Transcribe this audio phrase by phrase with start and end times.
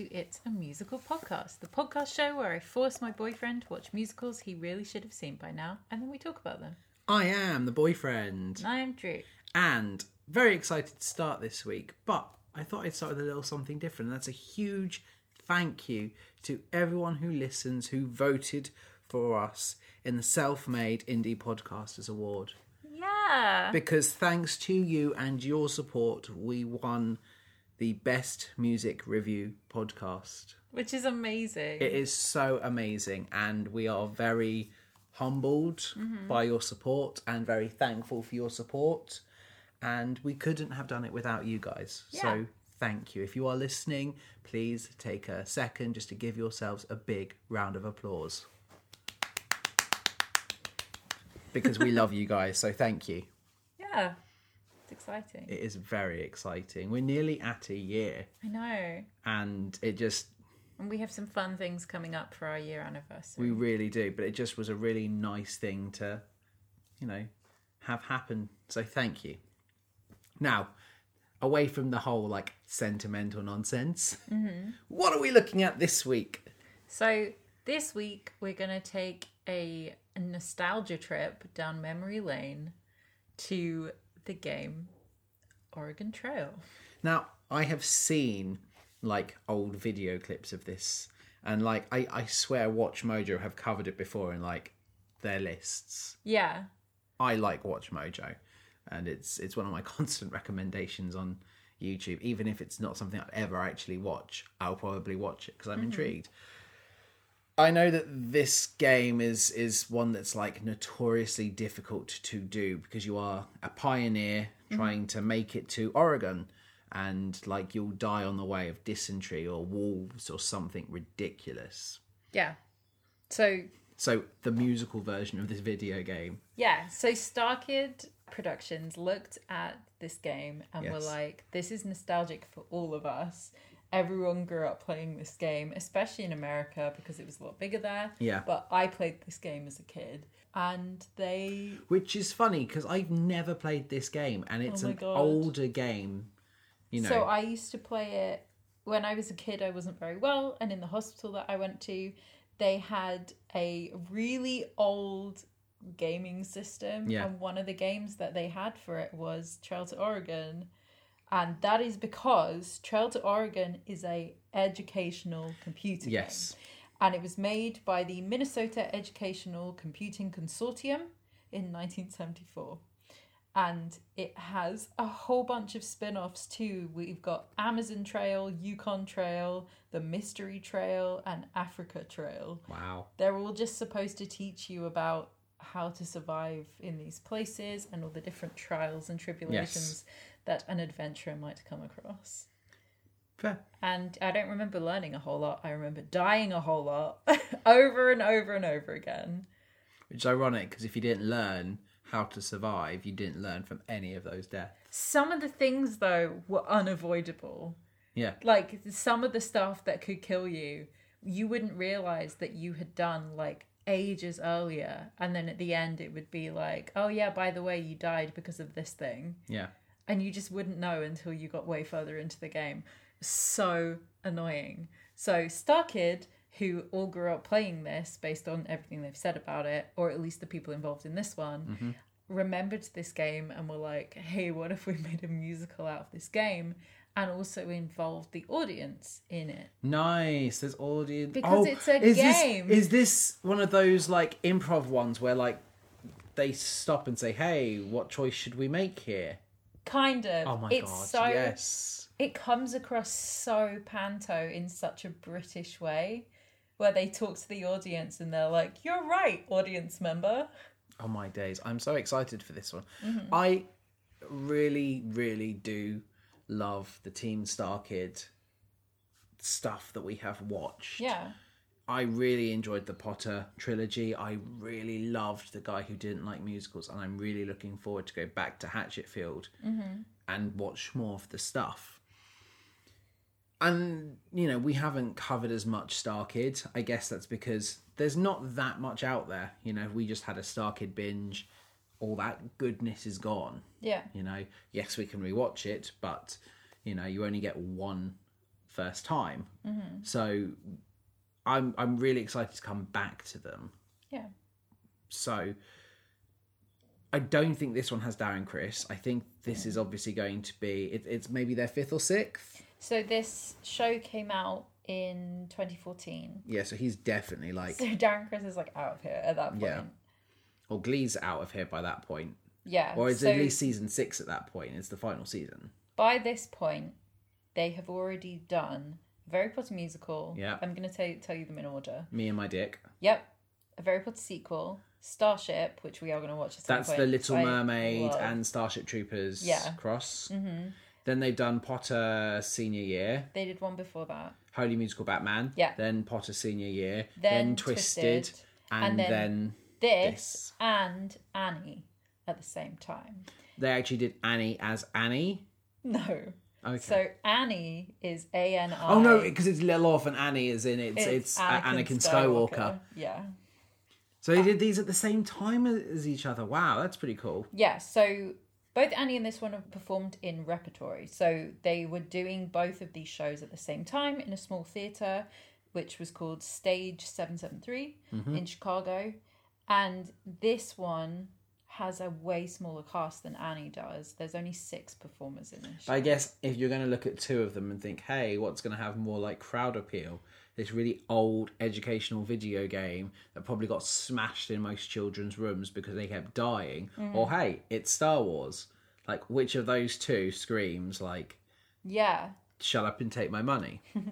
[0.00, 3.68] and to It's a Musical Podcast, the podcast show where I force my boyfriend to
[3.70, 6.76] watch musicals he really should have seen by now, and then we talk about them.
[7.08, 8.62] I am the boyfriend.
[8.64, 9.20] I am Drew.
[9.54, 13.42] And very excited to start this week, but I thought I'd start with a little
[13.42, 14.10] something different.
[14.10, 15.04] That's a huge
[15.46, 16.12] thank you
[16.44, 18.70] to everyone who listens, who voted
[19.08, 22.52] for us in the Self Made Indie Podcasters Award.
[22.90, 23.70] Yeah.
[23.72, 27.18] Because thanks to you and your support, we won
[27.80, 30.54] the Best Music Review Podcast.
[30.70, 31.78] Which is amazing.
[31.80, 34.70] It is so amazing, and we are very
[35.12, 36.28] humbled mm-hmm.
[36.28, 39.20] by your support and very thankful for your support.
[39.80, 42.04] And we couldn't have done it without you guys.
[42.10, 42.20] Yeah.
[42.20, 42.46] So
[42.78, 43.22] thank you.
[43.22, 47.76] If you are listening, please take a second just to give yourselves a big round
[47.76, 48.44] of applause.
[51.54, 53.22] Because we love you guys, so thank you.
[53.80, 54.12] yeah.
[54.90, 55.46] It's exciting.
[55.48, 56.90] It is very exciting.
[56.90, 59.04] We're nearly at a year, I know.
[59.24, 60.26] and it just
[60.78, 63.44] And we have some fun things coming up for our year anniversary.
[63.44, 66.20] We really do, but it just was a really nice thing to,
[67.00, 67.24] you know,
[67.80, 68.48] have happen.
[68.68, 69.36] So thank you.
[70.40, 70.68] Now,
[71.42, 74.70] away from the whole like sentimental nonsense, mm-hmm.
[74.88, 76.44] what are we looking at this week?
[76.86, 77.28] So
[77.64, 82.72] this week we're going to take a nostalgia trip down memory lane
[83.36, 83.90] to
[84.24, 84.88] the game
[85.72, 86.50] Oregon Trail.
[87.02, 88.58] Now, I have seen
[89.02, 91.08] like old video clips of this,
[91.44, 94.72] and like I, I swear Watch Mojo have covered it before in like
[95.22, 96.16] their lists.
[96.24, 96.64] Yeah.
[97.18, 98.34] I like Watch Mojo,
[98.88, 101.38] and it's it's one of my constant recommendations on
[101.80, 102.20] YouTube.
[102.20, 105.78] Even if it's not something I'd ever actually watch, I'll probably watch it because I'm
[105.78, 105.86] mm-hmm.
[105.86, 106.28] intrigued.
[107.60, 113.04] I know that this game is is one that's like notoriously difficult to do because
[113.04, 114.76] you are a pioneer mm-hmm.
[114.76, 116.50] trying to make it to Oregon
[116.92, 122.00] and like you'll die on the way of dysentery or wolves or something ridiculous.
[122.32, 122.54] Yeah.
[123.28, 123.60] So
[123.96, 130.16] So the musical version of this video game Yeah, so Starkid Productions looked at this
[130.16, 133.50] game and were like, this is nostalgic for all of us.
[133.92, 137.78] Everyone grew up playing this game, especially in America because it was a lot bigger
[137.78, 138.12] there.
[138.18, 138.42] Yeah.
[138.46, 140.26] But I played this game as a kid.
[140.54, 141.72] And they.
[141.88, 145.16] Which is funny because I've never played this game and it's Oh an God.
[145.16, 146.26] older game.
[146.90, 148.46] You know, So I used to play it
[148.84, 150.56] when I was a kid, I wasn't very well.
[150.60, 152.12] And in the hospital that I went to,
[152.58, 155.44] they had a really old
[155.96, 157.08] gaming system.
[157.08, 157.26] Yeah.
[157.26, 160.66] And one of the games that they had for it was Trail to Oregon.
[161.32, 166.52] And that is because Trail to Oregon is a educational computer yes.
[166.52, 166.60] game.
[167.02, 171.02] And it was made by the Minnesota Educational Computing Consortium
[171.52, 172.78] in 1974
[173.56, 176.88] and it has a whole bunch of spin-offs too.
[176.94, 182.60] We've got Amazon Trail, Yukon Trail, the Mystery Trail, and Africa Trail.
[182.68, 183.06] Wow.
[183.16, 188.04] They're all just supposed to teach you about how to survive in these places and
[188.04, 190.04] all the different trials and tribulations
[190.50, 192.46] that an adventurer might come across.
[193.38, 193.60] Fair.
[193.80, 195.60] And I don't remember learning a whole lot.
[195.62, 197.20] I remember dying a whole lot
[197.66, 199.46] over and over and over again.
[200.08, 201.78] Which is ironic because if you didn't learn
[202.10, 204.74] how to survive, you didn't learn from any of those deaths.
[204.90, 207.76] Some of the things though were unavoidable.
[208.16, 208.32] Yeah.
[208.42, 210.88] like some of the stuff that could kill you
[211.22, 216.00] you wouldn't realize that you had done like ages earlier and then at the end
[216.00, 219.36] it would be like oh yeah by the way you died because of this thing
[219.48, 219.68] Yeah.
[220.10, 222.82] And you just wouldn't know until you got way further into the game
[223.20, 226.26] so annoying so star kid
[226.58, 230.20] who all grew up playing this based on everything they've said about it or at
[230.20, 231.90] least the people involved in this one mm-hmm.
[232.28, 236.06] remembered this game and were like hey what if we made a musical out of
[236.12, 236.74] this game
[237.16, 240.60] and also involved the audience in it Nice.
[240.60, 241.32] There's audience.
[241.32, 242.68] Because oh, it's a is game.
[242.68, 245.60] This, is this one of those like improv ones where like
[246.36, 249.38] they stop and say, "Hey, what choice should we make here?"
[249.84, 251.06] Kind of Oh my it's god.
[251.08, 252.08] so yes.
[252.18, 256.26] it comes across so panto in such a british way
[256.76, 260.48] where they talk to the audience and they're like you're right audience member
[261.02, 261.58] Oh my days.
[261.64, 262.84] I'm so excited for this one.
[263.02, 263.32] Mm-hmm.
[263.32, 263.64] I
[264.28, 266.02] really, really do
[266.46, 268.22] love the Team Star Kid
[269.38, 271.00] stuff that we have watched.
[271.00, 271.28] yeah
[271.90, 274.14] I really enjoyed the Potter trilogy.
[274.14, 278.14] I really loved The Guy Who Didn't Like Musicals, and I'm really looking forward to
[278.14, 280.02] go back to Hatchetfield mm-hmm.
[280.28, 281.98] and watch more of the stuff.
[283.60, 286.62] And, you know, we haven't covered as much Star Kid.
[286.76, 289.52] I guess that's because there's not that much out there.
[289.64, 291.48] You know, we just had a Star Kid binge.
[291.98, 293.62] All that goodness is gone.
[293.80, 296.38] yeah You know, yes, we can rewatch it, but,
[296.84, 298.14] you know, you only get one
[298.68, 299.46] first time.
[299.66, 300.04] Mm-hmm.
[300.04, 300.50] So
[301.46, 303.70] I'm I'm really excited to come back to them.
[304.10, 304.26] Yeah.
[305.08, 305.54] So
[307.12, 308.86] I don't think this one has Darren Criss.
[308.88, 312.62] I think this is obviously going to be it, it's maybe their fifth or sixth.
[312.78, 316.42] So this show came out in 2014.
[316.46, 319.50] Yeah, so he's definitely like So Darren Criss is like out of here at that
[319.52, 319.62] point.
[319.62, 319.82] Yeah.
[320.68, 322.36] or Glee's out of here by that point.
[322.64, 322.94] Yeah.
[322.96, 324.72] Or it's so at least season six at that point.
[324.76, 325.70] It's the final season.
[325.96, 326.92] by this point,
[327.54, 328.98] they have already done
[329.32, 330.34] Harry Potter musical.
[330.38, 330.58] Yeah.
[330.62, 332.06] I'm going to tell, tell you them in order.
[332.12, 332.78] Me and my dick.
[333.00, 333.26] Yep.
[333.78, 337.00] A Very Potter sequel, Starship, which we are going to watch at some That's point.
[337.00, 338.20] the Little I Mermaid love.
[338.20, 339.72] and Starship Troopers Yeah.
[339.76, 340.30] cross.
[340.32, 340.68] Mm-hmm.
[341.04, 344.34] Then they've done Potter senior year, They did one before that.
[344.54, 345.52] Holy Musical Batman.
[345.56, 345.72] Yeah.
[345.76, 347.06] Then Potter senior year.
[347.20, 348.40] Then Twisted, Twisted,
[348.70, 350.52] and, and then- then This, This.
[350.60, 351.84] and Annie
[352.28, 353.24] at the same time.
[353.56, 355.46] they actually did Annie as Annie.
[355.82, 356.32] No.
[356.66, 356.78] Okay.
[356.78, 358.92] So Annie is A N I.
[358.92, 362.78] oh no, because it's Little and Annie, is in it's it's, uh, Anakin, Skywalker.
[362.94, 363.22] Yeah.
[364.20, 366.44] So they did these at the same time as each other.
[366.44, 367.46] Wow, that's pretty cool.
[367.54, 368.32] Yeah, so
[368.74, 371.06] both Annie and this one have performed in repertory.
[371.06, 374.62] So they were doing both of these shows at the same time in a small
[374.62, 375.24] theatre,
[375.72, 378.36] which was called Stage 773 Mm-hmm.
[378.36, 379.14] in Chicago.
[379.68, 380.12] And
[380.42, 381.28] this one
[381.80, 384.12] has a way smaller cast than Annie does.
[384.18, 385.84] There's only six performers in this.
[385.84, 385.92] Show.
[385.94, 388.60] I guess if you're going to look at two of them and think, hey, what's
[388.60, 390.20] going to have more like crowd appeal?
[390.56, 395.94] This really old educational video game that probably got smashed in most children's rooms because
[395.94, 396.90] they kept dying.
[396.98, 397.16] Mm-hmm.
[397.16, 398.66] Or hey, it's Star Wars.
[399.08, 401.38] Like, which of those two screams like,
[401.82, 402.28] Yeah.
[402.60, 403.80] shut up and take my money?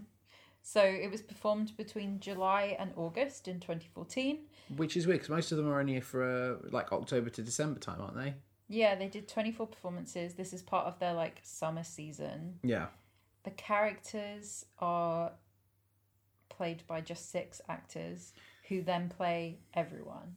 [0.61, 4.41] So it was performed between July and August in 2014.
[4.76, 7.81] Which is weird because most of them are only for uh, like October to December
[7.81, 8.35] time, aren't they?
[8.69, 10.35] Yeah, they did 24 performances.
[10.35, 12.59] This is part of their like summer season.
[12.62, 12.87] Yeah.
[13.44, 15.32] The characters are
[16.49, 18.32] played by just six actors
[18.69, 20.37] who then play everyone.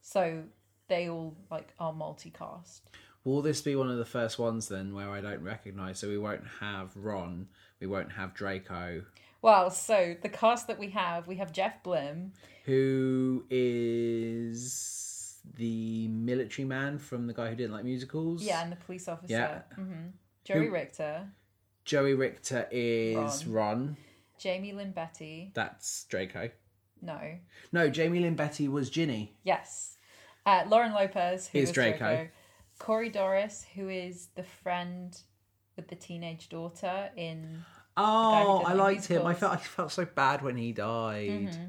[0.00, 0.42] So
[0.88, 2.80] they all like are multicast.
[3.24, 5.98] Will this be one of the first ones then where I don't recognise?
[5.98, 7.48] So we won't have Ron,
[7.78, 9.02] we won't have Draco,
[9.42, 12.30] Well, so the cast that we have, we have Jeff Blim.
[12.64, 13.44] who
[14.08, 18.42] is the military man from the guy who didn't like musicals.
[18.42, 19.32] Yeah, and the police officer.
[19.32, 19.62] Yeah.
[19.74, 20.08] hmm
[20.44, 21.28] Joey Who- Richter,
[21.84, 23.96] Joey Richter is Ron.
[24.42, 25.50] Jaime Lyn Beatty.
[25.54, 26.50] That's Draco.
[27.02, 27.18] No.
[27.72, 29.36] No, Jaime Lyn Beatty was Ginny.
[29.44, 29.96] Yes.
[30.46, 31.98] Uh, Lauren Lopez, who Is is Draco.
[31.98, 32.28] Draco.
[32.78, 35.18] Corey Dorris, who is the friend
[35.76, 37.64] with the teenage daughter in,
[37.98, 39.26] Oh, I liked him.
[39.26, 41.28] I felt I felt so bad when he died.
[41.50, 41.64] Mm-hmm.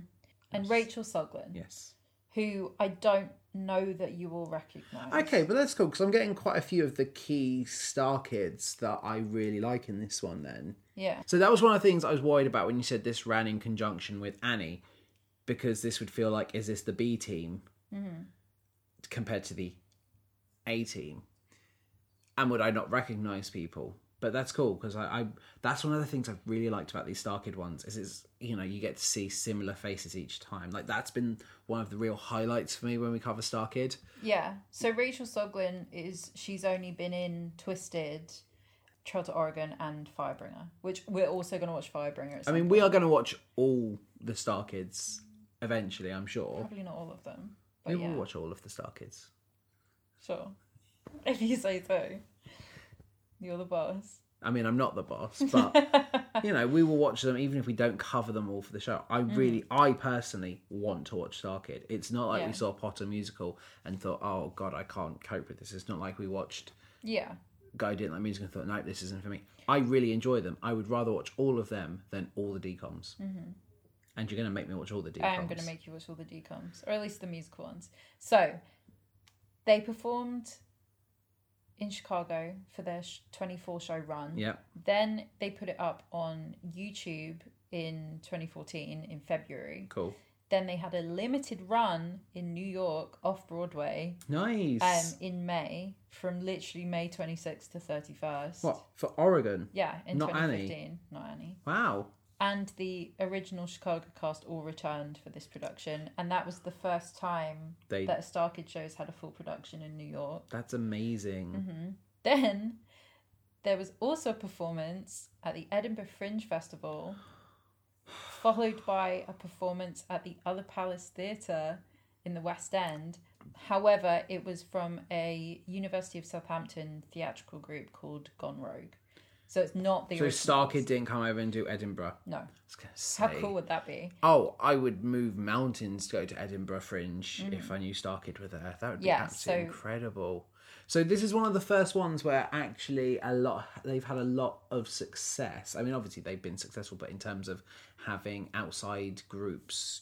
[0.53, 1.93] and Rachael Soglin, Yes.
[2.35, 5.11] who I don't know that you will recognise.
[5.23, 8.75] Okay, but that's cool because I'm getting quite a few of the key star kids
[8.75, 10.43] that I really like in this one.
[10.43, 11.23] Then, Yeah.
[11.25, 13.25] so that was one of the things I was worried about when you said this
[13.25, 14.83] ran in conjunction with Annie,
[15.47, 17.63] because this would feel like is this the B team
[19.09, 19.73] compared to the
[20.67, 21.23] A team,
[22.37, 23.97] and would I not recognize people?
[24.21, 25.27] But that's cool because I, I
[25.61, 28.27] that's one of the things I've really liked about these Star Kid ones is it's
[28.39, 30.71] you know you get to see similar faces each time.
[30.71, 33.95] Like that's been one of the real highlights for me when we cover Star Kid.
[34.21, 34.55] Yeah.
[34.71, 38.31] So Rachael Soglin is she's only been in Twisted,
[39.05, 42.43] Trail to Oregon, and Firebringer, which we're also going to watch Firebringer.
[42.47, 42.71] I mean, point.
[42.71, 45.21] we are going to watch all the Star Kids
[45.61, 46.09] eventually.
[46.09, 47.51] I'm sure probably not all of them,
[47.85, 49.27] we but yeah, will watch all of the Star Kids.
[50.21, 50.47] sure.
[51.25, 52.07] If you say so,
[53.39, 54.19] you're the boss.
[54.41, 55.75] I mean, I'm not the boss, but
[56.43, 58.79] you know, we will watch them even if we don't cover them all for the
[58.79, 59.01] show.
[59.09, 61.85] I really, I personally want to watch Star Kid.
[61.89, 62.47] It's not like Yeah.
[62.47, 65.73] we saw Potter musical and thought, oh god, I can't cope with this.
[65.73, 66.71] It's not like we watched
[67.03, 67.33] Yeah.
[67.75, 69.41] Guy Didn't Like Music and thought, no, this isn't for me.
[69.67, 70.57] I really enjoy them.
[70.63, 73.15] I would rather watch all of them than all the DCOMs.
[73.21, 73.51] Mm-hmm.
[74.17, 75.37] And you're going to make me watch all the DCOMs.
[75.37, 77.89] I'm going to make you watch all the DCOMs, or at least the musical ones.
[78.17, 78.53] So,
[79.65, 80.51] they performed
[81.79, 84.33] in Chicago for their 24 show run.
[84.37, 84.53] Yeah,
[84.85, 87.39] Then they put it up on YouTube
[87.71, 89.87] in 2014 in February.
[89.89, 90.13] cool.
[90.49, 94.81] Then they had a limited run in New York off Broadway Nice.
[94.81, 98.63] um, in May, from literally May 26th to 31st.
[98.63, 99.69] what for Oregon?
[99.73, 100.67] Yeah, in Not Annie?
[100.67, 100.99] 2015.
[101.11, 101.57] Not Annie.
[101.67, 102.07] Wow.
[102.39, 107.17] And the original Chicago cast all returned for this production, and that was the first
[107.17, 110.43] time They- that a Star Kid shows had a full production in New York.
[110.49, 111.53] That's amazing.
[111.53, 111.89] Mm-hmm.
[112.23, 112.79] Then
[113.63, 117.15] there was also a performance at the Edinburgh Fringe Festival,
[118.05, 121.79] followed by a performance at the Other Palace Theatre
[122.25, 123.17] in the West End.
[123.55, 128.93] However, it was from a University of Southampton theatrical group called Gone Rogue.
[129.49, 130.67] So it's not the So original.
[130.67, 132.13] Starkid didn't come over and do Edinburgh.
[132.27, 132.37] No.
[132.37, 133.23] I was gonna say.
[133.23, 134.11] How cool would that be?
[134.21, 138.47] Oh, I would move mountains to go to Edinburgh Fringe if I knew Starkid were
[138.47, 138.77] there.
[138.79, 139.07] That would be Mm.
[139.07, 140.45] Yeah, absolutely so- incredible.
[140.85, 144.23] So this is one of the first ones where actually a lot they've had a
[144.23, 145.75] lot of success.
[145.75, 147.63] I mean, obviously they've been successful, but in terms of
[148.05, 150.01] having outside groups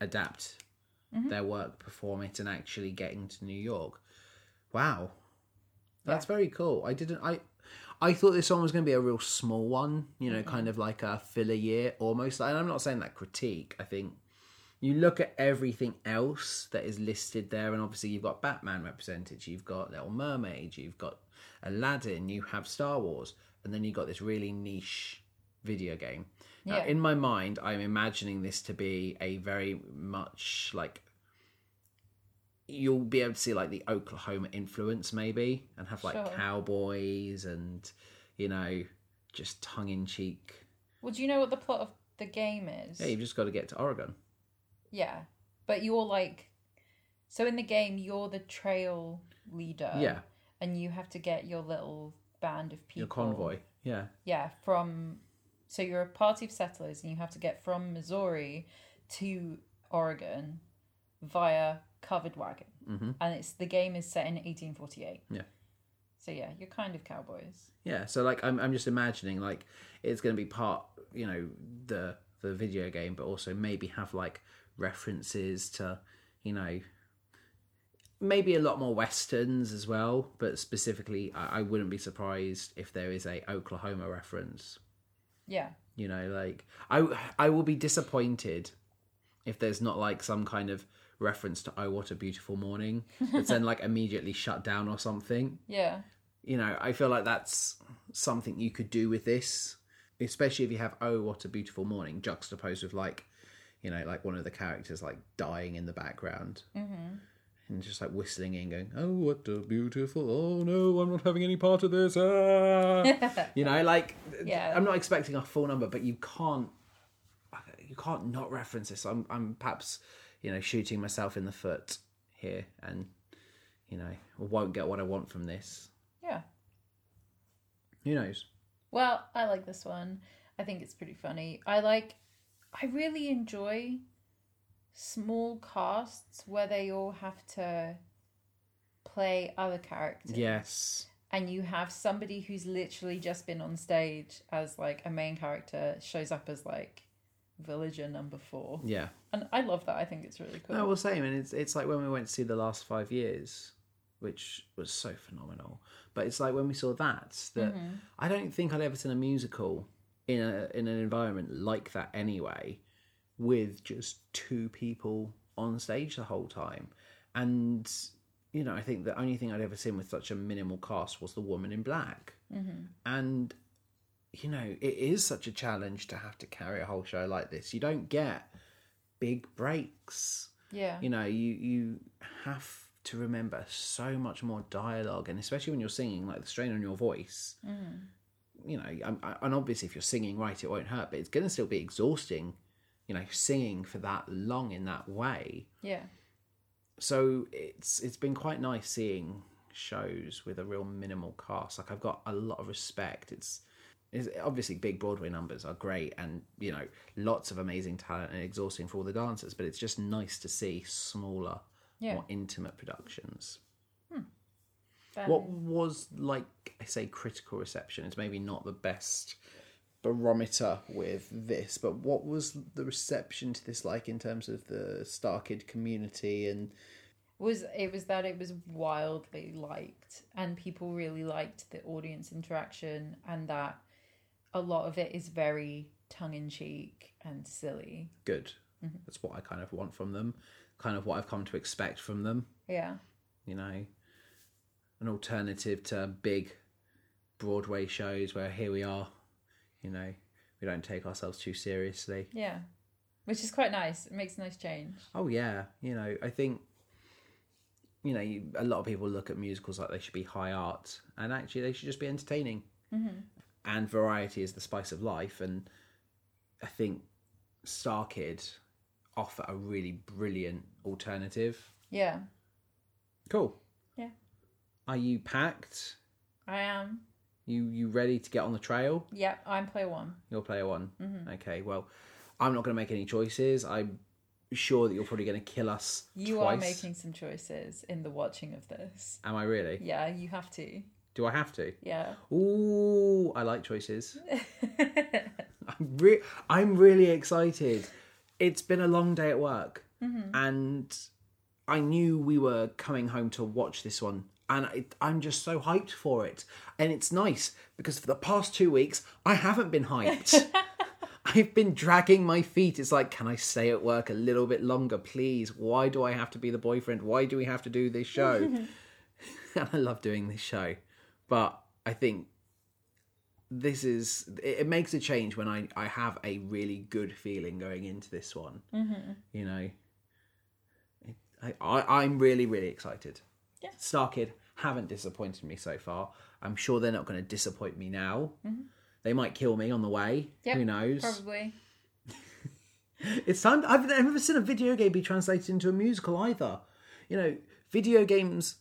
[0.00, 0.56] adapt
[1.16, 1.30] Mm-hmm.
[1.30, 3.98] their work, perform it, and actually getting to New York.
[4.74, 5.12] Wow,
[6.04, 6.84] that's very cool.
[6.84, 7.20] I didn't.
[7.22, 7.40] I
[8.00, 10.06] I thought this one was going to be a real small one.
[10.18, 12.40] You know, kind of like a filler year almost.
[12.40, 13.74] And I'm not saying that critique.
[13.80, 14.12] I think
[14.80, 19.46] you look at everything else that is listed there, and obviously you've got Batman represented,
[19.46, 21.18] you've got Little Mermaid, you've got
[21.64, 25.22] Aladdin, you have Star Wars, and then you've got this really niche
[25.64, 26.26] video game.
[26.64, 26.84] Now, Yeah.
[26.84, 31.02] in my mind, I'm imagining this to be a very much like
[32.68, 36.32] you'll be able to see like the Oklahoma influence maybe, and have like Sure.
[36.36, 37.90] cowboys and
[38.36, 38.84] you know
[39.32, 40.66] just tongue in cheek.
[41.02, 43.00] Well, do you know what the plot of the game is?
[43.00, 44.14] Yeah, you've just got to get to Oregon.
[44.90, 45.20] Yeah.
[45.66, 46.50] But you're like
[47.28, 49.20] so in the game you're the trail
[49.52, 49.92] leader.
[49.98, 50.20] Yeah.
[50.60, 53.00] And you have to get your little band of people.
[53.00, 53.58] Your convoy.
[53.84, 54.06] Yeah.
[54.24, 55.18] Yeah, from
[55.68, 58.66] so you're a party of settlers and you have to get from Missouri
[59.10, 59.58] to
[59.90, 60.60] Oregon
[61.22, 62.66] via covered wagon.
[62.88, 63.14] Mhm.
[63.20, 65.22] And it's the game is set in 1848.
[65.30, 65.42] Yeah.
[66.18, 67.70] So yeah, you're kind of cowboys.
[67.84, 69.64] Yeah, so like I'm I'm just imagining like
[70.02, 71.48] it's going to be part, you know,
[71.86, 74.42] the the video game but also maybe have like
[74.76, 75.98] references to,
[76.42, 76.80] you know,
[78.20, 82.92] maybe a lot more westerns as well, but specifically I, I wouldn't be surprised if
[82.92, 84.78] there is a Oklahoma reference.
[85.46, 85.68] Yeah.
[85.96, 87.06] You know, like I
[87.38, 88.70] I will be disappointed
[89.44, 90.84] if there's not like some kind of
[91.20, 95.58] reference to oh what a beautiful morning that's then like immediately shut down or something
[95.66, 96.00] Yeah.
[96.44, 97.76] you know, I feel like that's
[98.12, 99.76] something you could do with this,
[100.20, 103.26] especially if you have "Oh, what a beautiful morning" juxtaposed with like,
[103.82, 107.16] you know, like one of the characters like dying in the background, mm-hmm.
[107.68, 110.30] and just like whistling in, going, "Oh, what a beautiful!
[110.30, 113.02] Oh no, I'm not having any part of this." Ah.
[113.54, 114.72] you know, like, Yeah.
[114.74, 116.68] I'm not expecting a full number, but you can't,
[117.86, 119.04] you can't not reference this.
[119.04, 119.98] I'm, I'm perhaps,
[120.42, 121.98] you know, shooting myself in the foot
[122.30, 123.06] here, and
[123.88, 125.88] you know, won't get what I want from this.
[126.22, 126.42] Yeah.
[128.04, 128.46] Who knows?
[128.90, 130.20] Well, I like this one.
[130.58, 131.60] I think it's pretty funny.
[131.66, 132.14] I like
[132.80, 133.98] I really enjoy
[134.92, 137.96] small casts where they all have to
[139.04, 140.36] play other characters.
[140.36, 141.06] Yes.
[141.30, 145.96] And you have somebody who's literally just been on stage as like a main character
[146.00, 147.02] shows up as like
[147.64, 148.80] villager number 4.
[148.84, 149.08] Yeah.
[149.32, 149.96] And I love that.
[149.96, 150.76] I think it's really cool.
[150.76, 153.12] No, well, same, and it's it's like when we went to see the last five
[153.12, 153.72] years,
[154.20, 155.80] which was so phenomenal.
[156.14, 157.94] But it's like when we saw that that mm-hmm.
[158.18, 159.88] I don't think I'd ever seen a musical
[160.26, 162.78] in a in an environment like that anyway,
[163.38, 166.88] with just two people on stage the whole time,
[167.34, 167.90] and
[168.52, 171.20] you know I think the only thing I'd ever seen with such a minimal cast
[171.20, 172.86] was the Woman in Black, mm-hmm.
[173.04, 173.54] and
[174.32, 177.50] you know it is such a challenge to have to carry a whole show like
[177.50, 177.72] this.
[177.72, 178.48] You don't get
[179.20, 180.98] big breaks yeah.
[181.00, 182.00] you know you you
[182.44, 186.72] have to remember so much more dialogue and especially when you're singing like the strain
[186.72, 188.68] on your voice mm-hmm.
[188.68, 191.50] you know and obviously if you're singing right it won't hurt but it's going to
[191.50, 192.52] still be exhausting
[193.06, 196.02] you know singing for that long in that way Yeah.
[196.98, 199.42] so it's it's been quite nice seeing
[199.72, 203.60] shows with a real minimal cast like i've got a lot of respect it's
[204.12, 206.86] it's obviously big broadway numbers are great and you know
[207.16, 210.48] lots of amazing talent and exhausting for all the dancers but it's just nice to
[210.48, 211.60] see smaller
[211.98, 212.14] Yeah.
[212.14, 213.58] more intimate productions
[214.12, 214.22] hmm.
[215.12, 215.26] Fair.
[215.26, 216.44] what was like
[216.80, 219.36] i say critical reception it's maybe not the best
[220.02, 225.00] barometer with this but what was the reception to this like in terms of the
[225.02, 226.70] starkid community and
[227.40, 233.16] was it was that it was wildly liked and people really liked the audience interaction
[233.28, 233.78] and that
[234.54, 238.52] a lot of it is very tongue-in-cheek and silly good.
[239.06, 240.34] That's what I kind of want from them,
[240.78, 242.46] kind of what I've come to expect from them.
[242.68, 242.94] yeah
[243.44, 243.84] You know,
[245.00, 246.54] an alternative to big
[247.38, 249.08] Broadway shows where here we are,
[249.82, 250.12] you know,
[250.60, 252.26] we don't take ourselves too seriously.
[252.32, 252.58] yeah
[253.26, 256.60] which is quite nice it makes a nice change Oh yeah, you know, I think
[258.04, 260.52] you know, you, a lot of people look at musicals like they should be high
[260.52, 262.62] art, and actually they should just be entertaining.
[262.94, 263.18] Mm-hmm.
[263.68, 265.68] And variety is the spice of life, and
[266.62, 267.02] I think
[267.64, 268.42] Star Kid
[269.16, 271.56] offer a really brilliant alternative.
[271.90, 272.20] yeah
[273.28, 273.54] Cool.
[273.96, 274.08] Yeah.
[274.86, 275.96] Are you packed?
[276.46, 277.00] i am
[277.44, 279.06] You you ready to get on the trail?
[279.12, 280.14] Yeah, I'm player one.
[280.30, 280.90] You're player one.
[281.00, 281.30] Mm-hmm.
[281.34, 281.60] Okay.
[281.62, 281.88] Well,
[282.40, 283.64] I'm not going to make any choices.
[283.64, 283.98] I'm
[284.52, 286.04] sure that you're probably going to kill us.
[286.14, 286.56] You twice.
[286.56, 289.18] are making some choices in the watching of this.
[289.24, 289.78] Am I really?
[289.82, 290.82] Yeah, you have to.
[291.18, 291.72] Do I have to?
[291.82, 292.12] Yeah.
[292.32, 294.16] Ooh, I like choices.
[294.78, 297.88] I'm re- I'm really excited.
[298.38, 300.30] It's been a long day at work, mm-hmm.
[300.32, 300.96] and
[301.66, 305.58] I knew we were coming home to watch this one, and it, I'm just so
[305.58, 306.44] hyped for it.
[306.78, 310.48] And it's nice because for the past two weeks I haven't been hyped.
[311.24, 312.78] I've been dragging my feet.
[312.78, 315.56] It's like, can I stay at work a little bit longer, please?
[315.56, 317.02] Why do I have to be the boyfriend?
[317.02, 318.36] Why do we have to do this show?
[319.56, 320.76] and I love doing this show,
[321.28, 322.26] but I think
[323.50, 327.84] this is it, makes a change when I I have a really good feeling going
[327.84, 328.60] into this one.
[328.74, 329.12] Mm-hmm.
[329.32, 329.70] You know,
[331.42, 333.20] I, I I'm really really excited.
[333.62, 333.70] Yeah.
[333.78, 336.10] Star Kid haven't disappointed me so far.
[336.42, 338.32] I'm sure they're not going to disappoint me now.
[339.02, 340.28] They might kill me on the way.
[340.44, 341.00] Yep, Who knows?
[341.00, 341.54] Probably.
[343.26, 343.62] It's time.
[343.64, 346.58] I've never seen a video game be translated into a musical either.
[347.08, 347.36] You know,
[347.70, 348.56] video games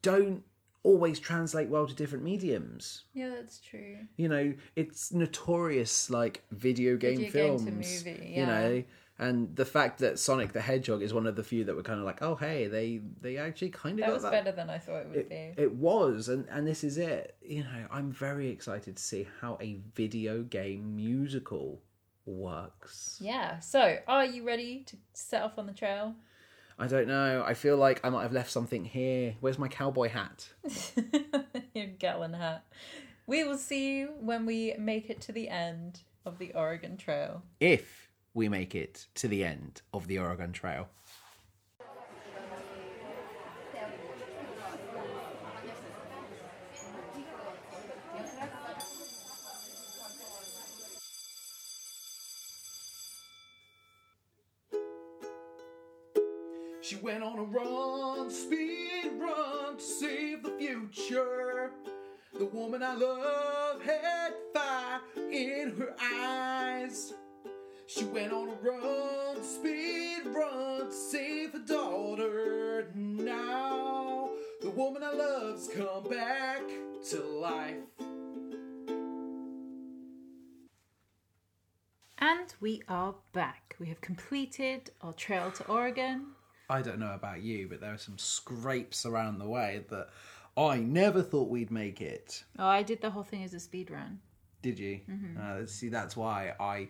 [0.00, 0.44] don't
[0.82, 3.04] always translate well to different mediums.
[3.12, 3.98] Yeah, that's true.
[4.16, 7.64] You know, it's notorious like video game Video game films.
[7.64, 8.84] to movie, You know,
[9.18, 12.00] and the fact that Sonic the Hedgehog is one of the few that were kind
[12.00, 14.32] of like, oh hey, they they actually kind of That got was that.
[14.32, 15.34] better than I thought it would be.
[15.34, 17.36] It, it was, and and this is it.
[17.42, 21.82] You know, I'm very excited to see how a video game musical
[22.24, 23.18] works.
[23.20, 23.58] Yeah.
[23.60, 26.14] So, are you ready to set off on the trail?
[26.80, 27.44] I don't know.
[27.46, 29.34] I feel like I might have left something here.
[29.40, 30.48] Where's my cowboy hat?
[31.74, 32.64] Your gallon hat.
[33.26, 37.42] We will see you when we make it to the end of the Oregon Trail.
[37.60, 40.88] If we make it to the end of the Oregon Trail.
[57.02, 61.70] Went on a run, speed run to save the future.
[62.38, 67.14] The woman I love had fire in her eyes.
[67.86, 72.88] She went on a run, speed run to save her daughter.
[72.94, 76.62] Now the woman I love's come back
[77.10, 77.76] to life.
[82.18, 83.74] And we are back.
[83.78, 86.26] We have completed our trail to Oregon.
[86.70, 90.08] I don't know about you, but there are some scrapes around the way that
[90.56, 92.44] I never thought we'd make it.
[92.58, 94.20] Oh, I did the whole thing as a speed run.
[94.62, 95.00] Did you?
[95.10, 95.40] Mm-hmm.
[95.40, 96.88] Uh, see, that's why I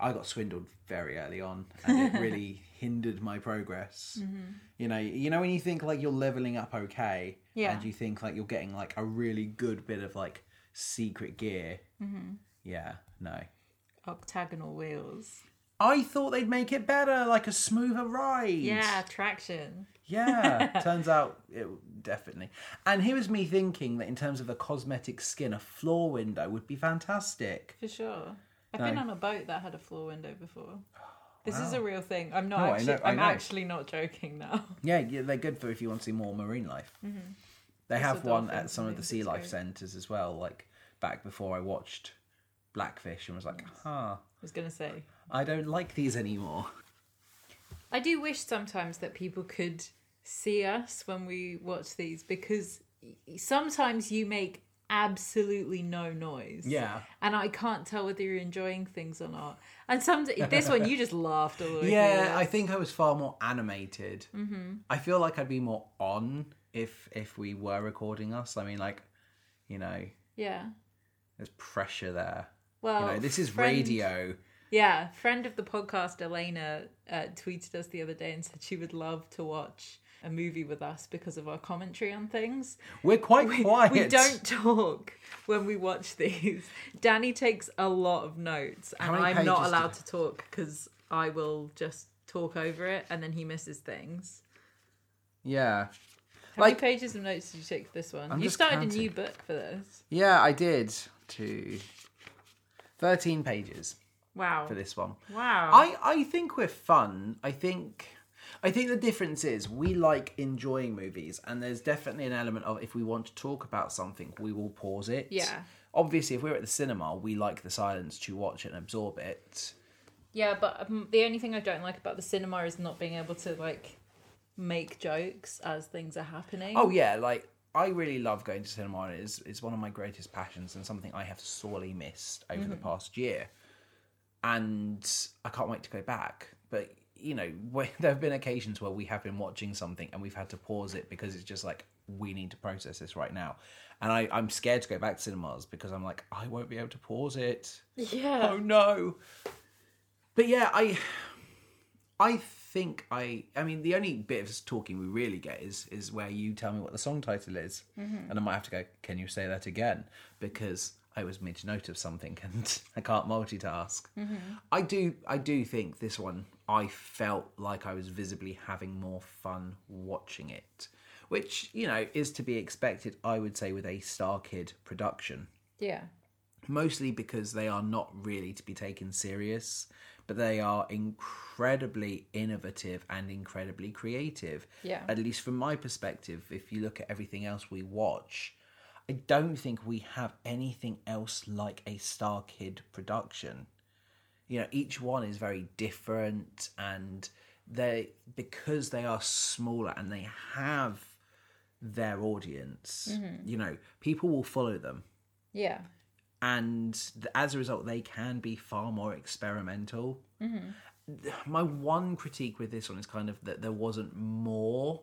[0.00, 4.18] I got swindled very early on, and it really hindered my progress.
[4.22, 4.52] Mm-hmm.
[4.78, 7.72] You know, you know when you think like you're leveling up okay, Yeah.
[7.72, 11.80] and you think like you're getting like a really good bit of like secret gear.
[12.02, 12.34] Mm-hmm.
[12.62, 13.40] Yeah, no.
[14.06, 15.40] Octagonal wheels.
[15.80, 18.48] I thought they'd make it better, like a smoother ride.
[18.54, 19.86] Yeah, traction.
[20.06, 21.66] Yeah, turns out it
[22.02, 22.50] definitely.
[22.86, 26.48] And here was me thinking that in terms of a cosmetic skin, a floor window
[26.48, 27.76] would be fantastic.
[27.80, 28.36] For sure.
[28.74, 28.86] I've No.
[28.86, 30.78] been on a boat that had a floor window before.
[31.44, 32.30] This is a real thing.
[32.34, 33.22] I'm not No, I actually know- I I'm know.
[33.22, 34.64] actually not joking now.
[34.82, 36.92] Yeah, yeah, they're good for if you want to see more marine life.
[37.04, 37.18] Mm-hmm.
[37.88, 40.36] They Also have one at some of the sea life centres as well.
[40.36, 40.66] Like
[41.00, 42.12] back before I watched
[42.74, 45.04] Blackfish and was like, huh, I was gonna say.
[45.30, 46.66] I don't like these anymore.
[47.90, 49.84] I do wish sometimes that people could
[50.22, 52.80] see us when we watch these because
[53.36, 56.64] sometimes you make absolutely no noise.
[56.66, 57.00] Yeah.
[57.22, 59.58] And I can't tell whether you're enjoying things or not.
[59.88, 62.34] And some this one you just laughed all the way Yeah.
[62.36, 64.26] I think I was far more animated.
[64.34, 64.76] Mm-hmm.
[64.88, 68.56] I feel like I'd be more on if if we were recording us.
[68.56, 69.02] I mean, like,
[69.66, 70.04] you know,
[70.36, 70.64] Yeah.
[71.36, 72.48] there's pressure there.
[72.80, 74.34] Well, You know, this is friend- radio.
[74.70, 78.76] Yeah, friend of the podcast, Elena, uh, tweeted us the other day and said she
[78.76, 82.76] would love to watch a movie with us because of our commentary on things.
[83.02, 83.92] We're quite quiet.
[83.92, 85.12] We don't talk
[85.46, 86.64] when we watch these.
[87.00, 91.70] Danny takes a lot of notes, and I'm not allowed to talk because I will
[91.76, 94.42] just talk over it, and then he misses things.
[95.44, 95.86] Yeah.
[96.56, 98.30] How Like- many pages of notes did you take for this one?
[98.32, 98.90] I'm you started counting.
[98.98, 100.02] a new book for this.
[100.10, 100.94] Yeah, I did.
[101.28, 101.78] To
[102.98, 103.96] 13 pages
[104.38, 104.66] Wow!
[104.66, 105.16] for this one.
[105.34, 105.70] Wow!
[105.72, 107.36] I, I think we're fun.
[107.42, 108.08] I think
[108.62, 112.82] I think the difference is we like enjoying movies and there's definitely an element of
[112.82, 115.28] if we want to talk about something, we will pause it.
[115.30, 115.62] Yeah.
[115.94, 119.18] Obviously if we're at the cinema, we like the silence to watch it and absorb
[119.18, 119.74] it.
[120.32, 123.14] Yeah, but um, the only thing I don't like about the cinema is not being
[123.14, 123.98] able to like
[124.56, 126.76] make jokes as things are happening.
[126.76, 129.08] Oh yeah, like I really love going to cinema.
[129.08, 132.76] It's it's one of my greatest passions and something I have sorely missed over the
[132.76, 133.48] past year.
[134.44, 135.08] And
[135.44, 136.48] I can't wait to go back.
[136.70, 137.50] But you know,
[138.00, 140.94] there have been occasions where we have been watching something and we've had to pause
[140.94, 141.84] it because it's just like
[142.18, 143.56] we need to process this right now.
[144.00, 146.78] And I, I'm scared to go back to cinemas because I'm like, I won't be
[146.78, 147.80] able to pause it.
[147.96, 148.50] Yeah.
[148.52, 149.16] Oh no.
[150.34, 150.96] But yeah, I
[152.20, 156.12] I think I I mean the only bit of talking we really get is is
[156.12, 157.82] where you tell me what the song title is.
[157.98, 158.30] Mm-hmm.
[158.30, 160.04] And I might have to go, Can you say that again?
[160.38, 164.02] Because I was mid note of something and I can't multitask.
[164.16, 164.36] Mm-hmm.
[164.70, 169.20] I do I do think this one I felt like I was visibly having more
[169.42, 170.88] fun watching it.
[171.28, 175.48] Which, you know, is to be expected, I would say, with a Star Kid production
[175.78, 176.02] Yeah.
[176.68, 179.88] mostly because they are not really to be taken serious,
[180.26, 184.66] but they are incredibly innovative and incredibly creative.
[184.82, 185.02] Yeah.
[185.08, 188.54] At least from my perspective, if you look at everything else we watch,
[189.08, 193.66] I don't think we have anything else like a Star Kid production.
[194.48, 197.28] You know, each one is very different and
[197.70, 201.04] they because they are smaller and they have
[201.80, 203.46] their audience, mm-hmm.
[203.48, 205.04] you know, people will follow them
[205.52, 205.78] Yeah.
[206.42, 210.70] and th- as a result they can be far more experimental mm-hmm.
[211.46, 215.02] my one critique with this one is kind of that there wasn't more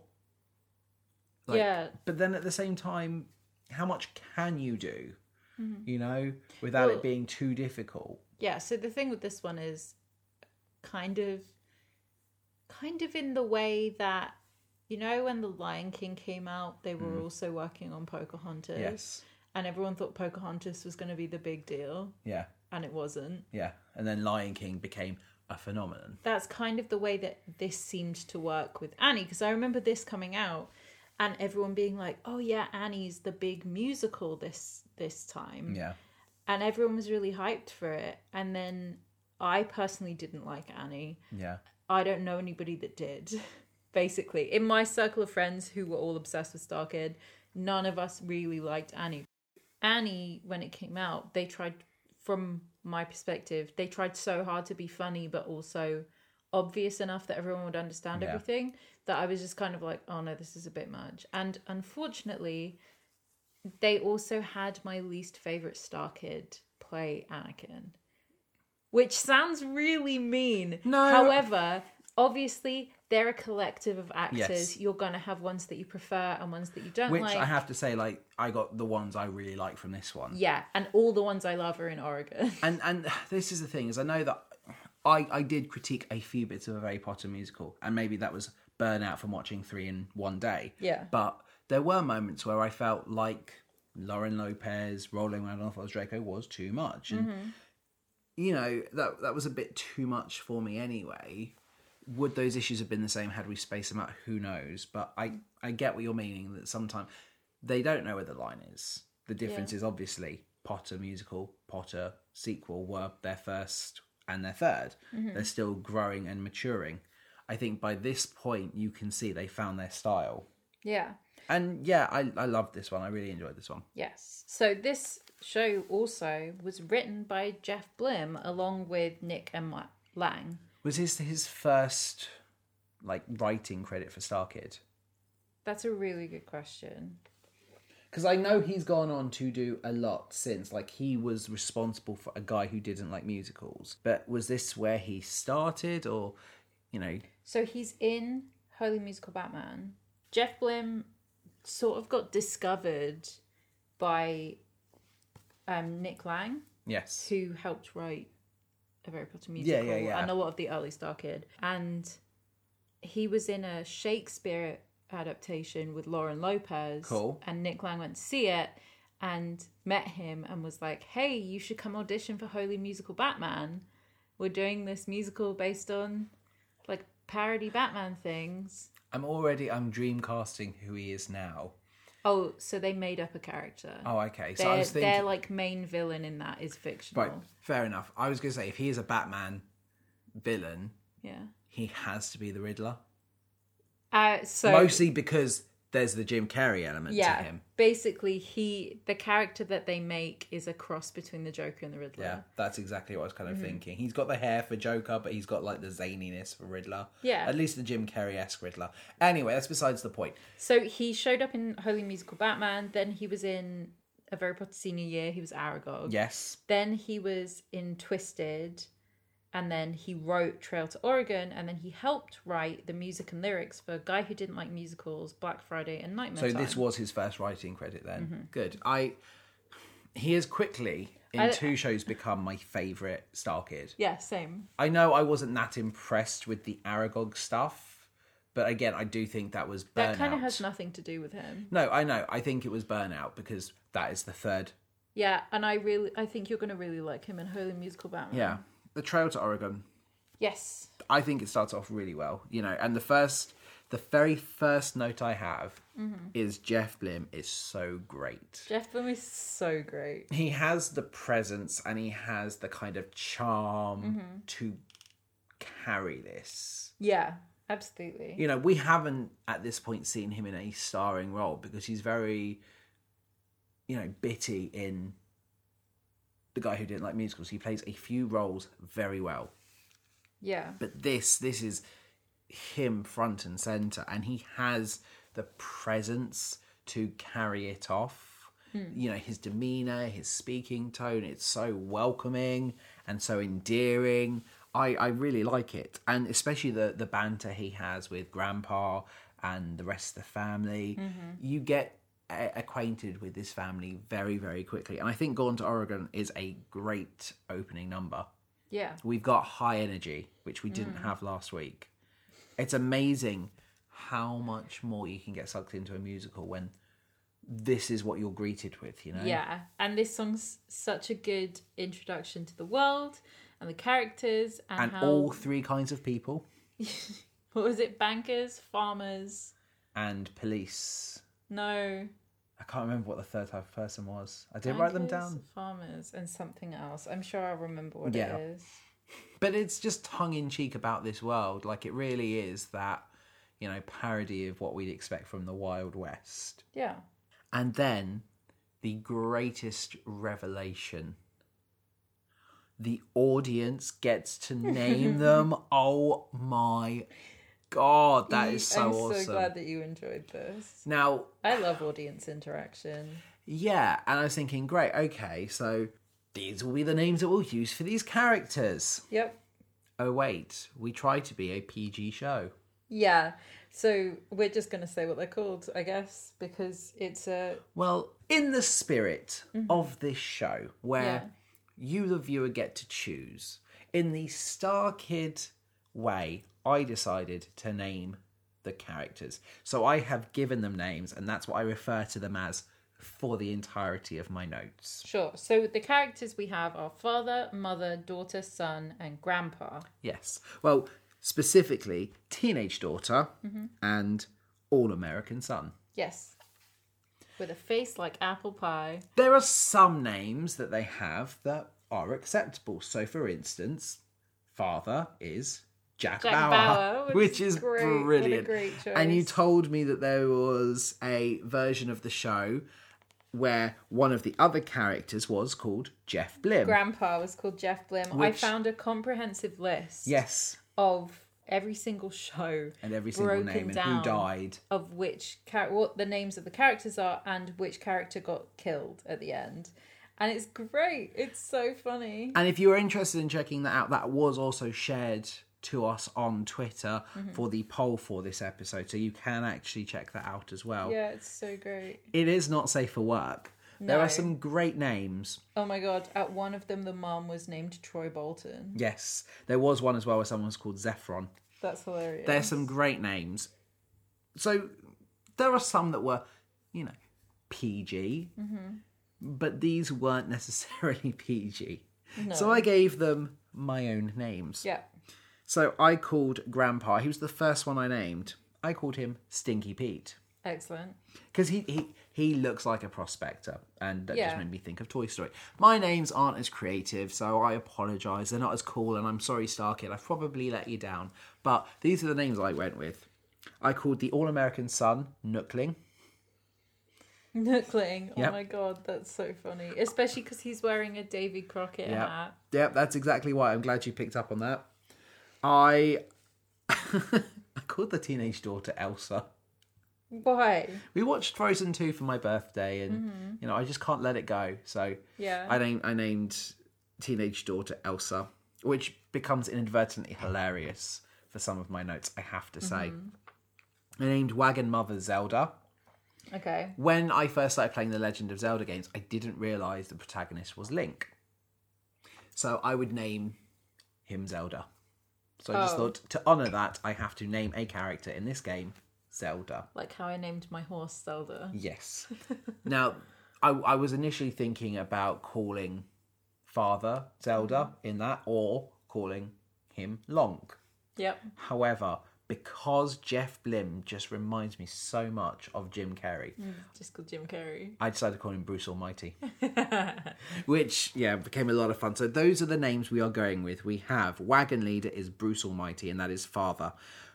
[1.47, 1.87] Like, yeah.
[2.05, 3.25] but then at the same time
[3.71, 5.11] how much can you do
[5.59, 5.89] mm-hmm.
[5.89, 8.19] you know without Well- it being too difficult?
[8.39, 8.57] Yeah.
[8.57, 9.95] So the thing with this one is
[10.81, 11.41] kind of
[12.67, 14.33] kind of in the way that
[14.87, 17.23] you know when the Lion King came out, they were mm-hmm.
[17.23, 18.79] also working on Pocahontas.
[18.79, 19.21] yes.
[19.55, 22.45] And everyone thought Pocahontas was going to be the big deal, yeah.
[22.73, 23.45] And it wasn't.
[23.53, 23.71] yeah.
[23.95, 25.17] And then lion king became
[25.49, 26.17] a phenomenon.
[26.23, 29.79] That's kind of the way that this seemed to work with Annie because I remember
[29.79, 30.71] this coming out
[31.19, 35.93] and everyone being like, "Oh yeah, Annie's the big musical this this time." yeah
[36.47, 38.17] And everyone was really hyped for it.
[38.33, 38.97] And then
[39.39, 41.19] I personally didn't like Annie.
[41.31, 41.57] yeah
[41.89, 43.31] I don't know anybody that did.
[43.93, 47.15] Basically, in my circle of friends who were all obsessed with Star Kid,
[47.53, 49.25] none of us really liked Annie.
[49.81, 51.75] Annie, when it came out, they tried,
[52.21, 56.03] from my perspective, they tried so hard to be funny, but also
[56.55, 58.29] obvious enough that everyone would understand Yeah.
[58.29, 58.73] everything
[59.05, 61.25] that I was just kind of like, oh no, this is a bit much.
[61.33, 62.79] And unfortunately,
[63.81, 67.89] they also had my least favorite Star Kid play Anakin,
[68.91, 70.79] which sounds really mean.
[70.83, 71.09] No.
[71.09, 71.83] However,
[72.17, 74.39] obviously, they're a collective of actors.
[74.49, 74.77] Yes.
[74.77, 77.21] You're going to have ones that you prefer and ones that you don't like.
[77.21, 77.37] which like.
[77.37, 80.31] i have to say like i got the ones i really like from this one
[80.35, 82.51] Yeah, and all the ones I love are in Oregon.
[82.63, 84.41] and and this is the thing is I know that
[85.05, 88.33] I I did critique a few bits of a Harry Potter musical, and maybe that
[88.33, 90.73] was burnout from watching three in one day.
[90.79, 91.05] Yeah.
[91.11, 93.53] But there were moments where I felt like
[93.95, 97.49] Lauren Lopez rolling around on Foz Draco was too much, and mm-hmm.
[98.35, 101.53] you know that that was a bit too much for me anyway.
[102.07, 104.11] Would those issues have been the same had we spaced them out?
[104.25, 104.85] Who knows?
[104.85, 107.09] But I I get what you're meaning that sometimes
[107.63, 109.03] they don't know where the line is.
[109.27, 115.33] The difference is obviously Potter musical, Potter sequel were their first and their 3rd they
[115.33, 116.99] They're still growing and maturing.
[117.47, 120.47] I think by this point you can see they found their style.
[120.83, 121.13] yeah.
[121.47, 123.03] And yeah, I I loved this one.
[123.03, 123.83] I really enjoyed this one.
[123.93, 124.43] Yes.
[124.47, 130.57] So this show also was written by Jeff Blim along with Nick and Matt Lang.
[130.81, 132.29] Was this his first
[133.03, 134.79] like writing credit for Star Kid?
[135.65, 137.17] That's a really good question.
[138.15, 140.71] Because I know he's gone on to do a lot since.
[140.71, 143.97] Like he was responsible for a guy who didn't like musicals.
[144.03, 146.33] But was this where he started, or
[146.93, 147.19] you know?
[147.43, 148.43] So he's in
[148.79, 149.95] Holy Musical Batman.
[150.31, 151.03] Jeff Blim
[151.65, 153.27] sort of got discovered
[153.99, 154.55] by
[155.67, 157.27] um, Nick Lang, Yes.
[157.27, 158.29] who helped write
[159.05, 160.19] a Harry Potter Yeah, musical yeah, yeah.
[160.21, 161.47] and a lot of the early Star Kid.
[161.61, 162.09] And
[163.01, 164.77] he was in a Shakespeare
[165.11, 167.05] adaptation with Lauren Lopez.
[167.05, 167.41] Cool.
[167.45, 168.69] And Nick Lang went to see it
[169.21, 173.81] and met him and was like, hey, you should come audition for Holy Musical Batman.
[174.37, 176.27] We're doing this musical based on
[176.87, 178.89] like parody Batman things.
[179.13, 179.71] I'm already.
[179.71, 181.71] I'm dreamcasting who he is now.
[182.25, 183.93] Oh, so they made up a character.
[184.05, 184.55] Oh, okay.
[184.55, 185.11] So their, I was thinking.
[185.11, 187.23] their like main villain in that is fictional.
[187.23, 187.31] Right.
[187.61, 188.11] Fair enough.
[188.17, 189.61] I was going to say if he is a Batman
[190.33, 190.89] villain,
[191.21, 191.43] Yeah.
[191.67, 192.97] he has to be the Riddler.
[194.15, 197.37] Uh, so Mostly because there's the Jim Carrey element yeah.
[197.37, 197.61] to him.
[197.77, 201.99] Basically, he the character that they make is a cross between the Joker and the
[201.99, 202.23] Riddler.
[202.25, 203.61] Yeah, that's exactly what I was kind Mm-hmm.
[203.63, 203.97] of thinking.
[203.97, 207.07] He's got the hair for Joker, but he's got like the zaniness for Riddler.
[207.21, 207.45] Yeah.
[207.47, 208.89] At least the Jim Carrey esque Riddler.
[209.21, 210.35] Anyway, that's besides the point.
[210.57, 212.89] So he showed up in Holy Musical Batman.
[212.93, 213.89] Then he was in
[214.31, 215.31] A Very Potter Senior Year.
[215.31, 216.11] He was Aragog.
[216.11, 216.57] Yes.
[216.67, 218.83] Then he was in Twisted,
[219.55, 223.41] and then he wrote Trail to Oregon, and then he helped write the music and
[223.41, 226.61] lyrics for a guy who didn't like musicals, Black Friday, and Nightmare So Time.
[226.61, 228.21] this was his first writing credit then.
[228.23, 228.41] Mm-hmm.
[228.51, 228.77] Good.
[228.85, 229.13] I
[230.13, 233.93] he has quickly in I- two shows become my favourite Star Kid.
[233.97, 234.67] yeah, same.
[234.77, 238.07] I know I wasn't that impressed with the Aragog stuff,
[238.53, 239.95] but again, I do think that was burnout.
[239.95, 241.67] That kind of has nothing to do with him.
[241.71, 242.25] No, I know.
[242.29, 244.71] I think it was burnout because that is the third.
[245.13, 248.37] Yeah, and I really, I think you're gonna really like him in Holy Musical Batman.
[248.37, 248.57] Yeah,
[248.95, 249.83] the Trail to Oregon.
[250.39, 250.87] Yes.
[251.09, 252.75] I think it starts off really well, you know.
[252.79, 253.53] And the first,
[253.91, 256.27] the very first note I have Mm-hmm.
[256.33, 258.65] is Jeff Blim is so great.
[258.67, 260.25] Jeff Blim is so great.
[260.33, 264.37] He has the presence and he has the kind of charm Mm-hmm.
[264.47, 264.73] to
[265.59, 266.91] carry this.
[266.99, 267.35] Yeah,
[267.69, 268.35] absolutely.
[268.37, 272.01] You know, we haven't at this point seen him in a starring role because he's
[272.01, 272.59] very,
[273.87, 275.13] you know, bitty in
[276.55, 277.49] the guy who didn't like musicals.
[277.49, 279.51] He plays a few roles very well.
[280.41, 280.71] Yeah.
[280.77, 281.81] but this this is
[282.47, 284.99] him front and center and he has
[285.33, 288.83] the presence to carry it off hmm.
[288.93, 292.73] you know his demeanor his speaking tone it's so welcoming
[293.07, 294.43] and so endearing
[294.75, 299.01] i i really like it and especially the the banter he has with grandpa
[299.41, 301.31] and the rest of the family mm-hmm.
[301.41, 301.97] you get
[302.29, 306.55] acquainted with this family very very quickly and i think gone to oregon is a
[306.71, 308.25] great opening number
[308.69, 308.91] Yeah.
[309.03, 311.03] We've got high energy, which we didn't mm.
[311.03, 311.89] have last week.
[312.57, 313.49] It's amazing
[313.89, 316.69] how much more you can get sucked into a musical when
[317.47, 319.23] this is what you're greeted with, you know?
[319.23, 323.19] Yeah, and this song's such a good introduction to the world
[323.61, 326.45] and the characters and, And how all three kinds of people
[327.53, 327.97] what was it?
[327.97, 329.53] Bankers, farmers.
[329.95, 331.21] and police.
[331.49, 332.07] No,
[332.59, 334.47] I can't remember what the third type of person was.
[334.53, 335.41] I didn't write them down.
[335.53, 337.07] Farmers and something else.
[337.09, 338.35] I'm sure I'll remember what Yeah.
[338.37, 338.63] it is.
[339.39, 341.65] But it's just tongue in cheek about this world.
[341.65, 343.03] Like it really is that,
[343.59, 346.63] you know, parody of what we'd expect from the Wild West.
[346.73, 346.95] Yeah.
[347.53, 348.23] And then
[348.81, 351.15] the greatest revelation.
[352.79, 355.53] The audience gets to name them.
[355.71, 357.05] Oh my
[357.75, 358.91] god, that is so awesome.
[358.91, 359.25] I'm awesome.
[359.25, 360.81] so glad that you enjoyed this.
[360.85, 363.09] Now, I love audience interaction.
[363.45, 365.87] yeah, and I was thinking, great, okay, so
[366.33, 369.01] these will be the names that we'll use for these characters.
[369.11, 369.37] Yep.
[369.99, 372.49] Oh wait, we try to be a PG show.
[372.89, 373.33] Yeah.
[373.71, 378.51] So we're just gonna say what they're called, I guess, because it's a Well, in
[378.51, 381.27] the spirit of this show, where Mm-hmm.
[381.77, 382.01] Yeah.
[382.01, 383.59] you, the viewer, get to choose,
[383.93, 385.41] in the Star Kid
[385.93, 388.17] way, I decided to name
[388.63, 389.39] the characters.
[389.63, 392.63] So I have given them names, and that's what I refer to them as
[392.97, 395.03] for the entirety of my notes.
[395.05, 395.31] Sure.
[395.35, 399.81] So the characters we have are father, mother, daughter, son, and grandpa.
[400.01, 400.39] Yes.
[400.63, 400.87] Well,
[401.19, 403.65] specifically, teenage daughter Mm-hmm.
[403.83, 404.25] and
[404.71, 405.71] all American son.
[405.93, 406.35] Yes.
[407.37, 409.01] With a face like apple pie.
[409.15, 412.81] There are some names that they have that are acceptable.
[412.81, 413.99] So, for instance,
[414.55, 415.61] father is
[415.97, 418.03] Jack, Jack Bauer, Bauer, which which is great.
[418.03, 418.49] Brilliant.
[418.85, 422.61] And you told me that there was a version of the show
[423.31, 426.65] where one of the other characters was called Jeff Blim.
[426.65, 428.21] Grandpa was called Jeff Blim.
[428.21, 433.77] I found a comprehensive list yes, of every single show and every single name and
[433.77, 434.57] who died.
[434.71, 439.03] of which char- what the names of the characters are and which character got killed
[439.05, 439.69] at the end.
[440.17, 441.11] And it's great.
[441.13, 442.31] It's so funny.
[442.35, 445.29] And if you are interested in checking that out, that was also shared
[445.65, 447.29] to us on Twitter Mm-hmm.
[447.31, 448.89] for the poll for this episode.
[448.89, 450.91] So you can actually check that out as well.
[450.91, 451.99] Yeah, it's so great.
[452.13, 453.51] It is not safe for work.
[453.81, 455.41] There are some great names.
[455.57, 458.71] Oh my god, at one of them the mom was named Troy Bolton.
[458.75, 461.27] Yes, there was one as well where someone was called Zephron.
[461.61, 462.25] That's hilarious.
[462.25, 463.49] There's some great names.
[464.37, 464.69] So
[465.35, 466.21] there are some that were,
[466.71, 466.91] you know,
[467.49, 468.77] PG, Mm-hmm.
[469.21, 471.81] but these weren't necessarily PG.
[472.33, 474.63] So I gave them my own names.
[474.65, 474.79] Yeah.
[475.45, 478.33] So I called Grandpa, he was the first one I named.
[478.63, 480.15] I called him Stinky Pete.
[480.43, 480.93] Excellent.
[481.31, 484.27] Because he, he he looks like a prospector, and that Yeah.
[484.27, 485.29] just made me think of Toy Story.
[485.59, 488.29] My names aren't as creative, so I apologise.
[488.29, 489.91] They're not as cool, and I'm sorry, Starkid.
[489.91, 491.11] I've probably let you down.
[491.43, 493.07] But these are the names I went with.
[493.61, 495.75] I called the All American Son Nookling.
[497.35, 498.11] Nookling.
[498.15, 499.69] Oh my god, that's so funny.
[499.77, 502.07] Especially because he's wearing a Davy Crockett Yep.
[502.07, 502.35] hat.
[502.51, 503.51] Yep, that's exactly why.
[503.53, 504.65] I'm glad you picked up on that.
[505.45, 505.99] I
[506.69, 509.25] I called the teenage daughter Elsa.
[510.09, 510.69] Why?
[510.95, 513.35] We watched Frozen 2 for my birthday and mm-hmm.
[513.41, 514.57] you know, I just can't let it go.
[514.65, 515.45] So Yeah.
[515.47, 516.53] I named I named
[516.99, 518.27] teenage daughter Elsa,
[518.63, 522.91] which becomes inadvertently hilarious for some of my notes, I have to say.
[522.91, 524.03] Mm-hmm.
[524.03, 525.51] I named Wagon Mother Zelda.
[526.33, 526.71] Okay.
[526.75, 530.57] When I first started playing the Legend of Zelda games, I didn't realize the protagonist
[530.57, 531.07] was Link.
[532.33, 533.35] So I would name
[534.05, 534.65] him Zelda.
[535.39, 535.77] So I just Oh.
[535.77, 538.73] thought to honor that, I have to name a character in this game
[539.13, 539.69] Zelda.
[539.73, 541.51] Like how I named my horse Zelda.
[541.53, 542.07] Yes.
[542.65, 542.95] now,
[543.41, 545.83] I, I was initially thinking about calling
[546.45, 547.89] Father Zelda mm.
[547.89, 549.31] in that or calling
[549.73, 550.49] him Long.
[550.97, 551.21] Yep.
[551.35, 557.07] However, because Jeff Blim just reminds me so much of Jim Carrey, mm, Just called
[557.07, 557.71] Jim Carrey.
[557.79, 559.15] I decided to call him Bruce Almighty.
[560.45, 561.95] Which, yeah, became a lot of fun.
[561.95, 563.63] So those are the names we are going with.
[563.63, 566.73] We have Wagon Leader is Bruce Almighty, and that is father.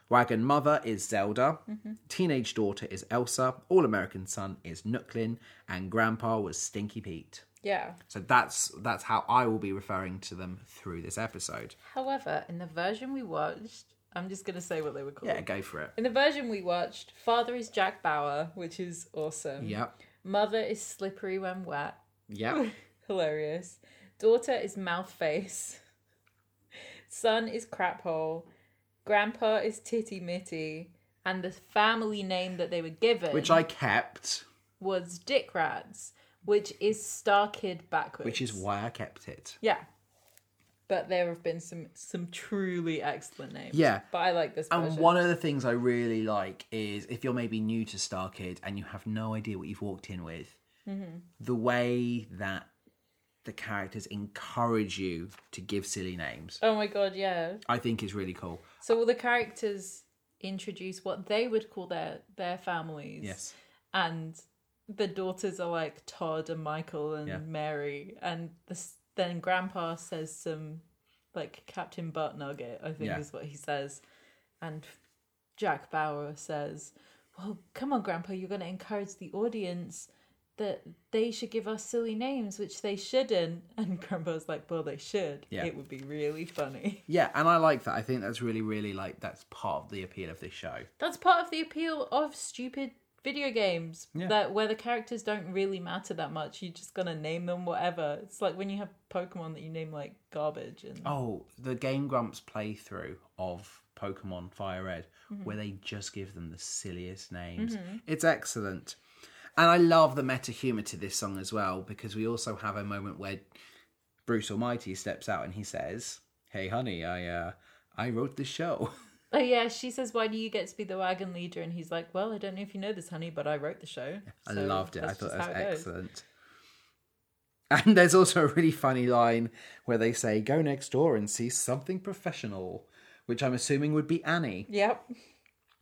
[0.09, 1.59] Wagon Mother is Zelda.
[1.71, 1.93] Mm-hmm.
[2.09, 3.55] Teenage Daughter is Elsa.
[3.69, 5.39] All American Son is Nookling.
[5.69, 7.45] And Grandpa was Stinky Pete.
[7.63, 7.93] Yeah.
[8.09, 11.77] So that's that's how I will be referring to them through this episode.
[11.95, 15.31] However, in the version we watched, I'm just gonna say what they were called.
[15.33, 15.93] Yeah, go for it.
[15.97, 19.65] In the version we watched, father is Jack Bauer, which is awesome.
[19.67, 20.01] Yep.
[20.25, 21.97] Mother is slippery when wet.
[22.29, 22.67] Yep.
[23.07, 23.79] Hilarious.
[24.19, 25.79] Daughter is mouth face.
[27.09, 28.47] Son is crap hole.
[29.05, 30.91] Grandpa is titty mitty.
[31.25, 34.45] And the family name that they were given Which I kept,
[34.81, 36.13] was Dick Rats,
[36.47, 38.25] which is Star Kid backwards.
[38.25, 39.59] which is why I kept it.
[39.61, 39.79] Yeah.
[40.91, 43.75] But there have been some some truly excellent names.
[43.75, 44.01] Yeah.
[44.11, 44.85] But I like this version.
[44.93, 48.29] And one of the things I really like is if you're maybe new to Star
[48.29, 50.55] Kid and you have no idea what you've walked in with,
[50.87, 51.19] mm-hmm.
[51.39, 52.67] the way that
[53.45, 57.55] the characters encourage you to give silly names, Oh my god, yeah.
[57.69, 58.61] I think is really cool.
[58.83, 60.03] So all the characters
[60.41, 63.23] introduce what they would call their their families.
[63.25, 63.55] Yes.
[63.95, 64.35] And
[64.89, 67.39] the daughters are like Todd and Michael and Yeah.
[67.39, 70.81] Mary, and this, then Grandpa says some
[71.35, 73.19] like Captain Butt Nugget, I think Yeah.
[73.19, 74.03] is what he says,
[74.61, 74.87] and
[75.57, 76.93] Jack Bauer says,
[77.39, 80.09] "Well, come on, Grandpa, you're going to encourage the audience."
[80.57, 83.63] That they should give us silly names, which they shouldn't.
[83.79, 85.47] And Grandpa's like, well, they should.
[85.49, 85.65] Yeah.
[85.65, 87.03] It would be really funny.
[87.07, 87.95] Yeah, and I like that.
[87.95, 90.81] I think that's really, really like that's part of the appeal of this show.
[90.99, 92.91] That's part of the appeal of stupid
[93.23, 94.29] video games Yeah.
[94.29, 96.63] that where the characters don't really matter that much.
[96.63, 98.19] You're just gonna name them whatever.
[98.23, 102.09] It's like when you have Pokemon that you name like garbage and Oh, the Game
[102.09, 105.07] Grumps playthrough of Pokemon Fire Red,
[105.45, 107.77] where they just give them the silliest names.
[108.07, 108.97] It's excellent.
[109.59, 112.77] And I love the meta humor to this song as well, because we also have
[112.77, 113.41] a moment where
[114.25, 117.53] Bruce Almighty steps out and he says, Hey honey, I uh
[117.97, 118.91] I wrote this show.
[119.33, 121.91] Oh yeah, she says, "Why do you get to be the wagon leader?" And he's
[121.91, 124.19] like, "Well, I don't know if you know this, honey, but I wrote the show."
[124.47, 125.05] I So loved it.
[125.05, 126.25] I thought that was it goes." excellent.
[127.73, 129.51] And there's also a really funny line
[129.85, 132.89] where they say, Go next door and see something professional,
[133.27, 134.67] which I'm assuming would be Annie.
[134.69, 135.09] Yep.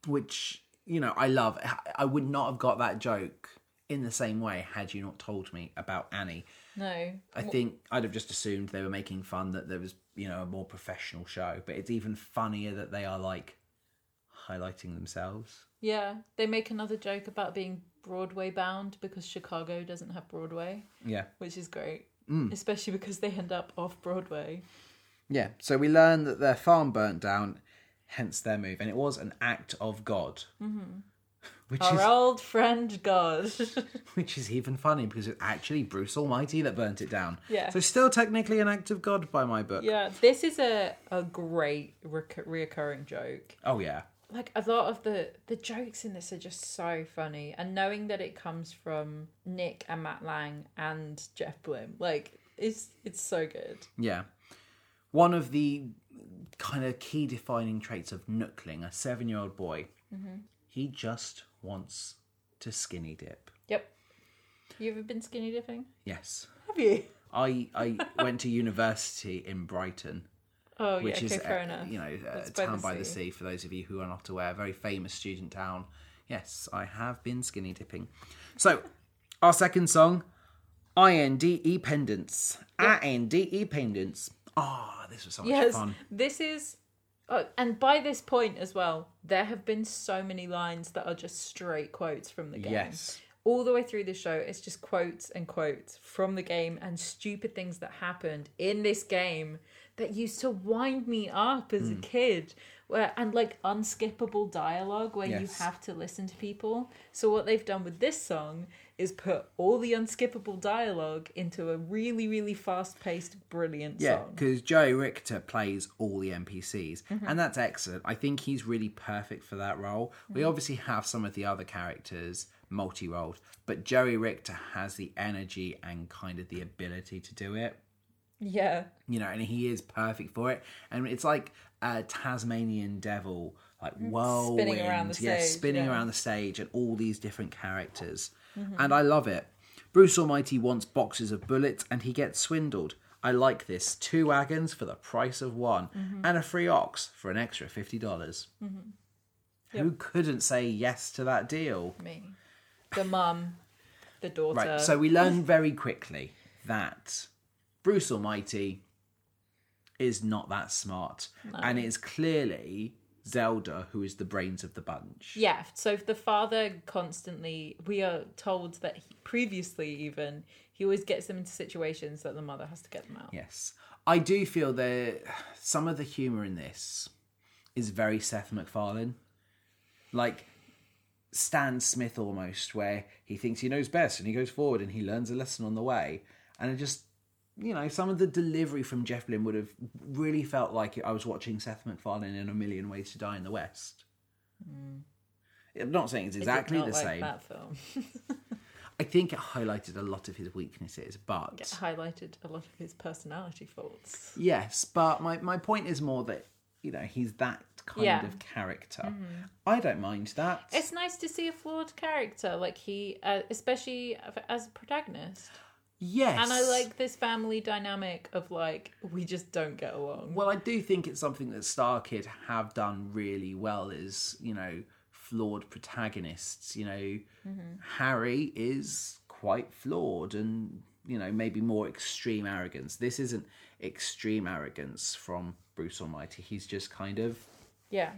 [0.06, 1.58] which you know I love.
[1.96, 3.48] I would not have got that joke
[3.88, 6.44] in the same way had you not told me about Annie.
[6.76, 7.12] No.
[7.34, 10.42] I think I'd have just assumed they were making fun that there was you know
[10.42, 13.56] a more professional show, but it's even funnier that they are like
[14.48, 15.64] highlighting themselves.
[15.80, 21.24] Yeah, they make another joke about being Broadway bound because Chicago doesn't have Broadway, Yeah,
[21.38, 22.06] which is great.
[22.30, 22.52] Mm.
[22.52, 24.62] Especially because they end up off Broadway.
[25.30, 25.48] yeah.
[25.60, 27.60] So we learn that their farm burnt down,
[28.06, 30.44] hence their move, and it was an act of God.
[30.62, 31.00] Mm-hmm.
[31.68, 33.52] Which Our is old friend God.
[34.14, 37.38] which is even funny because it's actually Bruce Almighty that burnt it down.
[37.48, 37.68] Yeah.
[37.68, 39.84] So still technically an act of God by my book.
[39.84, 43.54] Yeah, this is a a great rec- reoccurring joke.
[43.64, 44.02] Oh yeah.
[44.30, 48.08] Like a lot of the the jokes in this are just so funny, and knowing
[48.08, 53.46] that it comes from Nick and Matt Lang and Jeff Blim, like it's it's so
[53.46, 53.78] good.
[53.98, 54.22] Yeah.
[55.10, 55.84] One of the
[56.56, 60.40] kind of key defining traits of Nookling, a seven year old boy, mm-hmm.
[60.66, 62.14] he just wants
[62.60, 63.50] to skinny dip.
[63.68, 63.88] Yep.
[64.78, 65.84] You ever been skinny dipping?
[66.04, 66.46] Yes.
[66.66, 67.02] Have you?
[67.32, 70.26] I, I went to university in Brighton,
[70.80, 71.88] Oh which yeah, okay, is, fair a, enough.
[71.88, 73.24] you know, a That's by town the by the sea.
[73.24, 75.84] sea, for those of you who are not aware, a very famous student town.
[76.28, 78.08] Yes, I have been skinny dipping.
[78.56, 78.82] So,
[79.42, 80.22] our second song,
[80.96, 82.58] INDE Pendants.
[82.78, 84.30] INDE Pendants.
[84.56, 85.94] Ah, this was so much Yes, fun.
[86.10, 86.76] this is,
[87.28, 91.14] oh, and by this point as well, there have been so many lines that are
[91.14, 92.72] just straight quotes from the game.
[92.72, 93.20] Yes.
[93.44, 97.00] all the way through the show, it's just quotes and quotes from the game and
[97.00, 99.58] stupid things that happened in this game
[99.96, 102.00] that used to wind me up as a Hmm.
[102.00, 102.54] kid.
[102.88, 106.90] Where and like unskippable dialogue where you have to listen to people.
[107.12, 108.66] So what they've done with this song
[108.98, 114.32] is put all the unskippable dialogue into a really, really fast paced, brilliant Yeah, song.
[114.34, 117.26] because Joey Richter plays all the NPCs, Mm-hmm.
[117.26, 118.02] and that's excellent.
[118.04, 120.12] I think he's really perfect for that role.
[120.28, 120.48] We Mm-hmm.
[120.48, 126.08] obviously have some of the other characters multi-rolled, but Joey Richter has the energy and
[126.08, 127.76] kind of the ability to do it.
[128.40, 128.84] Yeah.
[129.08, 130.62] You know, and he is perfect for it.
[130.90, 134.88] And it's like a Tasmanian devil, like whirlwind, Mm-hmm.
[134.88, 135.90] around the yeah, stage, spinning yeah.
[135.90, 138.30] around the stage, and all these different characters.
[138.58, 138.74] Mm-hmm.
[138.80, 139.46] And I love it.
[139.92, 142.94] Bruce Almighty wants boxes of bullets, and he gets swindled.
[143.22, 143.94] I like this.
[143.96, 146.24] Two wagons for the price of one, Mm-hmm.
[146.24, 148.48] and a free ox for an extra fifty dollars.
[149.70, 151.94] Who couldn't say yes to that deal?
[152.02, 152.22] Me.
[152.94, 153.56] The mum,
[154.20, 154.60] the daughter.
[154.60, 154.80] Right.
[154.80, 156.32] So we learn very quickly
[156.66, 157.26] that
[157.82, 158.84] Bruce Almighty
[159.98, 162.94] is not that smart, and it's clearly
[163.28, 165.34] Zelda who is the brains of the bunch.
[165.36, 171.26] Yeah, so the father constantly, we are told that he, previously even, he always gets
[171.26, 173.30] them into situations that the mother has to get them out.
[173.32, 173.74] Yes,
[174.06, 175.22] I do feel that
[175.60, 177.08] some of the humor in this
[177.76, 179.14] is very Seth MacFarlane,
[180.12, 180.46] like
[181.32, 185.02] Stan Smith almost, where he thinks he knows best and he goes forward and he
[185.02, 186.22] learns a lesson on the way,
[186.58, 187.02] and it just.
[187.60, 189.68] You know, some of the delivery from Jeff Blim would have
[190.06, 193.42] really felt like I was watching Seth MacFarlane in A Million Ways to Die in
[193.44, 194.04] the West.
[195.80, 197.20] I'm not saying it's it exactly not the like same.
[197.20, 197.76] That film
[199.00, 202.74] I think it highlighted a lot of his weaknesses, but It highlighted a lot of
[202.78, 204.32] his personality faults.
[204.36, 206.46] Yes, but my, my point is more that,
[206.82, 208.18] you know, he's that kind Yeah.
[208.18, 208.26] Mm-hmm.
[208.26, 209.14] of character.
[209.64, 210.62] I don't mind that.
[210.72, 214.16] It's nice to see a flawed character, like he, uh, especially
[214.48, 215.48] as a protagonist.
[215.98, 216.38] Yes.
[216.42, 220.34] And I like this family dynamic of like, we just don't get along.
[220.34, 224.54] Well, I do think it's something that Star Kid have done really well is, you
[224.54, 226.76] know, flawed protagonists.
[226.76, 227.18] You know,
[227.48, 227.76] mm-hmm.
[227.98, 232.96] Harry is quite flawed and, you know, maybe more extreme arrogance.
[232.96, 233.46] This isn't
[233.82, 236.42] extreme arrogance from Bruce Almighty.
[236.42, 237.38] He's just kind of
[237.90, 238.12] Yeah.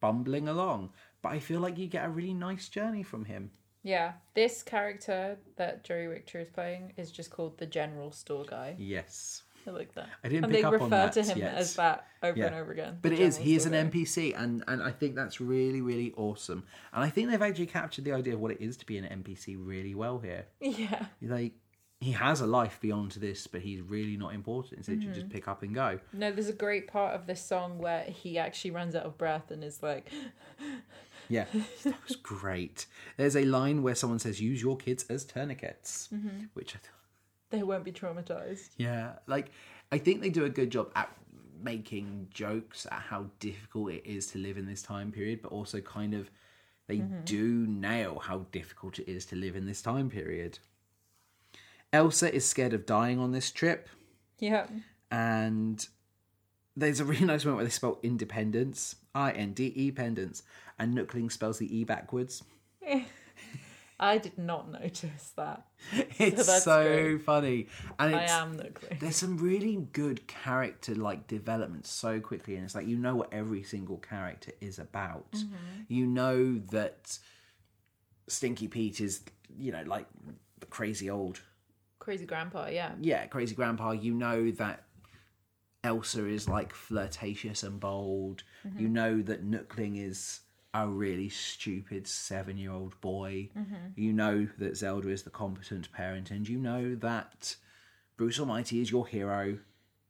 [0.00, 0.90] bumbling along.
[1.22, 3.52] But I feel like you get a really nice journey from him.
[3.84, 4.14] Yeah.
[4.34, 8.74] This character that Joey Richter is playing is just called the General Store Guy.
[8.78, 9.42] Yes.
[9.66, 10.08] I like that.
[10.22, 11.54] I didn't and pick they up refer on that to him yet.
[11.54, 12.46] as that over Yeah.
[12.46, 12.98] and over again.
[13.00, 13.84] But it is he is an Guy.
[13.84, 16.64] NPC, and, and I think that's really, really awesome.
[16.92, 19.04] And I think they've actually captured the idea of what it is to be an
[19.22, 20.46] NPC really well here.
[20.60, 21.06] Yeah.
[21.22, 21.52] Like,
[22.00, 24.80] he has a life beyond this, but he's really not important.
[24.86, 25.14] Literally Mm-hmm.
[25.14, 25.98] just pick up and go.
[26.12, 29.50] No, there's a great part of this song where he actually runs out of breath
[29.50, 30.10] and is like,
[31.28, 31.46] Yeah,
[31.84, 32.86] that was great.
[33.16, 36.44] There's a line where someone says, use your kids as tourniquets, Mm-hmm.
[36.54, 36.90] which I thought,
[37.50, 38.70] they won't be traumatized.
[38.78, 39.50] yeah, like,
[39.92, 41.08] I think they do a good job at
[41.62, 45.80] making jokes at how difficult it is to live in this time period, but also
[45.80, 46.30] kind of
[46.88, 50.58] they do nail how difficult it is to live in this time period.
[51.92, 53.88] Elsa is scared of dying on this trip,
[54.38, 54.66] Yeah.
[55.10, 55.86] and
[56.76, 60.42] there's a really nice moment where they spell independence, I N D E pendants,
[60.78, 62.42] and Nookling spells the E backwards.
[64.00, 65.66] I did not notice that.
[66.18, 67.68] It's that's so funny,
[67.98, 68.98] and I am Nookling.
[69.00, 73.32] there's some really good character like development so quickly and it's like you know what
[73.32, 75.82] every single character is about mm-hmm.
[75.88, 77.18] you know that
[78.28, 79.22] stinky pete is
[79.58, 80.06] you know like
[80.60, 81.40] the crazy old
[81.98, 82.92] Crazy grandpa, yeah.
[83.00, 84.84] yeah crazy grandpa you know that
[85.84, 88.80] elsa is like flirtatious and bold mm-hmm.
[88.80, 90.40] you know that nookling is
[90.72, 93.74] a really stupid seven year old boy mm-hmm.
[93.94, 97.54] you know that zelda is the competent parent and you know that
[98.16, 99.58] Bruce Almighty is your hero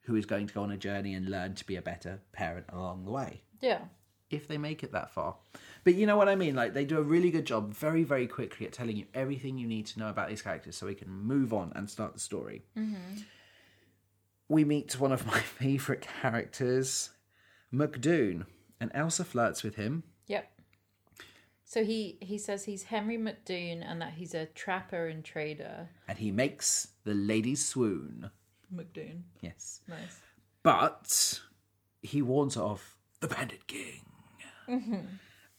[0.02, 2.66] who is going to go on a journey and learn to be a better parent
[2.68, 3.42] along the way.
[3.60, 3.80] Yeah.
[4.30, 5.36] If they make it that far.
[5.84, 6.54] But you know what I mean?
[6.54, 9.66] Like, they do a really good job very, very quickly at telling you everything you
[9.66, 12.64] need to know about these characters so we can move on and start the story.
[12.76, 13.22] Mm-hmm.
[14.48, 17.10] We meet one of my favourite characters,
[17.72, 18.46] McDoon,
[18.80, 20.04] and Elsa flirts with him.
[20.26, 20.50] Yep.
[21.64, 25.88] So he he says he's Henry McDoon and that he's a trapper and trader.
[26.06, 28.30] And he makes the ladies swoon.
[28.74, 29.22] McDoon.
[29.40, 29.80] Yes.
[29.88, 30.20] Nice.
[30.62, 31.40] But
[32.02, 34.02] he warns her of the Bandit King.
[34.68, 35.00] Mm-hmm.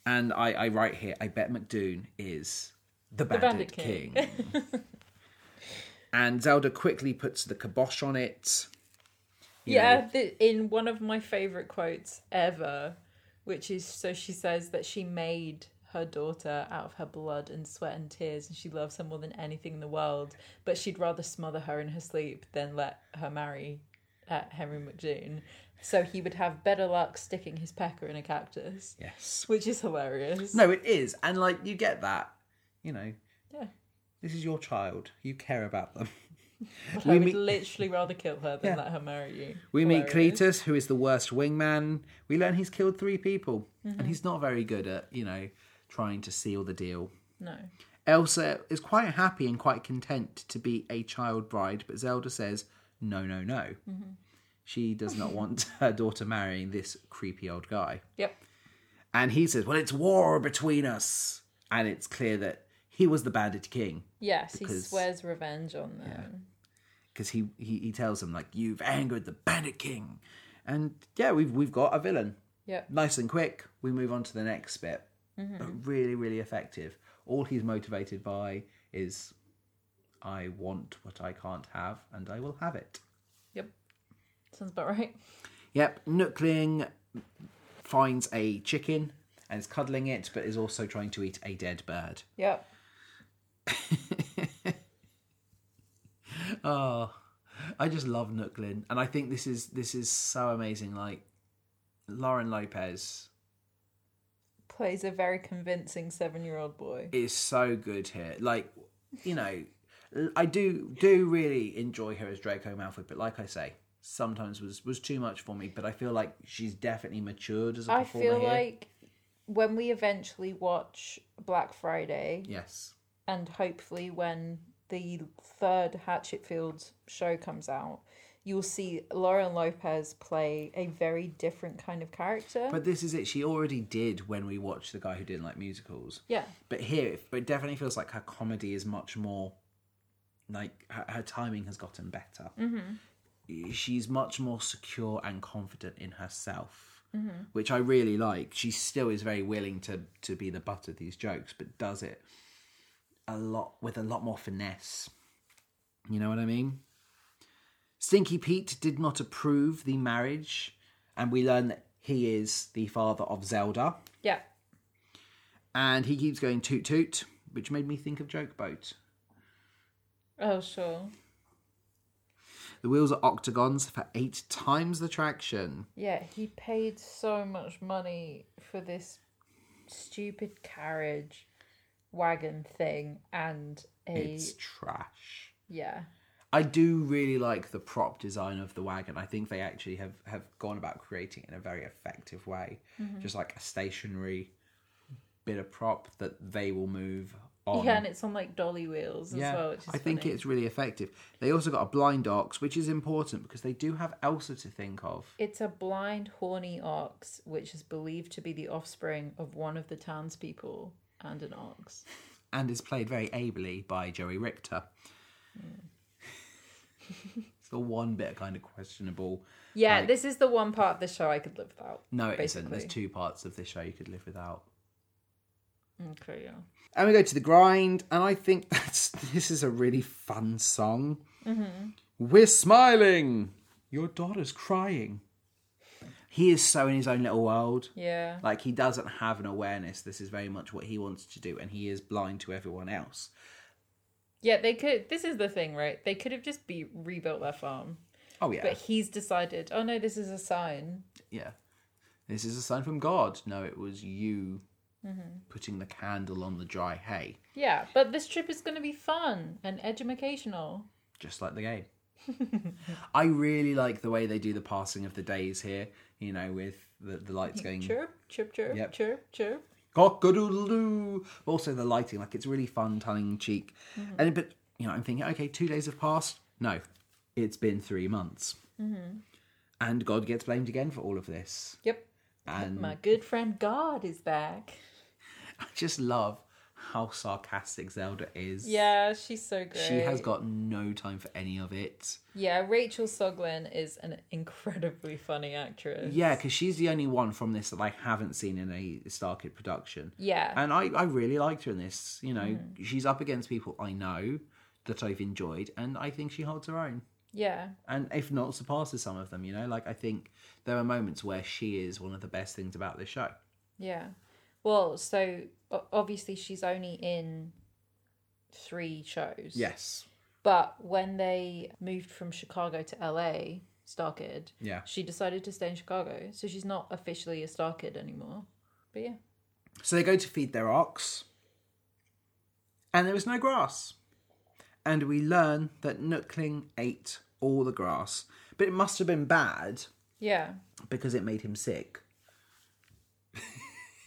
[0.05, 2.73] And I, I write here, I bet McDoon is
[3.11, 4.13] the Bandit, Bandit King.
[4.13, 4.63] King.
[6.13, 8.67] and Zelda quickly puts the kibosh on it.
[9.65, 12.95] Yeah, the, in one of my favorite quotes ever,
[13.43, 17.65] which is so she says that she made her daughter out of her blood and
[17.67, 20.35] sweat and tears, and she loves her more than anything in the world.
[20.65, 23.79] But she'd rather smother her in her sleep than let her marry
[24.29, 25.41] uh, Henry McDoon.
[25.81, 29.45] So he would have better luck sticking his pecker in a cactus, Yes.
[29.47, 30.53] which is hilarious.
[30.55, 32.31] No, it is, and like you get that.
[32.83, 33.13] You know,
[33.53, 33.67] Yeah.
[34.21, 35.11] this is your child.
[35.21, 36.09] You care about them.
[36.93, 38.83] But We I would meet- literally rather kill her than Yeah.
[38.83, 39.55] let her marry you.
[39.71, 40.39] We meet Hilarious.
[40.41, 42.01] Cletus, who is the worst wingman.
[42.27, 43.99] We learn he's killed three people, Mm-hmm.
[43.99, 45.49] and he's not very good at you know
[45.89, 47.11] trying to seal the deal.
[47.39, 47.55] No.
[48.07, 52.65] Elsa is quite happy and quite content to be a child bride, but Zelda says,
[53.01, 53.73] no, no, no.
[54.63, 58.01] She does not want her daughter marrying this creepy old guy.
[58.17, 58.35] Yep.
[59.13, 61.41] And he says, well, it's war between us.
[61.71, 62.64] And it's clear that
[62.95, 66.45] he was the bandit king Yes, he swears revenge on them.
[67.13, 70.19] because he, he, he tells them, like, you've angered the bandit king.
[70.65, 72.35] And yeah, we've, we've got a villain.
[72.65, 72.89] Yep.
[72.89, 73.65] Nice and quick.
[73.81, 75.01] We move on to the next bit.
[75.39, 75.57] Mm-hmm.
[75.57, 76.97] But really, really effective.
[77.27, 79.33] All he's motivated by is,
[80.23, 82.99] I want what I can't have, and I will have it.
[83.53, 83.67] Yep.
[84.57, 85.15] Sounds about right.
[85.73, 86.87] Yep, Nookling
[87.83, 89.11] finds a chicken
[89.49, 92.23] and is cuddling it, but is also trying to eat a dead bird.
[92.37, 92.67] Yep.
[96.63, 97.13] Oh,
[97.79, 100.95] I just love Nookling, and I think this is this is so amazing.
[100.95, 101.21] Like
[102.07, 103.29] Lauren Lopez
[104.67, 107.09] Plays a very convincing seven year old boy.
[107.11, 108.35] is so good here.
[108.39, 108.71] Like,
[109.23, 109.63] you know,
[110.35, 114.83] I do do really enjoy her as Draco Malfoy, but like I say, sometimes was
[114.83, 115.69] was too much for me.
[115.73, 118.49] But I feel like she's definitely matured as a I performer feel here.
[118.49, 118.87] like
[119.45, 122.94] when we eventually watch Black Friday, yes,
[123.27, 124.59] and hopefully when
[124.89, 127.99] the third Hatchetfield show comes out,
[128.43, 132.67] you'll see Lauren Lopez play a very different kind of character.
[132.71, 133.25] but this is it.
[133.27, 136.21] She already did when we watched the guy who didn't like musicals.
[136.27, 139.53] yeah, But here, it- but definitely feels like her comedy is much more
[140.47, 142.51] like her, her timing has gotten better.
[142.59, 143.71] Mm-hmm.
[143.71, 147.03] She's much more secure and confident in herself,
[147.53, 148.53] which I really like.
[148.53, 152.03] She still is very willing to to be the butt of these jokes, but does
[152.03, 152.21] it
[153.27, 155.09] a lot with a lot more finesse.
[156.09, 156.79] You know what I mean?
[157.99, 160.77] Stinky Pete did not approve the marriage,
[161.17, 164.39] and we learn that he is the father of Zelda yeah,
[165.73, 168.93] and he keeps going toot toot, which made me think of Joke Boat.
[170.39, 171.07] oh sure,
[172.83, 175.87] The wheels are octagons for eight times the traction.
[175.95, 176.21] yeah.
[176.35, 179.17] He paid so much money for this
[179.87, 181.47] stupid carriage
[182.15, 185.53] wagon thing and a It's trash.
[185.69, 186.03] yeah.
[186.53, 189.17] I do really like the prop design of the wagon.
[189.17, 192.79] I think they actually have, have gone about creating it in a very effective way.
[193.01, 193.19] Mm-hmm.
[193.19, 194.51] Just like a stationary
[195.43, 197.35] bit of prop that they will move
[197.67, 197.83] on.
[197.83, 200.65] Yeah, and it's on like dolly wheels as well, which is I think it's really
[200.65, 201.09] effective.
[201.39, 204.67] They also got a blind ox, which is important because they do have Elsa to
[204.69, 205.25] think of.
[205.37, 209.87] It's a blind, horny ox, which is believed to be the offspring of one of
[209.87, 210.93] the townspeople
[211.25, 212.05] and an ox.
[212.53, 214.83] and is played very ably by Joey Richter.
[217.37, 219.43] it's the one bit kind of questionable.
[219.73, 222.03] Yeah, Like- this is the one part of the show I could live without.
[222.11, 224.63] No, it not There's two parts of this show you could live without.
[226.11, 226.51] Okay, yeah.
[226.95, 230.59] And we go to the grind, and I think that's this is a really fun
[230.59, 231.17] song.
[231.45, 231.89] Mm-hmm.
[232.19, 233.53] We're smiling.
[233.91, 235.21] Your daughter's crying.
[236.35, 237.91] He is so in his own little world.
[237.95, 238.39] Yeah.
[238.43, 240.01] Like he doesn't have an awareness.
[240.01, 242.89] This is very much what he wants to do, and he is blind to everyone
[242.89, 243.29] else.
[244.41, 245.07] Yeah, they could.
[245.07, 246.03] This is the thing, right?
[246.03, 247.99] They could have just be rebuilt their farm,
[248.41, 249.71] Oh yeah, but he's decided.
[249.73, 251.03] Oh no, this is a sign.
[251.31, 251.51] yeah.
[252.27, 253.39] This is a sign from God.
[253.45, 254.59] No, it was you
[255.07, 255.37] mm-hmm.
[255.47, 258.91] putting the candle on the dry hay, Yeah, but this trip is going to be
[258.91, 260.83] fun and educational.
[261.17, 261.85] just like the game.
[263.15, 265.87] I really like the way they do the passing of the days here.
[266.19, 268.91] You know, with the, the lights going Chirp, chirp, chirp, Yep.
[268.93, 269.67] chirp, chirp.
[269.93, 271.25] cock-a-doodle-doo.
[271.45, 273.73] Also the lighting, like it's really fun, tongue in cheek.
[273.99, 274.19] Mm-hmm.
[274.19, 276.39] And but you know, I'm thinking, okay, two days have passed.
[276.59, 276.79] No,
[277.35, 279.17] it's been three months, mm-hmm.
[279.81, 281.77] and God gets blamed again for all of this.
[281.83, 282.05] Yep.
[282.47, 284.73] And My good friend God is back.
[285.59, 286.37] I just love
[286.91, 288.67] how sarcastic Zelda is.
[288.67, 289.83] Yeah, she's so great.
[289.87, 292.17] She has got no time for any of it.
[292.33, 296.13] Yeah, Rachael Soglin is an incredibly funny actress.
[296.13, 299.35] Yeah, because she's the only one from this that I haven't seen in a Star
[299.35, 300.11] Kid production.
[300.17, 300.53] Yeah.
[300.55, 302.19] And I, I really liked her in this.
[302.21, 302.83] You know, mm-hmm.
[302.83, 304.39] she's up against people I know
[304.85, 307.01] that I've enjoyed, and I think she holds her own.
[307.33, 307.67] Yeah.
[307.87, 309.67] And if not, surpasses some of them, you know?
[309.67, 310.31] Like, I think
[310.63, 313.27] there are moments where she is one of the best things about this show.
[313.77, 314.05] Yeah.
[314.63, 315.41] Well, so
[315.91, 317.51] obviously she's only in
[318.51, 319.51] three shows.
[319.53, 320.07] Yes.
[320.43, 324.83] But when they moved from Chicago to LA, Star Kid, Yeah.
[324.85, 326.29] she decided to stay in Chicago.
[326.31, 328.45] So she's not officially a Star Kid anymore.
[328.93, 329.13] But yeah.
[329.83, 331.25] So they go to feed their ox,
[332.93, 333.95] and there was no grass.
[334.85, 338.25] And we learn that Nookling ate all the grass,
[338.57, 339.83] but it must have been bad
[340.19, 340.53] Yeah.
[340.89, 342.01] because it made him sick.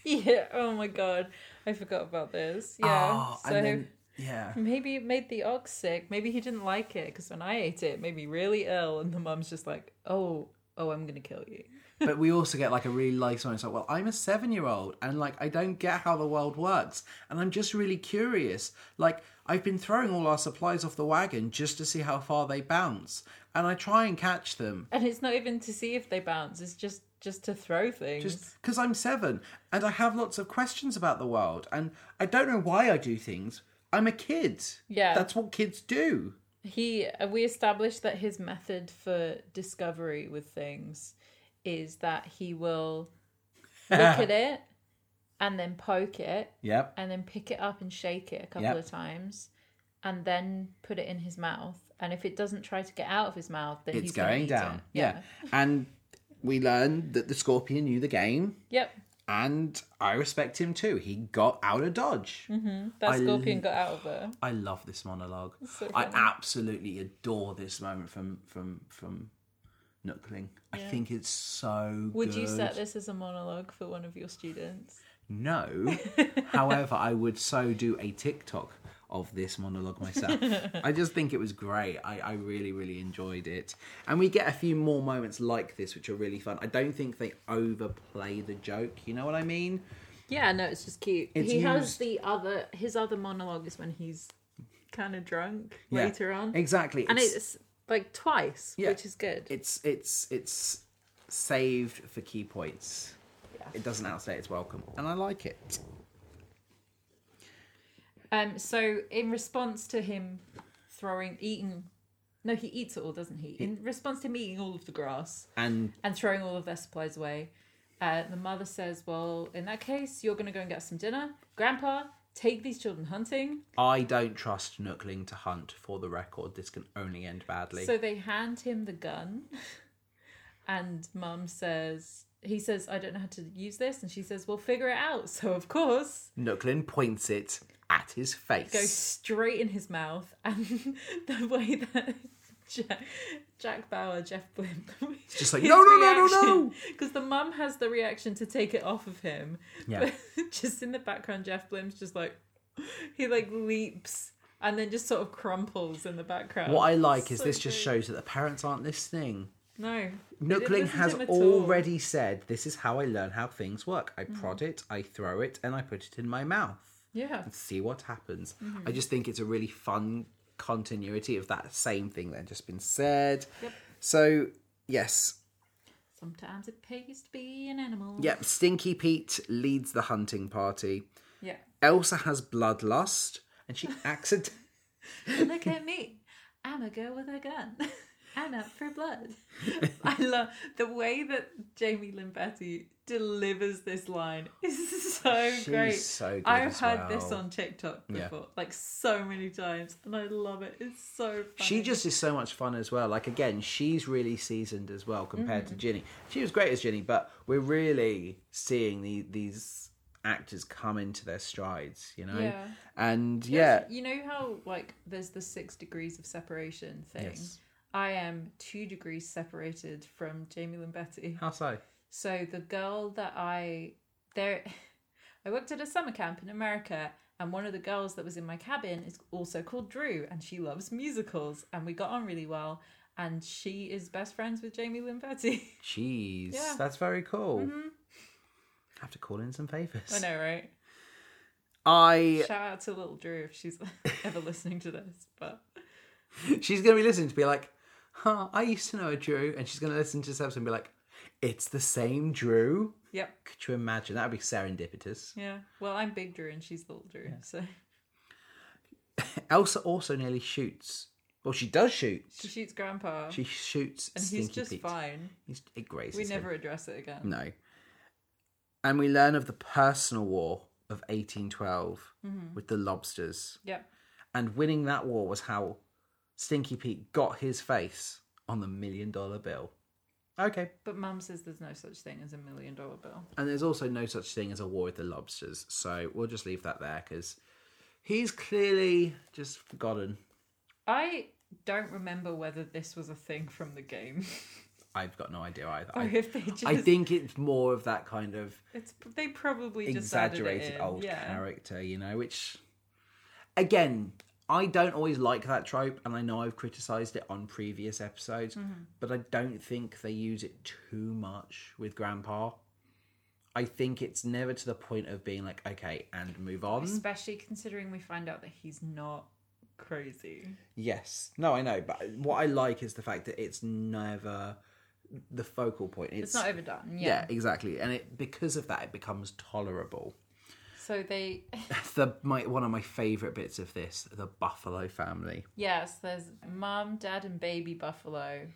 [0.05, 0.47] Yeah.
[0.55, 1.27] Oh my god.
[1.69, 2.77] I forgot about this.
[2.79, 3.11] Yeah.
[3.13, 4.53] Oh, so then, yeah.
[4.57, 6.11] maybe it made the ox sick.
[6.11, 9.01] Maybe he didn't like it because when I ate it, it made me really ill.
[9.01, 10.49] And the mum's just like, oh,
[10.79, 11.65] oh, I'm going to kill you.
[11.99, 13.55] but we also get like a really light one.
[13.55, 16.27] It's like, well, I'm a seven year old and like I don't get how the
[16.27, 17.03] world works.
[17.29, 18.73] And I'm just really curious.
[18.97, 22.47] Like, I've been throwing all our supplies off the wagon just to see how far
[22.47, 23.25] they bounce.
[23.55, 24.87] And I try and catch them.
[24.93, 28.23] And it's not even to see if they bounce, it's just just to throw things.
[28.23, 29.41] Just because I'm seven
[29.73, 31.67] and I have lots of questions about the world.
[31.73, 31.91] And
[32.21, 33.63] I don't know why I do things.
[33.93, 34.65] I'm a kid.
[34.89, 35.15] Yeah.
[35.15, 36.35] That's what kids do.
[36.63, 41.15] He uh, we established that his method for discovery with things
[41.65, 43.09] is that he will
[43.91, 44.61] look at it
[45.41, 46.95] and then poke it Yep.
[46.97, 48.77] and then pick it up and shake it a couple Yep.
[48.77, 49.49] of times
[50.03, 53.29] and then put it in his mouth and if it doesn't try to get out
[53.29, 54.77] of his mouth then It's he's eat down.
[54.77, 54.81] it.
[54.93, 55.21] Yeah.
[55.53, 55.87] And
[56.43, 58.57] we learned that the scorpion knew the game.
[58.71, 58.91] Yep.
[59.27, 60.97] And I respect him too.
[60.97, 62.47] He got out of Dodge.
[62.49, 62.89] Mm-hmm.
[63.01, 64.31] That I scorpion got out of there.
[64.43, 65.53] I love this monologue.
[65.79, 69.31] so I absolutely adore this moment from from from
[70.07, 70.49] Nookling.
[70.73, 74.29] I think it's so Would you set this as a monologue for one of your
[74.29, 74.97] students?
[75.29, 75.95] No.
[76.47, 78.73] However, I would so do a TikTok
[79.11, 80.39] of this monologue myself.
[80.85, 81.99] I just think it was great.
[82.05, 83.75] I, I really, really enjoyed it.
[84.07, 86.59] And we get a few more moments like this, which are really fun.
[86.61, 88.97] I don't think they overplay the joke.
[89.07, 89.81] You know what I mean?
[90.29, 91.31] Yeah, no, it's just cute.
[91.35, 94.29] It's he has the other his other monologue is when he's
[94.93, 96.05] kind of drunk Yeah.
[96.05, 96.55] later on.
[96.55, 97.07] Exactly.
[97.09, 97.57] and it's
[97.89, 98.91] like twice, Yeah.
[98.91, 99.47] which is good.
[99.49, 100.83] it's it's it's
[101.29, 103.15] saved for key points.
[103.59, 103.67] Yeah.
[103.73, 105.79] It doesn't outstay its welcome, and I like it.
[108.31, 110.41] Um, so in response to him
[110.91, 111.85] throwing, eating,
[112.45, 113.51] no, he eats it all, doesn't he?
[113.63, 116.77] In response to him eating all of the grass And and throwing all of their
[116.77, 117.51] supplies away,
[118.01, 120.99] uh, the mother says, "Well, in that case, you're going to go and get some
[120.99, 122.05] dinner, Grandpa.
[122.35, 125.73] Take these children hunting." I don't trust Nookling to hunt.
[125.73, 127.85] For the record, this can only end badly.
[127.85, 129.43] So they hand him the gun,
[130.69, 134.47] and Mum says, "He says I don't know how to use this," and she says,
[134.47, 137.61] "Well, figure it out." So of course, Nookling points it
[137.91, 138.73] at his face.
[138.73, 140.67] Go straight in his mouth, and
[141.27, 142.15] the way that
[142.69, 143.03] Jack,
[143.59, 144.85] Jack Bauer, Jeff Blim,
[145.31, 148.75] just like, "No, no, no, no, no!" because the mum has the reaction to take
[148.75, 149.59] it off of him.
[149.87, 150.11] Yeah.
[150.37, 152.37] But just in the background, Jeff Blim's just like
[153.15, 154.33] he like leaps.
[154.61, 156.73] And then just sort of crumples in the background.
[156.73, 159.51] What I like is So this just shows that the parents aren't listening.
[159.79, 160.09] No.
[160.43, 161.61] Nookling has at all.
[161.61, 164.13] already said, "This is how I learn how things work.
[164.19, 164.35] I mm.
[164.41, 167.43] prod it, I throw it, and I put it in my mouth." Yeah.
[167.45, 168.55] and see what happens.
[168.63, 168.87] Mm-hmm.
[168.87, 172.67] I just think it's a really fun continuity of that same thing that had just
[172.67, 173.47] been said.
[173.63, 173.73] Yep.
[174.01, 174.47] So,
[174.87, 175.35] yes.
[176.19, 178.19] Sometimes it pays to be an animal.
[178.21, 181.05] Yep, Stinky Pete leads the hunting party.
[181.41, 181.57] Yeah.
[181.81, 183.39] Elsa has bloodlust
[183.69, 184.51] and she accident
[185.27, 186.21] Look at me.
[186.65, 187.77] I'm a girl with a gun.
[188.37, 189.29] I'm out for blood.
[190.05, 191.49] I love the way that
[191.79, 195.91] Jaime Lyn Beatty delivers this line is so She's great.
[195.97, 198.25] so good I've heard this on TikTok Yeah.
[198.25, 200.77] before, like so many times, and I love it.
[200.79, 201.67] It's so funny.
[201.69, 203.09] She just is so much fun as well.
[203.09, 205.75] Like again, she's really seasoned as well compared Mm-hmm.
[205.75, 206.05] to Ginny.
[206.29, 209.91] She was great as Ginny, but we're really seeing the, these
[210.25, 212.39] actors come into their strides, you know.
[212.39, 212.67] Yeah.
[212.97, 217.25] And yeah, You know how like there's the six degrees of separation thing.
[217.31, 217.59] Yes.
[217.95, 221.39] I am two degrees separated from Jaime Lyn Beatty.
[221.41, 221.79] how so?
[222.11, 223.93] So the girl that I
[224.35, 224.65] there
[225.47, 228.37] I worked at a summer camp in America and one of the girls that was
[228.37, 232.27] in my cabin is also called Drew and she loves musicals and we got on
[232.27, 232.81] really well
[233.17, 235.69] and she is best friends with Jaime Lyn Beatty.
[235.85, 236.75] Jeez, Yeah.
[236.79, 237.61] that's very cool.
[237.61, 237.89] Mm-hmm.
[239.01, 240.13] Have to call in some favors.
[240.13, 240.71] I know, right?
[241.87, 243.79] I Shout out to little Drew if she's
[244.25, 245.27] ever listening to this.
[245.39, 245.61] But
[246.61, 247.71] she's gonna be listening to be like,
[248.13, 250.67] huh, I used to know a Drew, and she's gonna listen to this episode and
[250.67, 250.91] be like,
[251.43, 252.95] it's the same Drew.
[253.13, 253.31] yep.
[253.45, 254.17] Could you imagine?
[254.17, 255.37] That would be serendipitous.
[255.37, 255.59] Yeah.
[255.81, 257.33] Well I'm big Drew and she's little Drew.
[257.43, 257.63] So
[259.51, 261.07] Elsa also nearly shoots.
[261.45, 262.25] Well, she does shoot.
[262.39, 264.83] she shoots grandpa She shoots and Stinky he's just Pete.
[264.83, 265.31] fine.
[265.47, 266.31] He's, it grazes We him.
[266.31, 267.21] never address it again.
[267.25, 267.53] No.
[268.85, 272.55] And we learn of the personal war of 1812 mm-hmm.
[272.55, 273.59] with the lobsters.
[273.65, 273.87] Yep.
[274.35, 275.77] And winning that war was how
[276.37, 279.71] Stinky Pete got his face on the million dollar bill.
[280.39, 280.71] Okay.
[280.85, 283.23] But Mum says there's no such thing as a million dollar bill.
[283.37, 285.67] And there's also no such thing as a war with the lobsters.
[285.69, 287.37] So we'll just leave that there because
[288.03, 290.19] he's clearly just forgotten.
[290.87, 291.27] I
[291.65, 294.25] don't remember whether this was a thing from the game.
[294.95, 295.93] I've got no idea either.
[295.95, 299.29] or I, if they just I think it's more of that kind of it's they
[299.29, 301.27] probably just added it exaggerated old yeah.
[301.27, 302.57] character, you know, which
[303.57, 304.13] again,
[304.49, 308.55] I don't always like that trope, and I know I've criticized it on previous episodes,
[308.55, 308.83] Mm-hmm.
[309.01, 312.53] but I don't think they use it too much with Grandpa.
[313.55, 316.85] I think it's never to the point of being like, okay, and move on.
[316.85, 319.27] Especially considering we find out that he's not
[319.77, 320.47] crazy.
[320.77, 321.31] Yes.
[321.37, 324.57] No, I know, but what I like is the fact that it's never
[325.31, 326.13] the focal point.
[326.13, 326.97] It's, It's not overdone.
[326.99, 327.07] yeah.
[327.09, 327.27] Yeah.
[327.29, 327.81] exactly.
[327.81, 330.15] And it because of that it becomes tolerable.
[330.89, 331.43] So they
[331.95, 335.45] The my one of my favorite bits of this, the Buffalo family.
[335.55, 338.47] yes, there's mum, dad, and baby buffalo.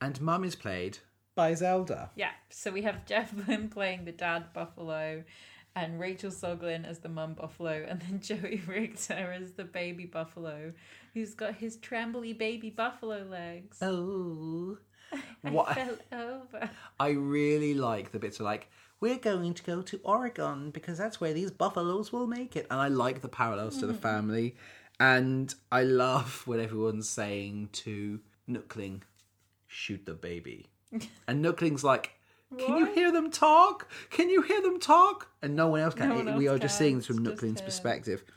[0.00, 0.98] And mum is played
[1.36, 2.10] by Zelda.
[2.16, 2.32] Yeah.
[2.50, 5.22] So we have Jeff Blim playing the dad buffalo.
[5.76, 10.72] And Rachael Soglin as the mum buffalo, and then Joey Richter as the baby buffalo,
[11.12, 13.78] who's got his trembly baby buffalo legs.
[13.80, 14.78] Oh.
[15.44, 16.70] I What fell over.
[16.98, 18.70] I really like the bits of like,
[19.06, 22.66] we're going to go to Oregon because that's where these buffaloes will make it.
[22.72, 24.02] And I like the parallels to the mm-hmm.
[24.02, 24.56] family.
[24.98, 28.18] And I love when everyone's saying to
[28.50, 29.02] Nookling,
[29.68, 30.66] shoot the baby.
[31.28, 32.18] and Nookling's like,
[32.58, 33.88] can you hear them talk?
[34.10, 35.28] Can you hear them talk?
[35.40, 36.08] And no one else can.
[36.08, 38.24] No one we else are just seeing this from It's Nookling's perspective.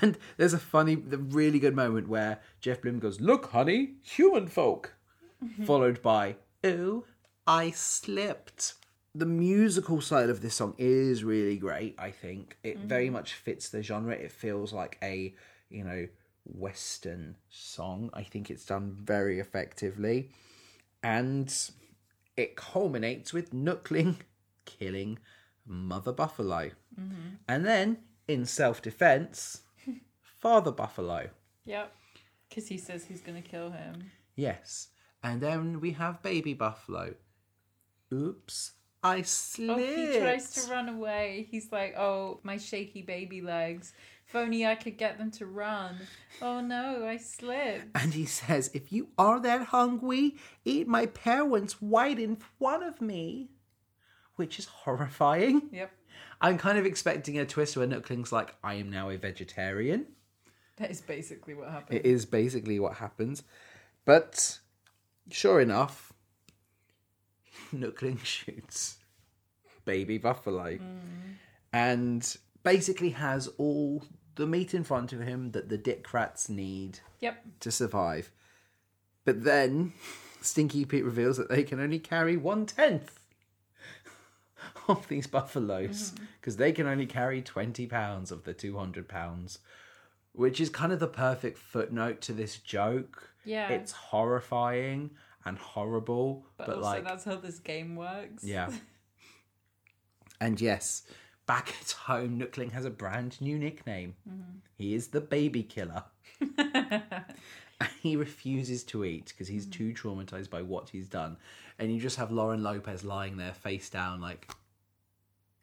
[0.00, 4.48] And there's a funny, the really good moment where Jeff Blim goes, "Look, honey, human
[4.48, 4.94] folk,"
[5.44, 5.64] mm-hmm.
[5.66, 7.04] followed by, "Oh,
[7.46, 8.74] I slipped."
[9.14, 11.94] The musical side of this song is really great.
[11.98, 13.12] I think it very mm.
[13.12, 14.14] much fits the genre.
[14.14, 15.34] It feels like a,
[15.70, 16.08] you know,
[16.44, 18.10] western song.
[18.12, 20.30] I think it's done very effectively,
[21.02, 21.54] and
[22.36, 24.16] it culminates with Nookling
[24.64, 25.18] killing
[25.66, 26.70] Mother Buffalo.
[27.00, 27.36] Mm-hmm.
[27.48, 27.98] And then,
[28.28, 29.62] in self defense,
[30.20, 31.30] Father Buffalo.
[31.64, 31.92] Yep.
[32.48, 34.10] Because he says he's going to kill him.
[34.36, 34.88] Yes.
[35.22, 37.14] And then we have Baby Buffalo.
[38.12, 38.72] Oops,
[39.04, 39.80] I slipped.
[39.80, 41.46] Oh, he tries to run away.
[41.50, 43.92] He's like, oh, my shaky baby legs.
[44.26, 45.96] If only I could get them to run.
[46.40, 47.88] Oh no, I slipped.
[47.94, 53.00] And he says, If you are that hungry, eat my parents right in front of
[53.02, 53.50] me.
[54.36, 55.68] Which is horrifying.
[55.70, 55.92] Yep.
[56.40, 60.06] I'm kind of expecting a twist where Nookling's like, I am now a vegetarian.
[60.76, 62.00] That is basically what happens.
[62.00, 63.42] It is basically what happens.
[64.04, 64.58] But
[65.30, 66.13] sure enough,
[67.80, 68.98] Nookling shoots
[69.84, 70.80] baby buffalo mm.
[71.72, 74.02] and basically has all
[74.36, 77.44] the meat in front of him that the dick rats need Yep.
[77.60, 78.32] to survive.
[79.24, 79.92] But then
[80.40, 83.20] Stinky Pete reveals that they can only carry one tenth
[84.88, 86.24] of these buffaloes mm-hmm.
[86.40, 89.60] because they can only carry 20 pounds of the 200 pounds,
[90.32, 93.30] which is kind of the perfect footnote to this joke.
[93.44, 93.68] Yeah.
[93.68, 95.10] It's horrifying
[95.44, 98.44] and horrible, But, but, also, like, that's how this game works.
[98.44, 98.70] yeah.
[100.40, 101.02] and yes,
[101.46, 104.14] back at home, Nookling has a brand new nickname.
[104.28, 104.58] Mm-hmm.
[104.76, 106.04] He is the baby killer.
[106.40, 109.96] and he refuses to eat because he's too mm.
[109.96, 111.36] traumatized by what he's done.
[111.78, 114.50] And you just have Lauren Lopez lying there, face down, like,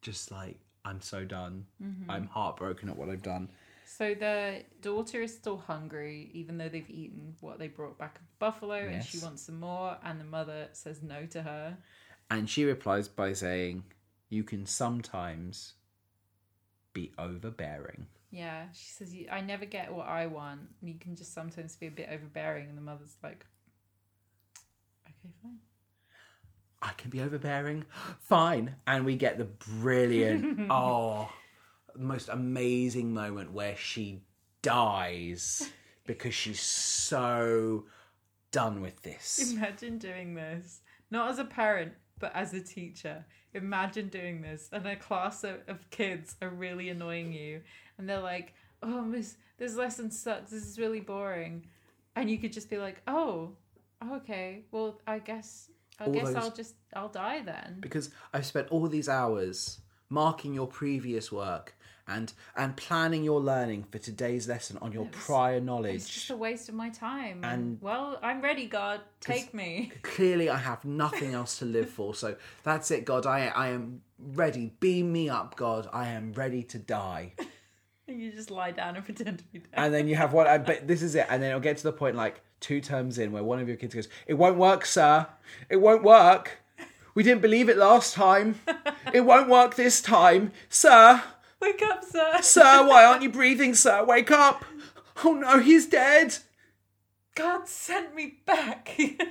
[0.01, 1.65] just like, I'm so done.
[1.83, 2.09] Mm-hmm.
[2.09, 3.49] I'm heartbroken at what I've done.
[3.97, 8.39] So the daughter is still hungry, even though they've eaten what they brought back of
[8.39, 9.97] buffalo, and she wants some more.
[10.05, 11.77] And the mother says no to her.
[12.29, 13.83] And she replies by saying,
[14.29, 15.73] You can sometimes
[16.93, 18.07] be overbearing.
[18.31, 20.61] Yeah, she says, "I never get what I want.
[20.81, 23.45] You can just sometimes be a bit overbearing." And the mother's like,
[25.05, 25.59] "Okay, fine."
[26.81, 27.83] I can be overbearing.
[28.21, 28.75] Fine.
[28.87, 31.29] And we get the brilliant, oh,
[31.97, 34.21] most amazing moment where she
[34.61, 35.69] dies
[36.05, 37.85] because she's so
[38.51, 39.53] done with this.
[39.53, 43.25] Imagine doing this, not as a parent, but as a teacher.
[43.53, 47.61] Imagine doing this, and a class of, of kids are really annoying you,
[47.97, 50.51] and they're like, "Oh, Miss, this lesson sucks.
[50.51, 51.67] This is really boring,"
[52.15, 53.51] and you could just be like, "Oh,
[54.13, 54.63] okay.
[54.71, 55.69] Well, I guess,
[55.99, 59.79] I All guess those- I'll just, I'll die then." Because I've spent all these hours
[60.07, 61.75] marking your previous work
[62.07, 65.95] and and planning your learning for today's lesson on your prior knowledge.
[65.95, 67.43] It's just a waste of my time.
[67.43, 69.01] And- well, I'm ready, God.
[69.19, 69.91] Take me.
[70.03, 72.13] Clearly, I have nothing else to live for.
[72.15, 73.25] So that's it, God.
[73.25, 74.73] I I am ready.
[74.79, 75.87] Beam me up, God.
[75.91, 77.33] I am ready to die.
[78.07, 79.69] And you just lie down and pretend to be dead.
[79.73, 80.45] And then you have one.
[80.63, 81.27] But this is it.
[81.29, 83.77] And then it'll get to the point like two terms in where one of your
[83.77, 85.27] kids goes, "It won't work, sir.
[85.69, 86.59] It won't work.
[87.13, 88.59] We didn't believe it last time.
[89.13, 91.21] It won't work this time, sir."
[91.61, 92.41] Wake up, sir.
[92.41, 94.03] Sir, why aren't you breathing, sir?
[94.03, 94.65] Wake up!
[95.23, 96.37] Oh no, he's dead!
[97.35, 98.97] God sent me back.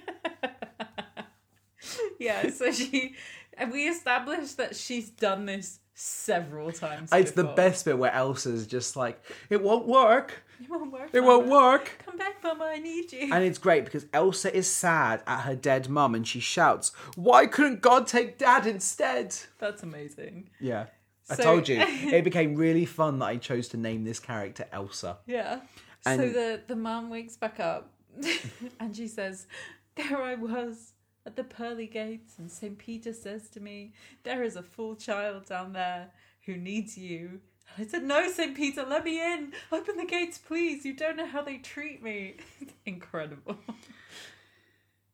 [2.18, 3.14] yeah, so she
[3.55, 7.11] and we established that she's done this several times.
[7.12, 10.43] It's the best bit where Elsa's just like, it won't work.
[10.62, 11.11] It won't work.
[11.12, 12.03] It won't work.
[12.05, 12.64] Come back, Mama.
[12.64, 13.33] I need you.
[13.33, 17.47] And it's great because Elsa is sad at her dead mum and she shouts, Why
[17.47, 19.37] couldn't God take dad instead?
[19.59, 20.51] That's amazing.
[20.59, 20.87] Yeah.
[21.31, 21.81] I So- told you.
[22.18, 25.18] It became really fun that I chose to name this character Elsa.
[25.26, 25.61] Yeah.
[26.03, 27.93] so the the mom wakes back up
[28.81, 29.47] and she says,
[29.95, 30.93] "There I was
[31.26, 33.93] at the pearly gates, and Saint Peter says to me,
[34.24, 36.11] there is a full child down there
[36.47, 37.41] who needs you."
[37.76, 39.53] And I said, "No, Saint Peter, let me in.
[39.70, 40.85] Open the gates, please.
[40.85, 42.37] You don't know how they treat me."
[42.87, 43.59] Incredible.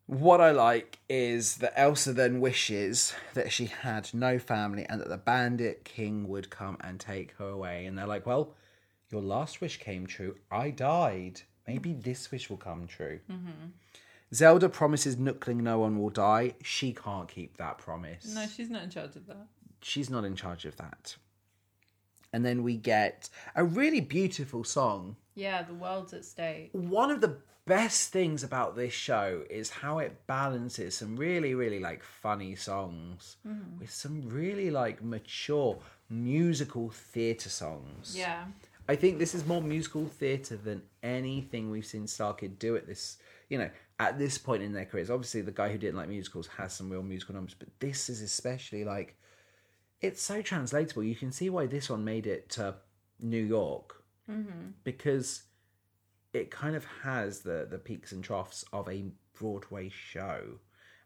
[0.07, 5.09] What I like is that Elsa then wishes that she had no family and that
[5.09, 7.87] the bandit king would come and take her away.
[7.87, 8.55] And they're like, well,
[9.11, 10.37] your last wish came true.
[10.51, 11.43] I died.
[11.67, 13.19] Maybe this wish will come true.
[13.31, 13.69] Mm-hmm.
[14.33, 16.55] Zelda promises Nookling no one will die.
[16.63, 18.33] She can't keep that promise.
[18.33, 19.47] No, she's not in charge of that.
[19.83, 21.17] She's not in charge of that.
[22.33, 26.71] And then we get a really beautiful song Yeah, the world's at stake.
[26.73, 31.81] one of the best things about this show is how it balances some really really
[31.81, 33.79] like funny songs mm-hmm.
[33.81, 38.15] with some really like mature musical theatre songs.
[38.17, 38.45] Yeah.
[38.89, 42.87] i think this is more musical theatre than anything we've seen star kid do at
[42.87, 45.11] this you know at this point in their careers.
[45.11, 48.21] Obviously the guy who didn't like musicals has some real musical numbers but this is
[48.21, 49.17] especially like
[50.03, 51.03] it's so translatable.
[51.03, 52.75] You can see why this one made it to
[53.19, 54.69] new york mm-hmm.
[54.85, 55.45] because
[56.37, 59.05] it kind of has the the peaks and troughs of a
[59.39, 60.61] Broadway show,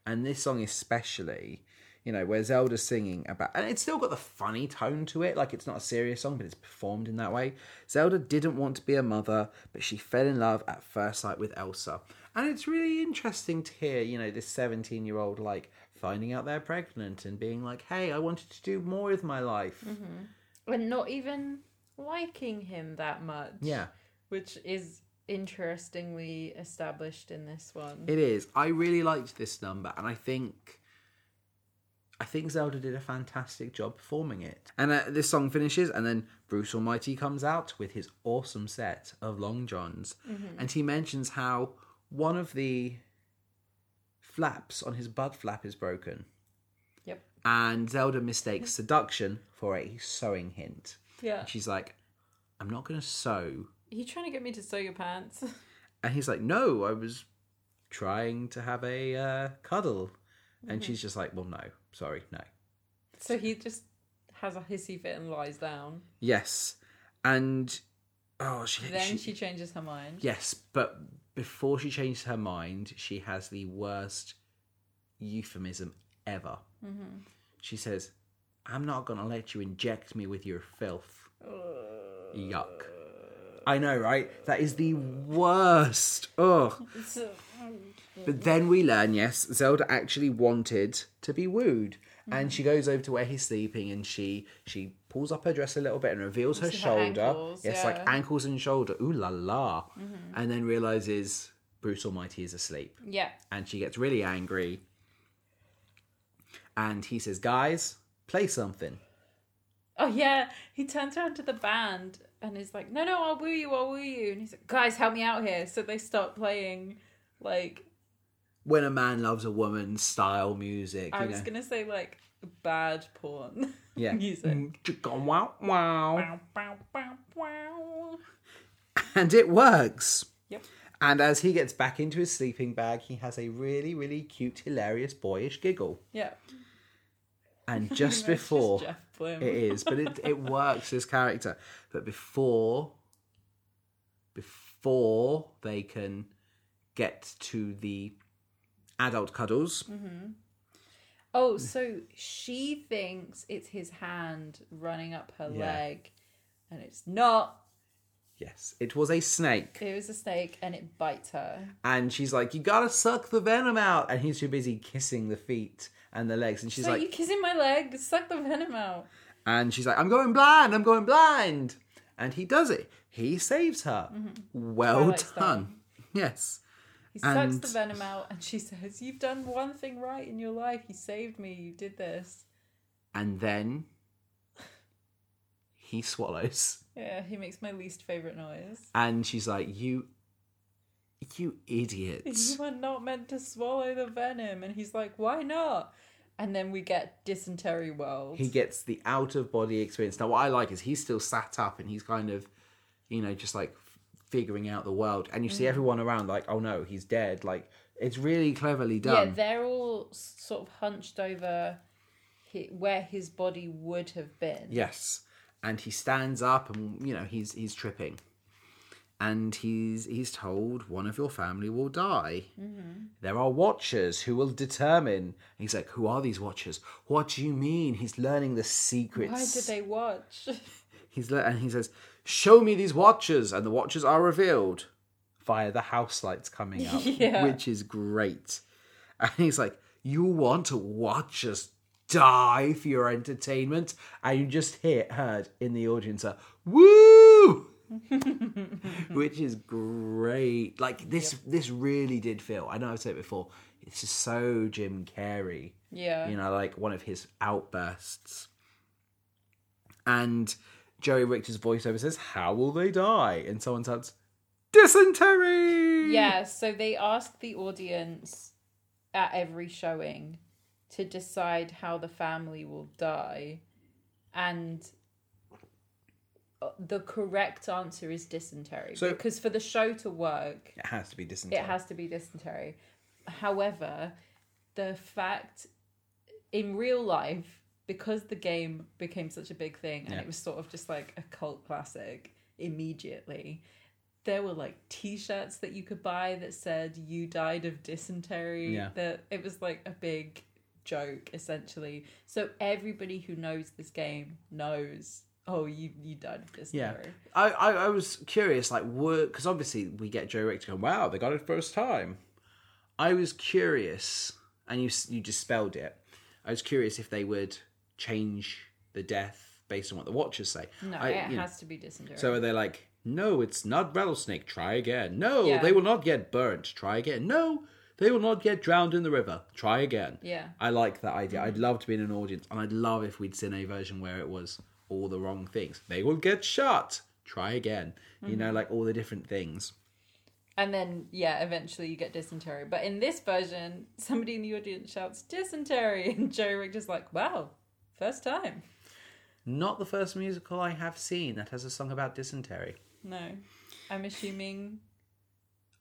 [0.07, 1.65] and this song especially,
[2.05, 5.37] you know, where Zelda's singing about, and it's still got the funny tone to it,
[5.37, 7.55] like it's not a serious song, but it's performed in that way.
[7.89, 11.39] Zelda didn't want to be a mother, but she fell in love at first sight
[11.39, 12.01] with Elsa,
[12.35, 16.47] and it's really interesting to hear, you know, this seventeen year old like finding out
[16.47, 19.85] they're pregnant and being like, hey, I wanted to do more with my life.
[19.87, 20.73] Mm-hmm.
[20.73, 21.59] And not even
[21.99, 23.53] liking him that much.
[23.61, 23.87] Yeah.
[24.31, 28.05] Which is interestingly established in this one.
[28.07, 28.49] It is.
[28.55, 30.81] I really liked this number, and I think,
[32.21, 34.73] I think Zelda did a fantastic job performing it.
[34.77, 39.15] And uh, this song finishes, and then Bruce Almighty comes out with his awesome set
[39.23, 40.17] of long johns,
[40.59, 41.71] and he mentions how
[42.11, 42.97] one of the
[44.21, 46.25] flaps on his butt flap is broken,
[47.05, 47.23] Yep.
[47.45, 50.97] and Zelda mistakes seduction for a sewing hint.
[51.23, 51.41] Yeah.
[51.41, 51.95] And she's like,
[52.59, 55.45] "I'm not going to sew." Are you trying to get me to sew your pants?
[56.03, 57.27] And he's like, "No, I was
[57.91, 60.11] trying to have a uh, cuddle."
[60.67, 61.61] And she's just like, "Well, no,
[61.93, 62.41] sorry, no."
[63.19, 63.83] so he just
[64.33, 66.01] has a hissy fit and lies down.
[66.21, 66.77] Yes,
[67.23, 67.79] and
[68.41, 70.21] oh, she, Then she, she changes her mind.
[70.23, 71.03] yes, but
[71.35, 74.37] before she changes her mind, she has the worst
[75.19, 75.93] euphemism
[76.27, 76.57] ever.
[77.61, 78.13] She says,
[78.65, 81.29] "I'm not gonna let you inject me with your filth."
[82.35, 82.87] Yuck.
[83.71, 84.27] I know, right?
[84.47, 86.29] That is the worst.
[86.39, 86.75] Ugh.
[88.27, 91.97] But then we learn, yes, Zelda actually wanted to be wooed.
[92.31, 95.77] And she goes over to where he's sleeping and she she pulls up her dress
[95.77, 97.21] a little bit and reveals her shoulder.
[97.23, 98.01] ankles, yes, like yeah.
[98.05, 98.15] Mm-hmm.
[98.17, 98.95] ankles and shoulder.
[99.01, 99.85] Ooh la la.
[100.37, 101.51] And then realizes
[101.81, 102.97] Bruce Almighty is asleep.
[103.05, 103.31] yeah.
[103.51, 104.81] And she gets really angry.
[106.77, 107.97] And he says, Guys,
[108.27, 108.99] play something.
[109.99, 113.49] Oh yeah, he turns around to the band and is like, "No, no, I'll woo
[113.49, 116.35] you, I'll woo you." And he's like, "Guys, help me out here." So they start
[116.35, 116.97] playing
[117.41, 117.85] like
[118.65, 121.15] When a man loves a woman style music.
[121.15, 121.45] I you was know.
[121.47, 122.19] gonna say like
[122.63, 124.13] bad porn yeah.
[124.13, 124.53] music.
[124.53, 126.17] Mm, chicka wow wow.
[126.17, 128.19] Bow, bow, bow, bow.
[129.15, 130.25] And it works.
[130.49, 130.65] Yep.
[131.03, 134.61] And as he gets back into his sleeping bag, he has a really, really cute,
[134.61, 136.01] hilarious, boyish giggle.
[136.13, 136.31] Yeah.
[137.67, 138.83] And That's just before
[139.21, 139.43] Jeff Blim.
[139.43, 141.57] it is, but it it works his character.
[141.93, 142.93] But before
[144.35, 146.27] before they can
[146.95, 148.13] get to the
[148.99, 150.33] adult cuddles, mm-hmm.
[151.33, 155.59] Oh, so she thinks it's his hand running up her Yeah.
[155.67, 156.11] leg,
[156.71, 157.57] and it's not.
[158.37, 159.79] Yes, it was a snake.
[159.81, 161.69] It was a snake, and it bites her.
[161.85, 164.11] And she's like, You gotta suck the venom out.
[164.11, 166.63] And he's too busy kissing the feet and the legs.
[166.63, 167.97] And she's so like, you kissing my leg?
[167.99, 169.07] Suck the venom out.
[169.47, 171.77] And she's like, I'm going blind, I'm going blind.
[172.19, 172.91] And he does it.
[173.09, 174.11] He saves her.
[174.53, 175.17] Well Mm-hmm.
[175.17, 175.39] Style.
[175.49, 175.75] done.
[176.13, 176.61] Yes.
[177.13, 180.53] He sucks the venom out, and she says, "You've done one thing right in your
[180.53, 180.83] life.
[180.87, 181.53] You saved me.
[181.55, 182.45] You did this."
[183.13, 183.87] And then
[185.77, 186.85] he swallows.
[186.97, 188.79] Yeah, he makes my least favorite noise.
[188.95, 190.07] And she's like, You
[191.37, 192.23] you idiot.
[192.27, 195.93] You are not meant to swallow the venom, and he's like, "Why not?"
[196.39, 198.39] And then we get dysentery world.
[198.39, 200.19] he gets the out of body experience.
[200.19, 202.47] Now, what I like is he's still sat up and he's kind of,
[203.11, 203.77] you know, just like
[204.31, 205.29] figuring out the world.
[205.35, 205.69] And you see Mm.
[205.69, 207.45] everyone around like, oh no, he's dead.
[207.45, 207.69] Like,
[208.01, 209.29] it's really cleverly done.
[209.29, 211.79] yeah, they're all sort of hunched over
[212.71, 214.67] where his body would have been.
[214.71, 215.21] yes.
[215.63, 218.19] And he stands up and, you know, he's he's tripping.
[219.23, 222.45] And he's he's told one of your family will die.
[222.59, 223.05] Mm-hmm.
[223.21, 225.35] There are watchers who will determine.
[225.59, 226.81] He's like, who are these watchers?
[227.07, 227.95] What do you mean?
[227.95, 229.33] He's learning the secrets.
[229.33, 230.49] Why did they watch?
[231.11, 231.91] He's le- and he says,
[232.25, 234.87] "Show me these watchers, and the watchers are revealed
[235.45, 237.43] via the house lights coming up, Yeah.
[237.45, 238.61] which is great.
[239.19, 241.71] And he's like, "You want to watch us
[242.09, 247.67] die for your entertainment?" And you just hear heard in the audience a "woo,"
[249.11, 250.81] which is great.
[250.81, 252.69] Like this, this really did feel.
[252.71, 253.49] I know I've said it before.
[253.83, 256.29] It's just so Jim Carrey yeah.
[256.29, 258.49] you know, like one of his outbursts.
[260.07, 260.55] And
[261.01, 263.45] Joey Richter's voiceover says, How will they die?
[263.47, 264.13] And someone says,
[264.73, 266.13] Dysentery!
[266.13, 268.53] Yeah, so they ask the audience
[269.13, 270.39] at every showing
[270.91, 273.61] to decide how the family will die.
[274.33, 274.89] And
[276.79, 278.95] the correct answer is dysentery.
[278.97, 281.59] So- because for the show to work, It has to be dysentery.
[281.61, 282.77] it has to be dysentery.
[283.27, 284.13] However,
[284.75, 285.67] the fact
[286.53, 290.21] in real life, because the game became such a big thing and Yeah.
[290.21, 293.63] it was sort of just like a cult classic immediately,
[294.25, 298.75] there were like t-shirts that you could buy that said you died of dysentery.
[298.75, 298.91] Yeah.
[298.95, 300.43] That it was like a big
[300.85, 302.05] joke essentially.
[302.27, 306.95] So everybody who knows this game knows, oh, you you died of Yeah.
[307.35, 311.19] I, I, I was curious, like, because obviously we get Joey Richter going, Wow, they
[311.19, 312.19] got it first time.
[312.99, 314.33] I was curious,
[314.69, 315.97] and you, you just spelled it.
[316.45, 317.57] I was curious if they would
[317.97, 318.59] change
[318.93, 320.67] the death based on what the Watchers say.
[320.83, 322.19] No, I- it you know, has to be dysentery.
[322.19, 325.19] So are they like, no, it's not rattlesnake, try again.
[325.19, 325.63] No, Yeah.
[325.63, 327.27] they will not get burnt, try again.
[327.27, 327.65] No,
[327.97, 330.19] they will not get drowned in the river, try again.
[330.23, 330.49] yeah.
[330.61, 331.39] I like that idea.
[331.41, 331.49] Mm-hmm.
[331.49, 334.01] I'd love to be in an audience, and I'd love if we'd seen a version
[334.01, 334.61] where it was
[334.91, 335.83] all the wrong things.
[335.89, 337.95] They will get shot, try again.
[338.27, 339.73] You know, like all the different things.
[340.59, 342.67] And then, yeah, eventually you get dysentery.
[342.69, 347.53] But in this version, somebody in the audience shouts dysentery, and Joey Richter's like, "Wow,
[347.99, 348.63] first time."
[349.47, 352.75] Not the first musical I have seen that has a song about dysentery.
[353.03, 353.19] No,
[353.91, 354.81] I'm assuming.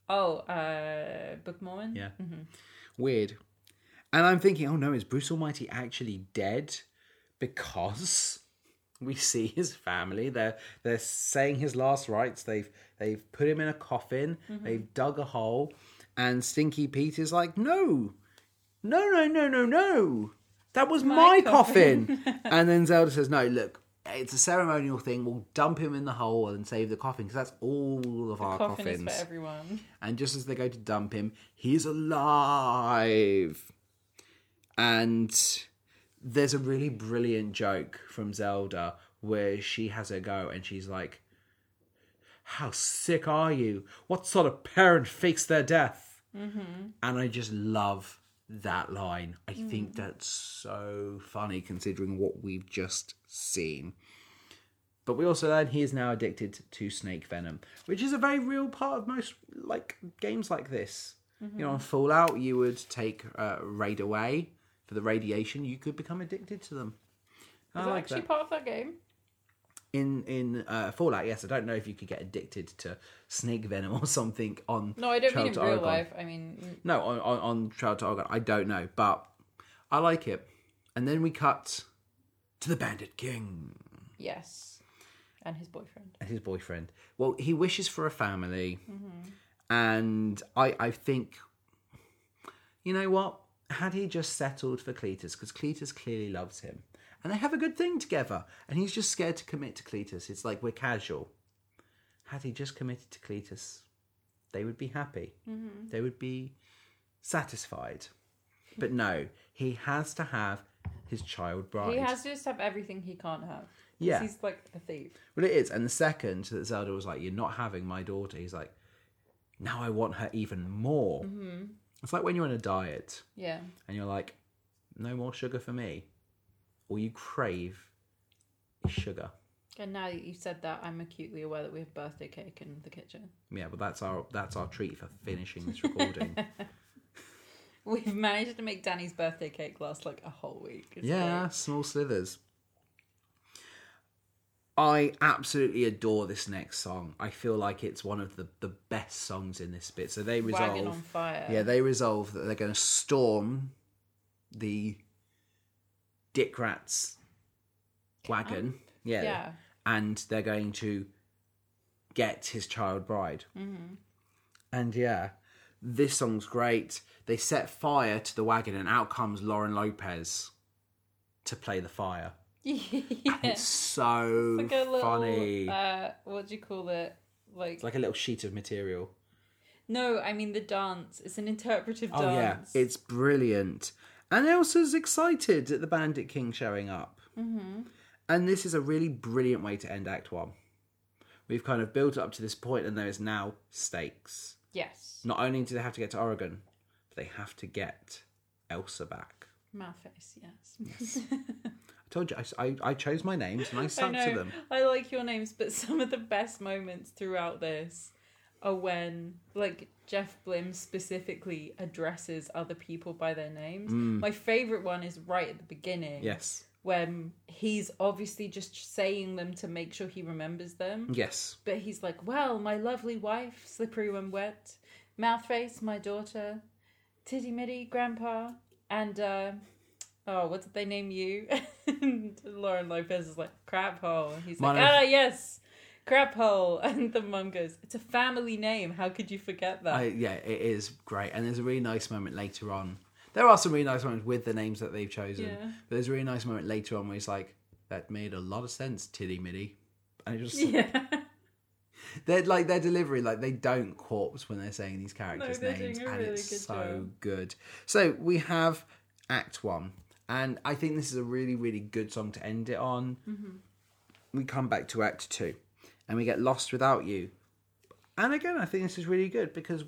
[0.07, 1.95] Oh, uh, Book Mormon.
[1.95, 2.10] Yeah.
[2.97, 3.38] Weird.
[4.12, 6.80] And I'm thinking, oh no, is Bruce Almighty actually dead?
[7.38, 8.39] Because
[9.02, 10.30] we see his family.
[10.30, 12.43] They're they're saying his last rites.
[12.43, 14.38] They've they've put him in a coffin.
[14.50, 14.64] Mm-hmm.
[14.64, 15.74] They've dug a hole,
[16.18, 18.14] and Stinky Pete is like, no,
[18.84, 20.32] no, no, no, no, no.
[20.74, 22.22] That was my, My coffin.
[22.45, 23.82] and then Zelda says, no, look.
[24.06, 25.24] It's a ceremonial thing.
[25.26, 28.58] We'll dump him in the hole and save the coffin because that's all of our
[28.58, 29.04] Coffin coffins.
[29.04, 29.80] for everyone.
[30.02, 33.72] And just as they go to dump him, he's alive.
[34.78, 35.32] And
[36.24, 41.22] there's a really brilliant joke from Zelda where she has a go and she's like,
[42.43, 43.86] How sick are you?
[44.07, 46.22] What sort of parent fakes their death?
[46.36, 46.89] Mm-hmm.
[47.01, 49.38] And I just love that line.
[49.47, 53.93] I think that's so funny considering what we've just seen.
[55.05, 58.39] But we also learn he is now addicted to snake venom, which is a very
[58.39, 61.15] real part of most like games like this.
[61.41, 64.47] You know, on Fallout, you would take uh, RadAway
[64.90, 65.64] for the radiation.
[65.64, 66.96] You could become addicted to them.
[67.76, 68.28] I that like actually that.
[68.28, 68.96] part of that game?
[69.94, 73.66] In in uh, Fallout, yes, I don't know if you could get addicted to snake
[73.66, 74.96] venom or something on.
[74.98, 75.86] No, I don't Trail mean in real Oregon.
[75.86, 76.12] life.
[76.18, 78.26] I mean, No, on, on, on Trail to Oregon.
[78.32, 79.24] I don't know, but
[79.92, 80.48] I like it.
[80.96, 81.84] And then we cut
[82.62, 83.76] to the Bandit King
[84.18, 84.82] yes,
[85.44, 86.18] and his boyfriend.
[86.20, 86.92] and his boyfriend.
[87.20, 88.80] Well, he wishes for a family,
[89.70, 91.38] and I I think,
[92.84, 93.40] you know what?
[93.70, 96.84] Had he just settled for Cletus, because Cletus clearly loves him,
[97.24, 98.45] and they have a good thing together.
[98.67, 100.30] And he's just scared to commit to Cletus.
[100.30, 101.32] It's like we're casual.
[102.26, 103.82] Had he just committed to Cletus,
[104.51, 105.34] they would be happy.
[105.91, 106.53] They would be
[107.22, 108.07] satisfied.
[108.78, 110.61] But no, he has to have
[111.07, 111.93] his child bride.
[111.93, 113.65] He has to just have everything he can't have.
[113.99, 114.22] Yeah.
[114.22, 115.11] He's like a thief.
[115.36, 115.70] Well, it is.
[115.70, 118.72] And the second that Zelda was like, "You're not having my daughter," he's like,
[119.59, 121.65] "Now I want her even more." Mm-hmm.
[122.04, 123.60] It's like when you're on a diet Yeah.
[123.88, 124.36] and you're like,
[124.97, 126.06] "No more sugar for me,"
[126.88, 127.78] all you crave
[128.86, 129.32] is sugar.
[129.78, 132.82] And now that you've said that, I'm acutely aware that we have birthday cake in
[132.84, 133.30] the kitchen.
[133.52, 136.36] Yeah, but that's our that's our treat for finishing this recording.
[137.86, 141.00] We've managed to make Danny's birthday cake last like a whole week.
[141.02, 142.38] Yeah, small slithers.
[144.80, 147.14] I absolutely adore this next song.
[147.20, 150.10] I feel like it's one of the, the best songs in this bit.
[150.10, 151.46] So they resolve Wagon on fire.
[151.52, 153.72] Yeah, they resolve that they're going to storm
[154.56, 154.96] the
[156.32, 157.18] Dick Rats
[158.30, 158.76] wagon.
[159.04, 159.24] Yeah.
[159.24, 159.52] Yeah.
[159.86, 161.08] And they're going to
[162.14, 163.44] get his child bride.
[163.58, 163.96] Mm-hmm.
[164.72, 165.32] And yeah,
[165.82, 167.02] this song's great.
[167.26, 170.52] They set fire to the wagon, and out comes Lauren Lopez
[171.44, 172.32] to play the fire.
[172.74, 173.38] Yeah.
[173.43, 175.67] It's so Like a little, funny.
[175.70, 177.15] uh, what do you call it?
[177.55, 179.09] Like, it's like a little sheet of material.
[179.88, 181.22] no, I mean the dance.
[181.24, 182.76] It's an interpretive Oh yeah, dance.
[182.76, 183.91] it's brilliant.
[184.32, 187.20] And Elsa's excited at the Bandit King showing up.
[187.38, 187.82] Mm-hmm.
[188.28, 190.51] And this is a really brilliant way to end Act One.
[191.47, 194.57] We've kind of built up to this point, and there is now stakes.
[194.72, 195.20] yes.
[195.24, 196.61] Not only do they have to get to Oregon,
[197.09, 198.22] but they have to get
[198.70, 199.47] Elsa back.
[199.76, 201.20] Mouthface, yes.
[201.32, 201.38] I
[202.10, 204.51] told you, I, I, I chose my names and I I stuck to them.
[204.72, 208.12] I like your names, but some of the best moments throughout this
[208.62, 213.91] are when, like, Jeff Blim specifically addresses other people by their names.
[213.91, 216.24] My favorite one is right at the beginning.
[216.24, 216.66] Yes.
[216.82, 221.10] When he's obviously just saying them to make sure he remembers them.
[221.14, 221.57] Yes.
[221.64, 224.74] But he's like, well, my lovely wife, slippery when wet,
[225.20, 226.62] Mouthface, my daughter,
[227.26, 228.51] Titty Mitty, Grandpa,
[228.89, 229.51] and uh,
[230.28, 231.47] oh, what did they name you?
[232.02, 234.32] and Lauren Lopez is like crap hole.
[234.32, 235.60] And he's like, Mine ah, yes,
[236.06, 236.80] crap hole.
[236.84, 238.92] And the mum goes, it's a family name.
[238.92, 239.94] How could you forget that?
[239.94, 241.32] I, yeah, it is great.
[241.34, 242.98] And there's a really nice moment later on.
[243.34, 245.46] There are some really nice moments with the names that they've chosen.
[245.46, 245.56] Yeah.
[245.62, 247.56] But there's a really nice moment later on where he's like,
[247.90, 249.76] that made a lot of sense, Tiddy Middy.
[250.26, 251.06] And it just, yeah,
[252.26, 256.00] they're like, their delivery, like, they don't corpse when they're saying these characters' they're names.
[256.00, 257.10] And really it's good so job.
[257.20, 257.56] good.
[257.86, 258.86] So we have
[259.30, 259.92] Act One.
[260.30, 263.18] And I think this is a really, really good song to end it on.
[263.28, 263.50] Mm-hmm.
[264.38, 265.56] We come back to Act Two
[266.08, 267.32] and we get Lost Without You.
[268.18, 269.84] And again, I think this is really good because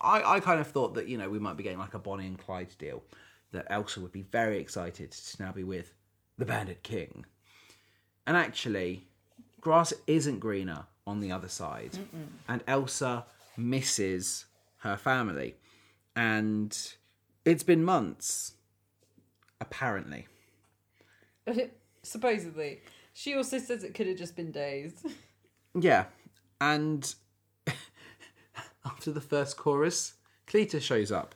[0.00, 2.26] I, I kind of thought that, you know, we might be getting like a Bonnie
[2.26, 3.02] and Clyde deal.
[3.52, 5.94] That Elsa would be very excited to now be with
[6.36, 7.24] the Bandit King.
[8.26, 9.06] And actually,
[9.60, 11.96] grass isn't greener on the other side.
[12.48, 13.24] And Elsa
[13.56, 14.46] misses
[14.78, 15.54] her family.
[16.16, 16.76] And
[17.44, 18.54] it's been months,
[19.60, 20.26] apparently.
[22.02, 22.80] supposedly.
[23.12, 24.92] She also says it could have just been days.
[25.78, 26.06] Yeah.
[26.60, 27.14] And
[28.84, 30.14] after the first chorus,
[30.46, 31.34] Cletus shows up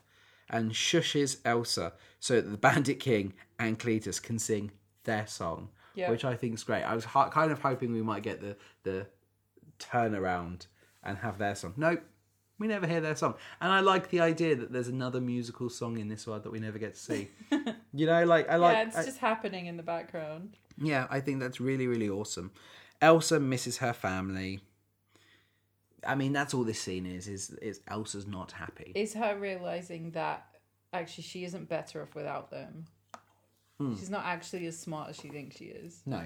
[0.49, 4.73] and shushes Elsa so that the Bandit King and Cletus can sing
[5.05, 6.11] their song, Yeah.
[6.11, 6.83] which I think is great.
[6.83, 9.07] I was ha- kind of hoping we might get the, the
[9.79, 10.67] turnaround
[11.03, 11.75] and have their song.
[11.77, 12.03] Nope.
[12.61, 13.35] We never hear their song.
[13.61, 16.61] And I like the idea that there's another musical song in this world that we
[16.61, 17.29] never get to see.
[17.93, 20.57] you know, like I like yeah, it's I- just happening in the background.
[20.77, 22.53] yeah, I think that's really, really awesome.
[23.01, 24.61] Elsa misses her family.
[26.07, 27.27] I mean, that's all this scene is.
[27.29, 28.93] Is is Elsa's not happy?
[28.95, 30.47] Is her realizing that
[30.93, 32.85] actually she isn't better off without them.
[33.79, 33.95] Hmm.
[33.97, 36.03] She's not actually as smart as she thinks she is.
[36.07, 36.25] no.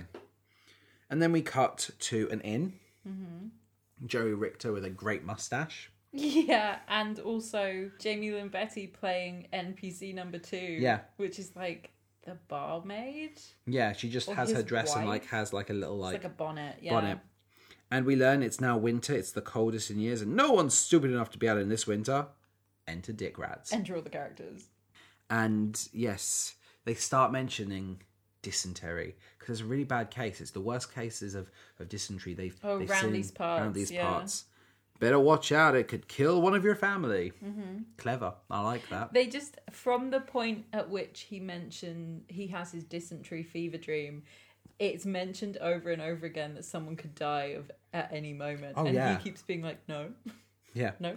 [1.11, 2.73] And then we cut to an inn.
[3.09, 4.07] Mm-hmm.
[4.07, 5.91] Joey Richter with a great mustache.
[6.17, 10.57] Yeah, and also Jaime Lyn Beatty playing NPC number two.
[10.57, 11.01] Yeah.
[11.17, 11.91] Which is like
[12.25, 13.41] the barmaid.
[13.67, 16.15] Yeah, she just Or has her his dress and like has like a little like,
[16.15, 16.77] like, a bonnet.
[16.81, 16.93] Yeah.
[16.93, 17.19] bonnet.
[17.91, 19.13] And we learn it's now winter.
[19.13, 21.87] It's the coldest in years, and no one's stupid enough to be out in this
[21.87, 22.27] winter.
[22.87, 23.73] Enter Dick Rats.
[23.73, 24.69] Enter all the characters.
[25.31, 26.55] And yes,
[26.85, 28.03] they start mentioning
[28.43, 30.41] dysentery because it's a really bad case.
[30.41, 31.51] It's the worst cases of,
[31.81, 34.07] of dysentery they've, Oh, they've round seen these parts, around these yeah.
[34.07, 34.45] parts.
[35.01, 37.33] Better watch out; it could kill one of your family.
[37.45, 37.79] Mm-hmm.
[37.99, 39.13] Clever, I like that.
[39.13, 44.23] They just from the point at which he mentioned he has his dysentery fever dream,
[44.79, 48.87] it's mentioned over and over again that someone could die of at any moment, Oh,
[48.87, 49.19] and yeah.
[49.19, 50.11] he keeps being like, "No,
[50.75, 51.17] Yeah, no."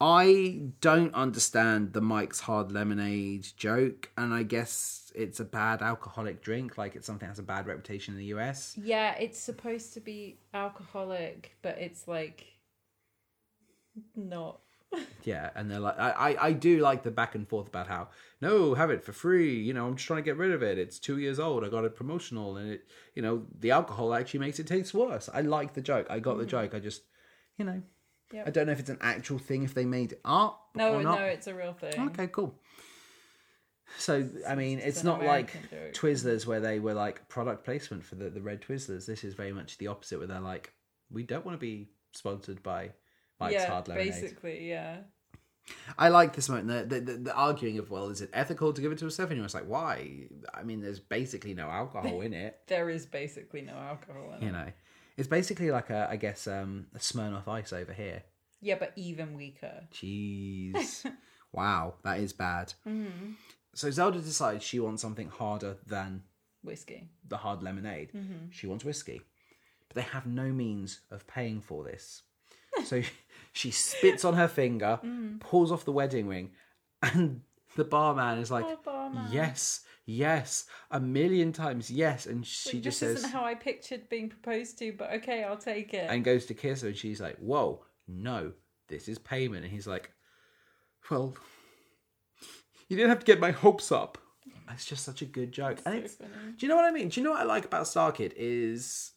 [0.00, 6.42] I don't understand the Mike's Hard Lemonade joke, and I guess it's a bad alcoholic
[6.42, 8.76] drink, like it's something that has a bad reputation in the US.
[8.76, 12.44] Yeah, it's supposed to be alcoholic, but it's like
[14.16, 14.60] not.
[15.24, 18.10] Yeah, and they're like, I, I, I do like the back and forth about how
[18.40, 19.58] no, have it for free.
[19.60, 20.78] You know, I'm just trying to get rid of it.
[20.78, 21.64] It's two years old.
[21.64, 25.28] I got it promotional, and it, you know, the alcohol actually makes it taste worse.
[25.32, 26.06] I like the joke.
[26.10, 26.48] I got the mm.
[26.48, 26.74] joke.
[26.74, 27.02] I just,
[27.58, 27.82] you know,
[28.32, 28.48] Yep.
[28.48, 31.20] I don't know if it's an actual thing if they made up No, or not.
[31.20, 32.08] no, it's a real thing.
[32.08, 32.58] Okay, cool.
[33.98, 35.92] So I mean, it's, an not like joke.
[35.92, 39.06] Twizzlers where they were like product placement for the the red Twizzlers.
[39.06, 40.72] This is very much the opposite, where they're like,
[41.10, 42.90] we don't want to be sponsored by
[43.44, 44.12] Mike's yeah, Hard Lemonade.
[44.12, 44.96] basically, yeah.
[45.96, 46.68] I like this moment.
[46.68, 49.10] The, the, the, the arguing of well, is it ethical to give it to a
[49.10, 49.46] seven year old?
[49.46, 50.28] It's like why?
[50.52, 52.60] I mean, there's basically no alcohol in it.
[52.66, 54.46] There is basically no alcohol in it.
[54.46, 54.66] You know,
[55.16, 58.22] it's basically like a I guess um, a Smirnoff Ice over here.
[58.60, 59.86] Yeah, but even weaker.
[59.92, 61.04] Jeez.
[61.52, 62.72] wow, that is bad.
[62.88, 63.32] Mm-hmm.
[63.74, 66.22] So Zelda decides she wants something harder than
[66.62, 67.08] Whiskey.
[67.28, 68.12] the hard lemonade.
[68.14, 68.50] Mm-hmm.
[68.50, 69.20] She wants whiskey.
[69.88, 72.22] But they have no means of paying for this.
[72.84, 73.02] So
[73.54, 75.40] she spits on her finger, Mm.
[75.40, 76.50] pulls off the wedding ring,
[77.02, 77.40] and
[77.76, 79.28] the barman is like, Oh, barman.
[79.32, 82.26] Yes, yes, a million times yes.
[82.26, 85.56] And she just this says, isn't how I pictured being proposed to, but okay, I'll
[85.56, 86.10] take it.
[86.10, 88.52] and goes to kiss her, and she's like, "Whoa, no,
[88.88, 90.10] this is payment." And he's like,
[91.10, 91.34] "Well,
[92.88, 94.18] you didn't have to get my hopes up."
[94.72, 96.14] It's just such a good joke, and so it's.
[96.16, 96.30] funny.
[96.56, 97.08] Do you know what I mean?
[97.08, 99.12] Do you know what I like about Star Kid is,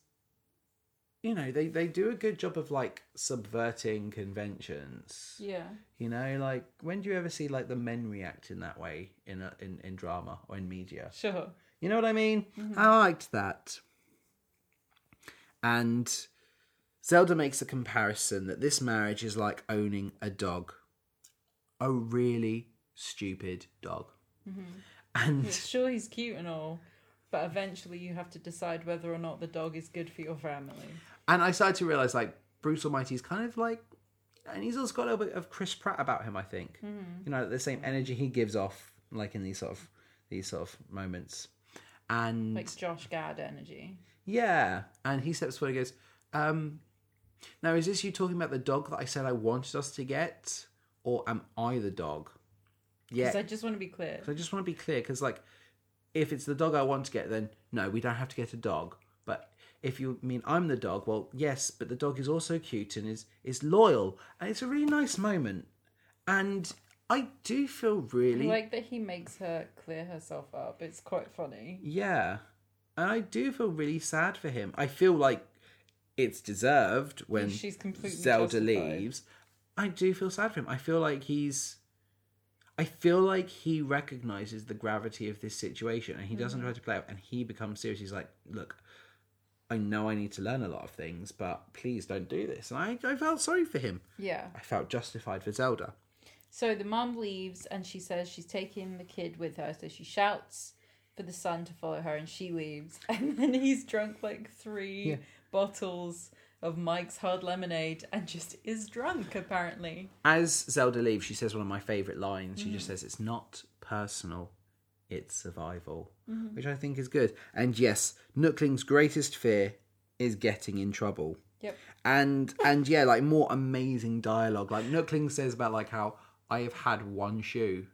[1.28, 5.36] you know, they they do a good job of like subverting conventions.
[5.38, 5.68] Yeah.
[5.98, 9.12] You know, like when do you ever see like the men react in that way
[9.26, 11.12] in a, in in drama or in media?
[11.14, 11.50] Sure.
[11.82, 12.46] You know what I mean?
[12.58, 12.80] Mm-hmm.
[12.80, 13.80] I liked that.
[15.62, 16.10] And
[17.04, 20.74] Zelda makes a comparison that this marriage is like owning a dog.
[21.80, 24.08] A really stupid dog.
[24.50, 24.62] Mm-hmm.
[25.16, 26.80] And Sure, he's cute and all,
[27.32, 30.38] but eventually you have to decide whether or not the dog is good for your
[30.38, 30.90] family.
[31.28, 33.82] And I started to realize like Bruce Almighty is kind of like
[34.52, 36.80] and he's also got a little bit of Chris Pratt about him, I think.
[37.26, 39.90] You know, the same energy he gives off like in these sort of
[40.30, 41.50] these sort of moments.
[42.10, 43.98] And Like Josh Gad energy.
[44.26, 45.94] Yeah, and he steps forward and goes,
[46.34, 46.80] um,
[47.62, 50.04] "Now, is this you talking about the dog that I said I wanted us to
[50.04, 50.66] get,
[51.04, 52.30] or am I the dog?"
[53.10, 54.22] Yeah, I just want to be clear.
[54.28, 55.42] I just want to be clear because, like,
[56.14, 58.54] if it's the dog I want to get, then no, we don't have to get
[58.54, 58.96] a dog.
[59.84, 63.08] If you mean I'm the dog, well, yes, but the dog is also cute and
[63.08, 65.68] is is loyal, and it's a really nice moment.
[66.28, 66.72] And
[67.10, 70.82] I do feel I really like that he makes her clear herself up.
[70.82, 71.80] It's quite funny.
[71.82, 72.40] Yeah.
[72.98, 74.74] And I do feel really sad for him.
[74.76, 75.46] I feel like
[76.18, 79.00] it's deserved when She's completely Zelda justified.
[79.00, 79.22] leaves.
[79.78, 80.68] I do feel sad for him.
[80.68, 81.78] I feel like he's
[82.80, 86.64] I feel like he recognizes the gravity of this situation and he doesn't mm.
[86.64, 88.00] try to play it and he becomes serious.
[88.00, 88.76] He's like, look,
[89.70, 92.72] I know I need to learn a lot of things, but please don't do this.
[92.72, 94.02] And I, I felt sorry for him.
[94.18, 94.48] Yeah.
[94.56, 95.94] I felt justified for Zelda.
[96.50, 99.76] So the mum leaves and she says she's taking the kid with her.
[99.80, 100.74] So she shouts
[101.16, 103.00] for the son to follow her and she leaves.
[103.10, 105.16] And then he's drunk like three Yeah.
[105.52, 106.32] bottles
[106.62, 110.10] of Mike's hard lemonade and just is drunk apparently.
[110.24, 112.62] As Zelda leaves, she says one of my favorite lines.
[112.62, 112.90] She just mm.
[112.90, 114.50] says, It's not personal,
[115.10, 116.56] it's survival, mm-hmm.
[116.56, 117.34] which I think is good.
[117.54, 119.76] And yes, Nookling's greatest fear
[120.20, 121.38] is getting in trouble.
[121.62, 121.78] Yep.
[122.06, 124.72] And and yeah, like more amazing dialogue.
[124.72, 126.16] Like Nookling says about like how
[126.50, 127.88] I have had one shoe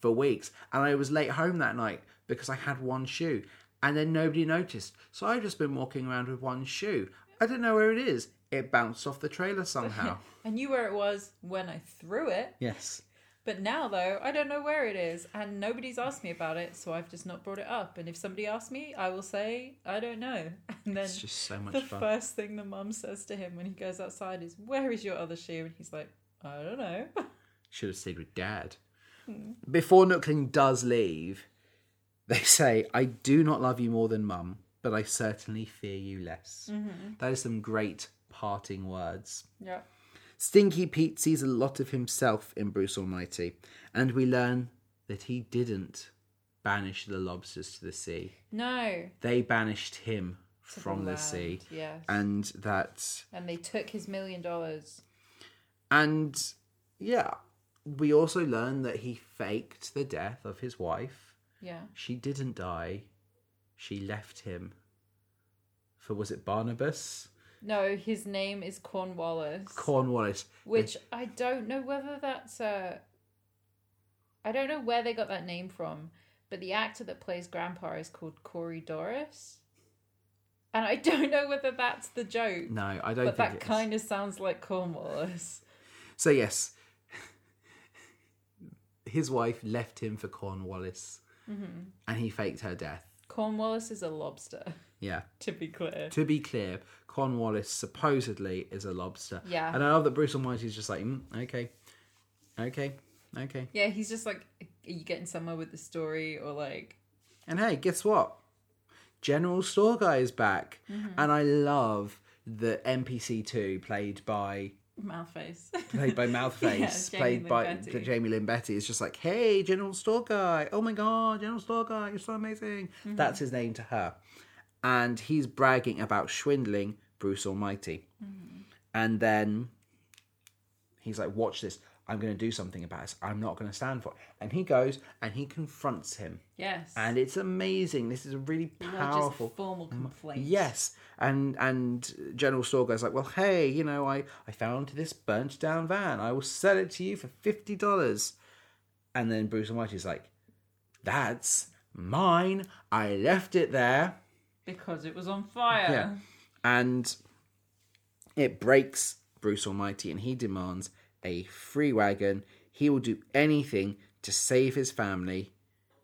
[0.00, 3.42] for weeks, and I was late home that night because I had one shoe,
[3.82, 4.94] and then nobody noticed.
[5.10, 7.08] So I've just been walking around with one shoe.
[7.40, 8.28] I don't know where it is.
[8.50, 10.18] It bounced off the trailer somehow.
[10.44, 13.02] I knew where it was when I threw it, yes.
[13.44, 16.76] But now though I don't know where it is and nobody's asked me about it,
[16.76, 17.98] so I've just not brought it up.
[17.98, 20.50] And if somebody asks me, I will say I don't know.
[20.86, 22.00] And then It's just so much the fun.
[22.00, 25.16] first thing the mum says to him when he goes outside is, "Where is your
[25.16, 26.08] other shoe?" And he's like,
[26.42, 27.06] "I don't know."
[27.70, 28.76] Should have stayed with Dad.
[29.26, 29.52] Hmm.
[29.70, 31.46] Before Nookling does leave,
[32.26, 36.20] they say, I do not love you more than Mum, but I certainly fear you
[36.20, 36.68] less.
[36.72, 37.14] Mm-hmm.
[37.18, 39.44] That is some great parting words.
[39.64, 39.80] yeah.
[40.40, 43.56] Stinky Pete sees a lot of himself in Bruce Almighty,
[43.92, 44.70] and we learn
[45.06, 46.08] that he didn't
[46.62, 48.32] banish the lobsters to the sea.
[48.50, 49.10] No.
[49.20, 51.60] They banished him from the, land, sea.
[51.70, 52.00] Yes.
[52.08, 55.02] And that and they took his million dollars.
[55.90, 56.34] And
[56.98, 57.34] yeah,
[57.84, 61.34] we also learn that he faked the death of his wife.
[61.60, 61.82] Yeah.
[61.92, 63.02] She didn't die.
[63.76, 64.72] She left him
[65.98, 67.28] for was it Barnabas?
[67.62, 69.66] No, his name is Cornwallis.
[69.74, 70.46] Cornwallis.
[70.64, 73.00] which I don't know whether that's a.
[74.44, 76.10] I don't know where they got that name from,
[76.48, 79.56] but the actor that plays Grandpa is called Corey Dorris.
[80.72, 84.00] And I don't know whether that's the joke, No, I don't but that kind of
[84.00, 85.60] sounds like Cornwallis.
[86.16, 86.72] So yes,
[89.04, 91.20] his wife left him for Cornwallis,
[91.50, 91.64] Mm-hmm.
[92.06, 93.04] and he faked her death.
[93.26, 94.62] Cornwallis is a lobster,
[95.00, 95.22] Yeah.
[95.40, 96.08] to be clear.
[96.10, 96.80] To be clear,
[97.10, 99.42] Cornwallis supposedly is a lobster.
[99.46, 99.74] Yeah.
[99.74, 101.70] And I love that Bruce Almighty is just like, mm, okay,
[102.58, 102.92] okay,
[103.36, 103.68] okay.
[103.72, 106.96] Yeah, he's just like, are you getting somewhere with the story or like,
[107.48, 108.36] And hey, guess what?
[109.22, 111.08] General Store Guy is back, Mm-hmm.
[111.18, 114.72] and I love the NPC two played by
[115.02, 115.70] mouth face?
[115.90, 117.98] played by Mouthface, Yeah, played by Beatty.
[117.98, 118.76] the Jaime Lyn Beatty.
[118.76, 120.68] It's just like, hey, General Store Guy.
[120.72, 122.88] Oh my god, General Store Guy, you're so amazing.
[123.04, 123.16] Mm-hmm.
[123.16, 124.14] That's his name to her.
[124.82, 128.06] And he's bragging about swindling Bruce Almighty.
[128.24, 128.62] Mm-hmm.
[128.92, 129.68] And then
[131.00, 131.78] he's like, watch this.
[132.08, 133.14] I'm going to do something about this.
[133.22, 134.16] I'm not going to stand for it.
[134.40, 136.40] And he goes and he confronts him.
[136.56, 136.92] yes.
[136.96, 138.08] And it's amazing.
[138.08, 139.52] This is a really powerful.
[139.56, 140.40] formal complaint.
[140.40, 145.12] Yes, and and General Store guy's like, well, hey, you know, I I found this
[145.12, 146.18] burnt down van.
[146.18, 148.32] I will sell it to you for fifty dollars.
[149.14, 150.24] And then Bruce Almighty's like,
[151.04, 152.64] that's mine.
[152.90, 154.16] I left it there,
[154.64, 155.86] Because it was on fire.
[155.90, 156.10] Yeah.
[156.62, 157.14] And
[158.36, 160.90] it breaks Bruce Almighty, and he demands
[161.24, 162.44] a free wagon.
[162.70, 165.52] He will do anything to save his family,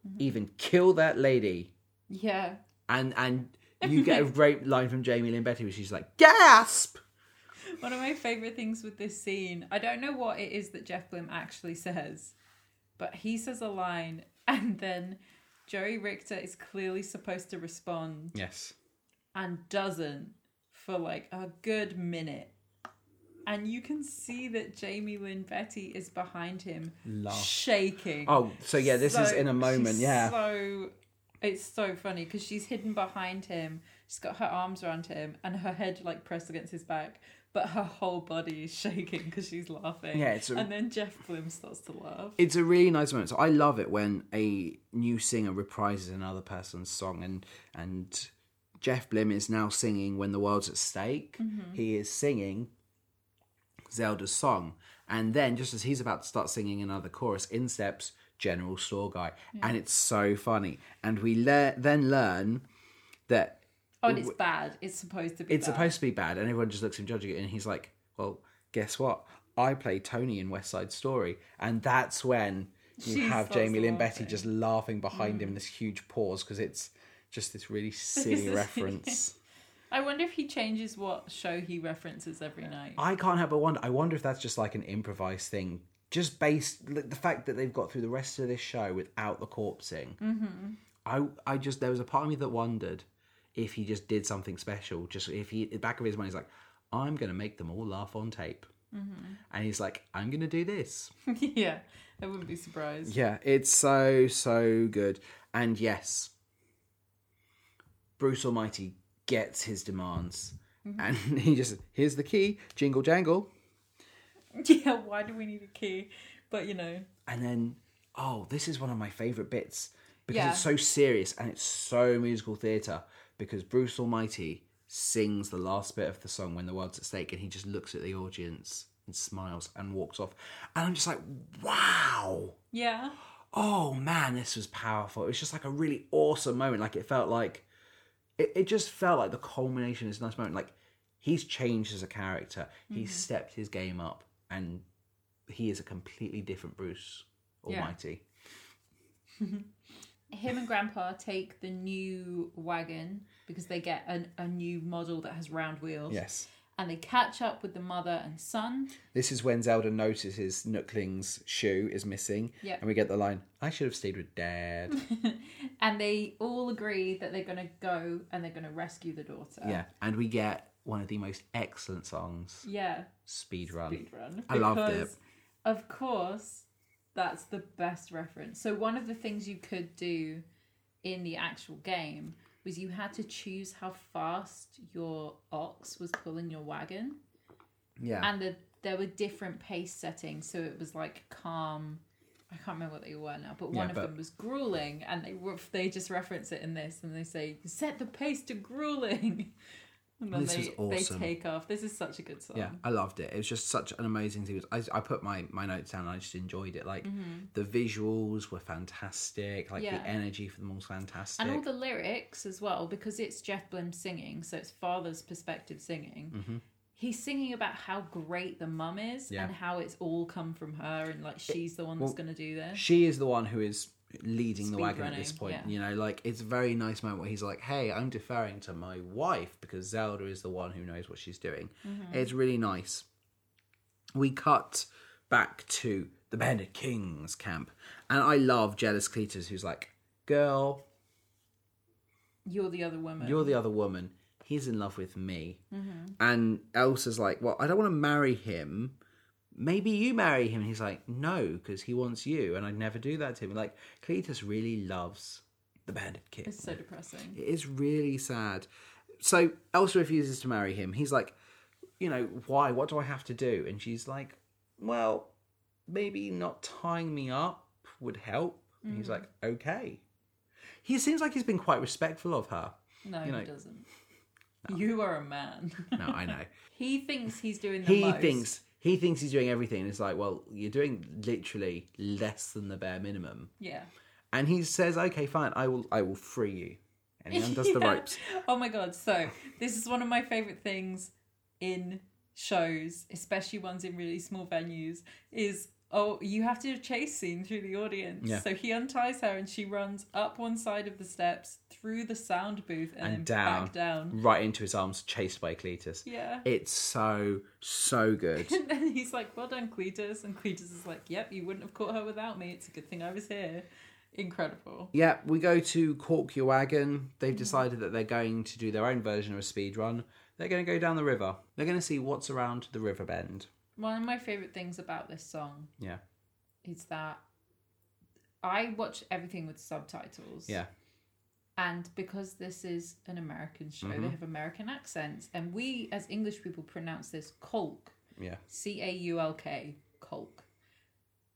[0.07, 0.17] mm-hmm.
[0.21, 1.73] even kill that lady.
[2.09, 2.55] Yeah.
[2.89, 3.49] and and
[3.87, 6.99] you get a great line from Jaime Lyn Beatty where she's like, "Gasp!"
[7.81, 10.87] One of my favorite things with this scene, I don't know what it is that
[10.87, 12.33] Jeff Blim actually says,
[12.97, 15.19] but he says a line and then
[15.67, 18.73] Joey Richter is clearly supposed to respond Yes,
[19.35, 20.31] and doesn't
[20.87, 22.51] for like a good minute.
[23.49, 27.41] And you can see that Jaime Lyn Beatty is behind him, Laugh.
[27.45, 28.25] shaking.
[28.29, 29.99] Oh, so yeah, this is in a moment.
[29.99, 30.91] Yeah, So
[31.43, 33.83] it's so funny because she's hidden behind him.
[34.09, 37.21] She's got her arms around him and her head like pressed against his back,
[37.53, 40.19] but her whole body is shaking because she's laughing.
[40.19, 42.33] Yeah, it's a- and then Jeff Blim starts to laugh.
[42.39, 43.29] it's a really nice moment.
[43.31, 47.47] So I love it when a new singer reprises another person's song, and
[47.77, 48.29] and
[48.87, 51.39] Jeff Blim is now singing "When the World's at Stake."
[51.73, 52.69] He is singing
[53.91, 54.75] Zelda's song,
[55.09, 59.11] and then just as he's about to start singing another chorus, in steps General Store
[59.11, 60.79] Guy, and it's so funny.
[61.03, 62.61] And we le- then learn
[63.27, 63.65] that
[64.05, 64.77] Oh, and it's bad.
[64.81, 65.55] It's supposed to be.
[65.55, 65.75] it's bad.
[65.75, 67.91] supposed to be bad, and everyone just looks at him judging it, and he's like,
[68.17, 68.39] "Well,
[68.71, 69.25] guess what?
[69.59, 72.69] I play Tony in West Side Story," and that's when
[72.99, 74.25] you She have Jaime Lyn Beatty.
[74.25, 74.29] Mm.
[74.29, 75.49] just laughing behind him.
[75.49, 76.91] In this huge pause because it's
[77.31, 79.35] just this really silly reference.
[79.93, 82.95] I wonder if he changes what show he references every night.
[82.99, 83.81] I can't help but wonder.
[83.83, 85.81] I wonder if that's just like an improvised thing,
[86.11, 89.39] just based like, the fact that they've got through the rest of this show without
[89.41, 90.17] the corpsing.
[90.21, 90.73] Mm-hmm.
[91.07, 93.05] I I just there was a part of me that wondered
[93.57, 95.07] if he just did something special.
[95.07, 96.49] Just if he, the back of his mind, he's like,
[96.93, 98.67] I'm going to make them all laugh on tape.
[98.95, 99.33] Mm-hmm.
[99.53, 101.11] And he's like, I'm going to do this.
[101.41, 101.79] yeah,
[102.23, 103.17] I wouldn't be surprised.
[103.17, 105.21] Yeah, it's so, so good.
[105.53, 106.31] And yes,
[108.19, 108.95] Bruce Almighty
[109.27, 110.55] gets his demands.
[110.87, 111.01] Mm-hmm.
[111.01, 113.51] And he just, here's the key, jingle jangle.
[114.65, 116.09] Yeah, why do we need a key?
[116.49, 117.77] But you know, And then,
[118.15, 119.91] oh, this is one of my favourite bits
[120.27, 120.51] because Yeah.
[120.51, 123.03] it's so serious and it's so musical theatre.
[123.37, 127.33] Because Bruce Almighty sings the last bit of the song when the world's at stake
[127.33, 130.31] and he just looks at the audience and smiles and walks off.
[130.75, 131.21] And I'm just like,
[131.63, 132.55] wow.
[132.73, 133.11] yeah,
[133.53, 135.25] oh man, this was powerful.
[135.25, 136.81] It was just like a really awesome moment.
[136.81, 137.66] Like it felt like
[138.39, 140.55] it, it just felt like the culmination is this nice moment.
[140.55, 140.73] Like
[141.19, 142.69] he's changed as a character.
[142.89, 143.17] He's mm-hmm.
[143.17, 144.81] stepped his game up and
[145.49, 147.25] he is a completely different Bruce
[147.67, 147.81] Yeah.
[147.81, 148.23] Almighty.
[150.31, 155.33] him and Grandpa take the new wagon because they get an, a new model that
[155.33, 156.13] has round wheels.
[156.13, 156.49] Yes.
[156.79, 158.89] And they catch up with the mother and son.
[159.15, 162.53] This is when Zelda notices Nookling's shoe is missing.
[162.63, 162.79] Yep.
[162.81, 164.95] And we get the line, I should have stayed with dad.
[165.81, 169.23] and they all agree that they're going to go and they're going to rescue the
[169.23, 169.63] daughter.
[169.67, 169.85] yeah.
[170.03, 173.05] And we get one of the most excellent songs, Yeah.
[173.25, 173.93] Speed Run.
[173.93, 174.45] Speed run.
[174.49, 175.09] I loved it.
[175.65, 176.63] Of course,
[177.15, 178.61] that's the best reference.
[178.61, 180.43] So one of the things you could do
[181.03, 182.35] in the actual game
[182.67, 187.17] was you had to choose how fast your ox was pulling your wagon.
[187.99, 188.21] Yeah.
[188.29, 190.51] And the, there were different pace settings.
[190.51, 192.01] So it was like calm.
[192.53, 195.03] I can't remember what they were now, but one Yeah, of but- them was grueling,
[195.05, 195.35] and they
[195.73, 199.53] they just reference it in this, and they say set the pace to grueling.
[200.19, 201.19] And then This they, is awesome.
[201.21, 201.69] they take off.
[201.69, 202.57] This is such a good song.
[202.57, 203.33] Yeah, I loved it.
[203.35, 204.65] It was just such an amazing sequence.
[204.73, 206.03] I, I put my, my notes down.
[206.03, 206.87] and I just enjoyed it.
[206.87, 207.05] Like
[207.53, 209.71] the visuals were fantastic.
[209.71, 209.95] Like Mm-hmm.
[209.95, 210.03] Yeah.
[210.03, 211.45] the energy for them was fantastic.
[211.45, 215.81] And all the lyrics as well, because it's Jeff Blim singing, so it's father's perspective
[215.81, 216.61] singing.
[216.99, 219.35] He's singing about how great the mum is Mm-hmm.
[219.35, 219.45] Yeah.
[219.45, 222.35] and how it's all come from her, and like she's the one that's going to
[222.35, 222.79] do this.
[222.79, 223.89] she is the one who is
[224.23, 225.55] leading the Speed wagon at this point.
[225.55, 225.71] yeah.
[225.73, 228.73] You know, like it's a very nice moment where he's like, "Hey, I'm deferring to
[228.73, 232.15] my wife because Zelda is the one who knows what she's doing." Mm-hmm.
[232.15, 233.05] It's really nice.
[234.15, 234.87] We cut
[235.29, 237.71] back to the Bandit King's camp,
[238.11, 239.91] and I love jealous Cletus, who's like,
[240.27, 240.83] "Girl,
[242.45, 243.27] You're the other woman.
[243.29, 244.11] you're the other woman.
[244.45, 246.13] He's in love with me." Mm-hmm.
[246.21, 248.97] And Elsa's like, "Well, I don't want to marry him."
[249.57, 250.61] Maybe you marry him.
[250.61, 253.55] And he's like, no, because he wants you, and I'd never do that to him.
[253.55, 253.75] Like,
[254.07, 255.43] Cletus really loves
[255.87, 256.49] the Bandit kid.
[256.49, 257.35] It's so depressing.
[257.37, 258.67] It is really sad.
[259.21, 260.93] So Elsa refuses to marry him.
[260.93, 261.35] He's like,
[261.99, 262.73] you know, why?
[262.73, 263.65] What do I have to do?
[263.67, 264.35] And she's like,
[264.79, 265.29] well,
[265.89, 267.67] maybe not tying me up
[268.01, 268.63] would help.
[268.85, 269.11] And he's mm.
[269.11, 270.01] like, okay.
[270.83, 272.73] He seems like he's been quite respectful of her.
[273.05, 273.87] No, You know- he doesn't.
[274.75, 275.71] You are a man.
[275.93, 276.41] No, I know.
[276.73, 278.21] he thinks he's doing the he most.
[278.21, 279.83] thinks he thinks he's doing everything.
[279.83, 283.51] And it's like, well, you're doing literally less than the bare minimum.
[283.59, 283.83] Yeah.
[284.33, 286.77] And he says, okay, fine, I will, I will free you.
[287.25, 287.93] And he undoes the Yeah.
[287.93, 288.19] ropes.
[288.47, 288.95] Oh my god!
[288.95, 289.29] So
[289.59, 291.11] this is one of my favorite things
[291.61, 291.99] in
[292.37, 294.99] shows, especially ones in really small venues.
[295.33, 298.29] Is oh, you have to do a chase scene through the audience.
[298.29, 298.41] Yeah.
[298.41, 302.15] So he unties her and she runs up one side of the steps through the
[302.15, 303.65] sound booth and, And then down.
[303.65, 304.23] back down.
[304.23, 306.03] Right into his arms, chased by Cletus.
[306.05, 306.41] Yeah.
[306.45, 308.47] It's so so good.
[308.57, 311.75] And then he's like, "Well done, Cletus," and Cletus is like, "Yep, you wouldn't have
[311.75, 312.51] caught her without me.
[312.53, 313.63] It's a good thing I was here."
[314.15, 314.89] Incredible.
[314.93, 317.11] yeah, we go to Cork Your Wagon.
[317.19, 317.37] They've mm-hmm.
[317.37, 320.05] decided that they're going to do their own version of a speed run.
[320.39, 321.37] They're going to go down the river.
[321.55, 323.47] They're going to see what's around the river bend.
[323.77, 325.99] One of my favorite things about this song Yeah,
[326.65, 327.19] is that
[328.43, 330.49] I watch everything with subtitles.
[330.49, 330.67] yeah,
[331.59, 334.03] And because this is an American show, Mm-hmm.
[334.03, 335.29] they have American accents.
[335.35, 337.93] And we, as English people, pronounce this colk.
[338.21, 338.37] yeah.
[338.47, 340.43] C A U L K, colk.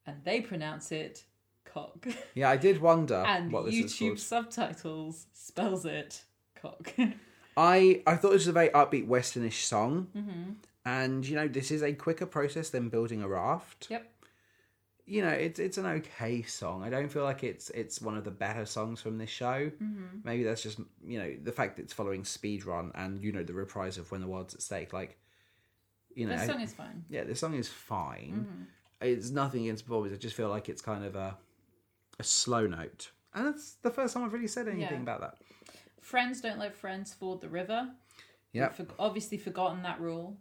[0.07, 1.25] And they pronounce it
[1.65, 2.07] cock.
[2.35, 6.93] Yeah, I did wonder and YouTube subtitles spells it cock.
[7.57, 10.53] I I thought this was a very upbeat westernish song, Mm-hmm.
[10.85, 13.89] And you know this is a quicker process than building a raft.
[13.90, 14.07] yep.
[15.07, 16.85] You know it's it's an okay song.
[16.85, 19.70] I don't feel like it's it's one of the better songs from this show.
[19.82, 20.19] Mm-hmm.
[20.24, 23.43] Maybe that's just you know the fact that it's following speed run and you know
[23.43, 24.93] the reprise of When the World's at Stake.
[24.93, 25.19] Like
[26.15, 27.05] you know, This song is fine.
[27.09, 28.47] yeah, this song is fine.
[28.48, 28.62] Mm-hmm.
[29.01, 30.15] It's nothing against performance.
[30.15, 31.36] I just feel like it's kind of a
[32.20, 35.02] a slow note, and that's the first time I've really said anything Yeah.
[35.02, 35.39] about that.
[36.01, 37.90] Friends don't let friends ford the river.
[38.52, 40.36] They've for- obviously forgotten that rule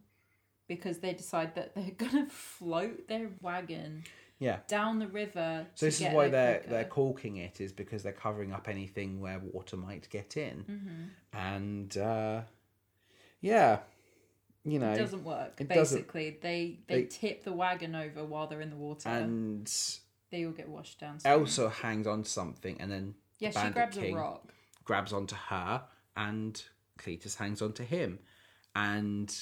[0.69, 4.05] because they decide that they're going to float their wagon
[4.39, 4.59] Yeah.
[4.69, 5.67] down the river.
[5.75, 6.69] So this is why they're quicker.
[6.69, 11.37] they're caulking it is because they're covering up anything where water might get in, Mm-hmm.
[11.37, 12.41] and uh,
[13.41, 13.79] yeah,
[14.63, 15.59] you know, It doesn't work.
[15.59, 15.97] it doesn't.
[15.99, 19.09] Basically, they, they They- tip the wagon over while they're in the water.
[19.09, 19.69] and
[20.31, 21.17] they all get washed down.
[21.25, 24.53] Elsa hangs on to something, and then yeah, the she grabs King a rock.
[24.83, 25.83] grabs onto her,
[26.15, 26.61] and
[26.99, 28.19] Cletus hangs onto him,
[28.75, 29.35] and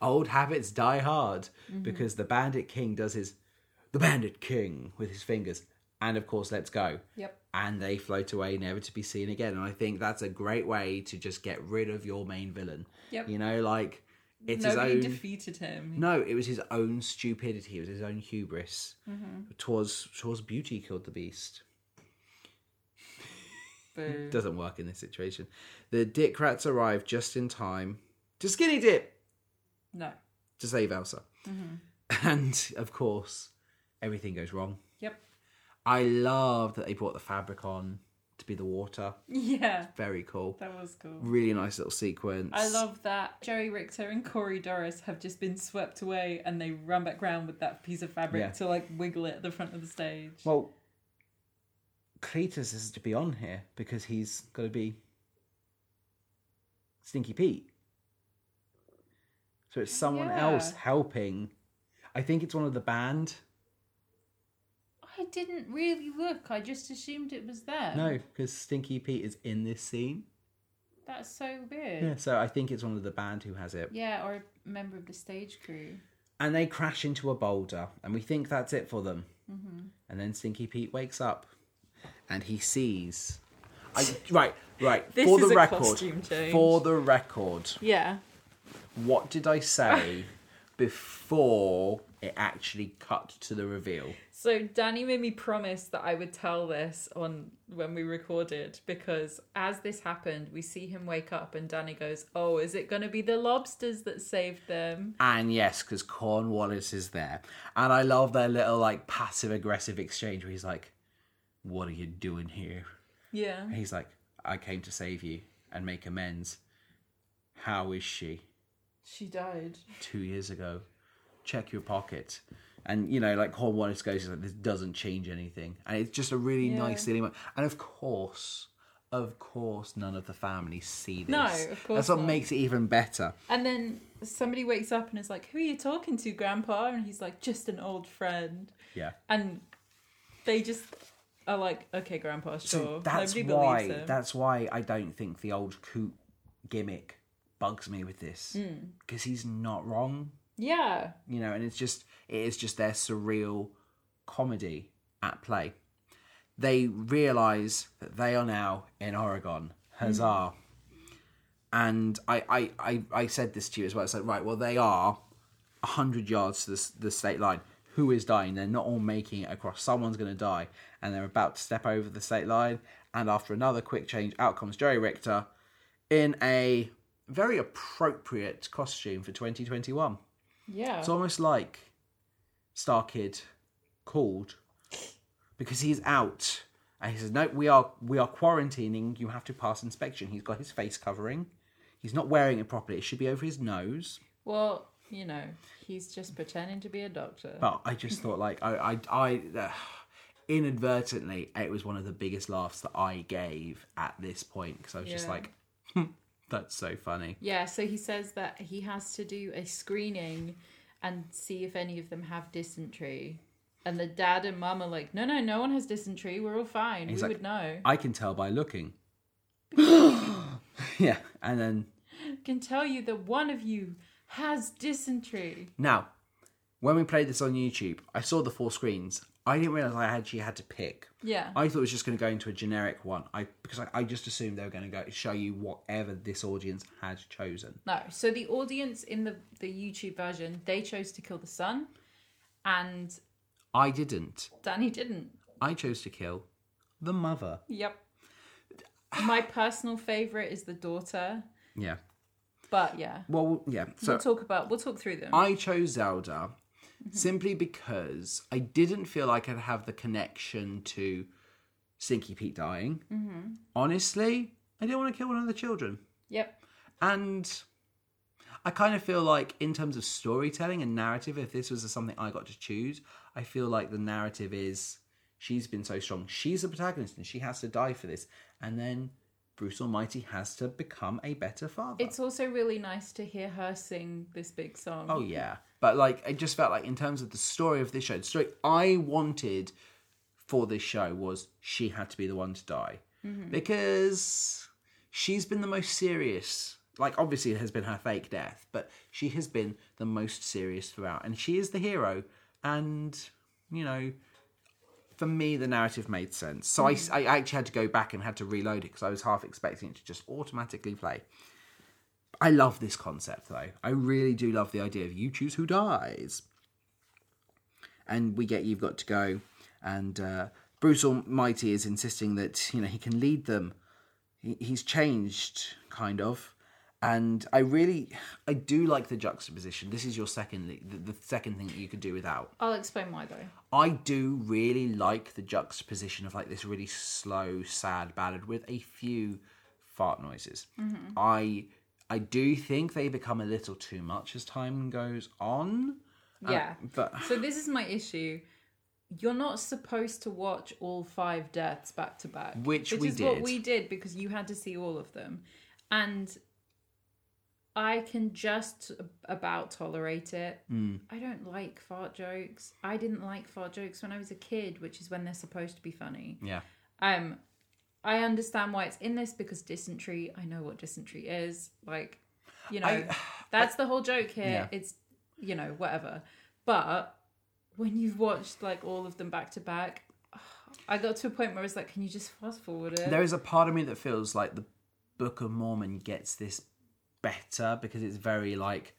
[0.00, 1.82] old habits die hard Mm-hmm.
[1.82, 3.34] because the Bandit King does his
[3.92, 5.62] the Bandit King with his fingers,
[6.00, 6.98] and of course, let's go.
[7.16, 7.36] Yep.
[7.54, 10.66] and they float away never to be seen again and i think that's a great
[10.66, 13.28] way to just get rid of your main villain Yep.
[13.30, 14.02] you know like
[14.46, 15.94] it's Nobody his own defeated him.
[15.96, 19.40] no it was his own stupidity it was his own hubris Mm-hmm.
[19.56, 21.62] twas twas beauty killed the beast
[24.30, 25.46] doesn't work in this situation
[25.90, 27.98] the dick rats arrive just in time
[28.38, 29.15] to skinny dip
[29.96, 30.12] No.
[30.60, 32.26] to save elsa Mm-hmm.
[32.28, 33.50] and of course
[34.02, 35.14] everything goes wrong Yep.
[35.84, 37.98] i love that they brought the fabric on
[38.38, 39.86] to be the water Yeah.
[39.96, 41.18] very cool That was cool.
[41.22, 45.56] really nice little sequence I love that Joey Richter and Corey Dorris have just been
[45.56, 48.50] swept away and they run back round with that piece of fabric Yeah.
[48.52, 50.32] to like wiggle it at the front of the stage.
[50.44, 50.74] Well,
[52.20, 54.96] Cletus is to be on here because he's got to be
[57.02, 57.70] Stinky Pete.
[59.76, 60.52] So it's someone Yeah.
[60.52, 61.50] else helping.
[62.14, 63.34] I think it's one of the band.
[65.18, 66.50] I didn't really look.
[66.50, 67.94] I just assumed it was them.
[67.94, 70.24] No, because Stinky Pete is in this scene.
[71.06, 72.02] That's so weird.
[72.02, 73.90] Yeah, so I think it's one of the band who has it.
[73.92, 75.98] Yeah, or a member of the stage crew.
[76.40, 79.26] And they crash into a boulder, and we think that's it for them.
[79.50, 79.88] Mm-hmm.
[80.08, 81.44] And then Stinky Pete wakes up
[82.30, 83.40] and he sees
[83.94, 85.14] I, right, right.
[85.14, 86.52] This for is the a record, costume change.
[86.52, 88.18] for the record, Yeah.
[88.96, 90.24] What did I say
[90.76, 94.12] before it actually cut to the reveal?
[94.32, 99.40] So Danny made me promise that I would tell this on when we recorded because
[99.54, 103.02] as this happened, we see him wake up and Danny goes, "Oh, is it going
[103.02, 107.40] to be the lobsters that saved them?" And yes, because Cornwallis is there,
[107.74, 110.92] and I love their little like passive aggressive exchange where he's like,
[111.62, 112.84] "What are you doing here?"
[113.32, 113.62] Yeah.
[113.62, 114.08] And he's like,
[114.44, 115.40] "I came to save you
[115.72, 116.58] and make amends."
[117.60, 118.42] How is she?
[119.08, 119.78] She died.
[120.00, 120.80] two years ago.
[121.44, 122.40] Check your pocket.
[122.84, 126.36] And you know, like Cornwallis goes, like, this doesn't change anything, and it's just a
[126.36, 126.78] really Yeah.
[126.78, 127.34] nice moment.
[127.56, 128.66] And of course,
[129.12, 131.28] of course, none of the family see this.
[131.30, 132.26] No, of course That's what not.
[132.26, 133.32] makes it even better.
[133.48, 137.06] And then somebody wakes up and is like, "Who are you talking to, Grandpa?" And
[137.06, 139.12] he's like, "Just an old friend." Yeah.
[139.28, 139.60] And
[140.44, 140.84] they just
[141.46, 143.88] are like, "Okay, Grandpa, sure." So that's Nobody why.
[144.06, 146.12] That's why I don't think the old coot
[146.68, 147.15] gimmick
[147.58, 148.86] bugs me with this Hmm.
[149.00, 150.30] because he's not wrong.
[150.58, 151.12] Yeah.
[151.28, 153.68] you know, and it's just it is just their surreal
[154.26, 154.90] comedy
[155.22, 155.74] at play.
[156.58, 159.72] They realize that they are now in Oregon.
[159.98, 160.52] Huzzah!
[161.72, 164.04] And I, I, I, I said this to you as well.
[164.04, 165.18] I said, right, well, they are
[165.84, 167.60] hundred yards to the, the state line.
[167.94, 168.54] Who is dying?
[168.54, 169.82] They're not all making it across.
[169.82, 170.68] Someone's going to die,
[171.00, 172.80] and they're about to step over the state line.
[173.14, 175.46] And after another quick change, out comes Jerry Richter
[176.10, 176.90] in a
[177.28, 180.18] very appropriate costume for 2021.
[180.68, 180.98] Yeah.
[180.98, 181.78] It's almost like
[182.74, 183.40] Star Kid
[184.04, 184.56] called
[185.58, 186.64] because he's out
[187.00, 189.18] and he says, "No, we are we are quarantining.
[189.18, 191.46] You have to pass inspection." He's got his face covering.
[192.02, 192.98] He's not wearing it properly.
[192.98, 194.20] It should be over his nose.
[194.44, 195.42] well, you know,
[195.86, 197.56] he's just pretending to be a doctor.
[197.60, 199.68] But I just thought, like, I, I, I uh,
[200.48, 204.94] inadvertently, it was one of the biggest laughs that I gave at this point because
[204.96, 205.30] I was just Yeah.
[205.30, 205.52] like,
[206.48, 210.56] "That's so funny." Yeah, so he says that he has to do a screening
[211.02, 213.40] and see if any of them have dysentery.
[213.84, 216.40] And the dad and mum are like, no, no, no one has dysentery.
[216.40, 217.08] We're all fine.
[217.08, 217.78] He's we like- would know.
[217.84, 218.94] I can tell by looking.
[220.98, 221.86] yeah, and then
[222.44, 223.96] can tell you that one of you
[224.28, 225.68] has dysentery.
[225.78, 226.08] Now,
[226.80, 229.24] when we played this on YouTube, I saw the four screens.
[229.48, 231.06] I didn't realize I actually had to pick.
[231.22, 231.50] Yeah.
[231.54, 233.24] I thought it was just going to go into a generic one.
[233.32, 236.42] I because I, I just assumed they were going to go show you whatever this
[236.42, 237.78] audience had chosen.
[237.86, 238.00] No.
[238.10, 241.86] So the audience in the, the YouTube version, they chose to kill the son,
[242.64, 243.16] and
[243.72, 244.50] I didn't.
[244.62, 245.30] Danny didn't.
[245.60, 246.42] I chose to kill
[247.00, 247.60] the mother.
[247.68, 247.96] Yep.
[249.22, 251.42] My personal favorite is the daughter,
[251.76, 251.96] Yeah.
[252.70, 253.86] but yeah, Well, yeah.
[253.96, 255.34] So we'll talk about we'll talk through them.
[255.34, 256.50] I chose Zelda
[257.06, 257.16] Mm-hmm.
[257.16, 261.26] simply because I didn't feel like I'd have the connection to
[261.98, 263.02] Stinky Pete dying.
[263.12, 263.52] Mm-hmm.
[263.76, 265.98] Honestly, I didn't want to kill one of the children.
[266.28, 266.64] yep.
[267.00, 267.62] And
[268.64, 272.16] I kind of feel like, in terms of storytelling and narrative, if this was something
[272.18, 273.00] I got to choose,
[273.36, 274.98] I feel like the narrative is
[275.38, 276.26] she's been so strong.
[276.26, 278.26] She's the protagonist and she has to die for this.
[278.60, 279.10] And then
[279.56, 281.96] Bruce Almighty has to become a better father.
[281.98, 285.06] It's also really nice to hear her sing this big song.
[285.08, 288.04] Oh yeah, but like it just felt like in terms of the story of this
[288.04, 289.72] show, the story I wanted
[290.36, 293.50] for this show was she had to be the one to die mm-hmm.
[293.50, 294.68] because
[295.10, 296.76] she's been the most serious.
[296.98, 300.90] Like obviously it has been her fake death, but she has been the most serious
[300.90, 302.24] throughout, and she is the hero.
[302.62, 303.18] And
[303.70, 304.12] you know,
[305.16, 306.68] for me, the narrative made sense.
[306.68, 309.08] So I, I actually had to go back and had to reload it because I
[309.08, 311.22] was half expecting it to just automatically play.
[312.40, 313.70] I love this concept though.
[313.82, 316.42] I really do love the idea of you choose who dies.
[318.06, 319.40] And we get you've got to go,
[319.82, 320.46] and uh,
[320.78, 323.74] Bruce Almighty is insisting that you know he can lead them.
[324.42, 326.54] He, he's changed, kind of,
[327.02, 328.08] and I really,
[328.48, 329.90] I do like the juxtaposition.
[329.90, 330.80] This is your second, the,
[331.12, 332.52] the second thing that you could do without.
[332.60, 333.36] I'll explain why though.
[333.76, 338.78] I do really like the juxtaposition of like this really slow, sad ballad with a
[338.78, 339.38] few
[339.94, 340.66] fart noises.
[341.16, 341.66] I
[342.08, 345.96] I do think they become a little too much as time goes on.
[346.46, 346.74] Uh, Yeah.
[346.94, 348.40] but So this is my issue.
[349.18, 353.34] You're not supposed to watch all five deaths back to back, Which we is what
[353.36, 353.42] did.
[353.44, 355.42] we did because you had to see all of them,
[355.90, 356.36] and
[357.76, 358.90] I can just
[359.26, 360.60] about tolerate it.
[360.68, 360.96] Hmm.
[361.10, 362.72] I don't like fart jokes.
[362.82, 365.76] I didn't like fart jokes when I was a kid, which is when they're supposed
[365.76, 366.38] to be funny.
[366.42, 366.60] yeah,
[367.00, 367.36] Um,
[368.02, 370.32] I understand why it's in this because dysentery.
[370.38, 371.70] I know what dysentery is.
[371.86, 372.18] Like,
[372.70, 373.08] you know, I-
[373.52, 374.44] that's the whole joke here.
[374.44, 374.68] Yeah.
[374.72, 374.94] It's,
[375.38, 376.22] you know, whatever.
[376.64, 377.14] But
[377.76, 380.04] when you've watched like all of them back to back,
[380.88, 383.10] I got to a point where I was like, can you just fast forward it?
[383.10, 384.64] There is a part of me that feels like the
[385.18, 386.62] Book of Mormon gets this
[387.30, 388.94] better because it's very like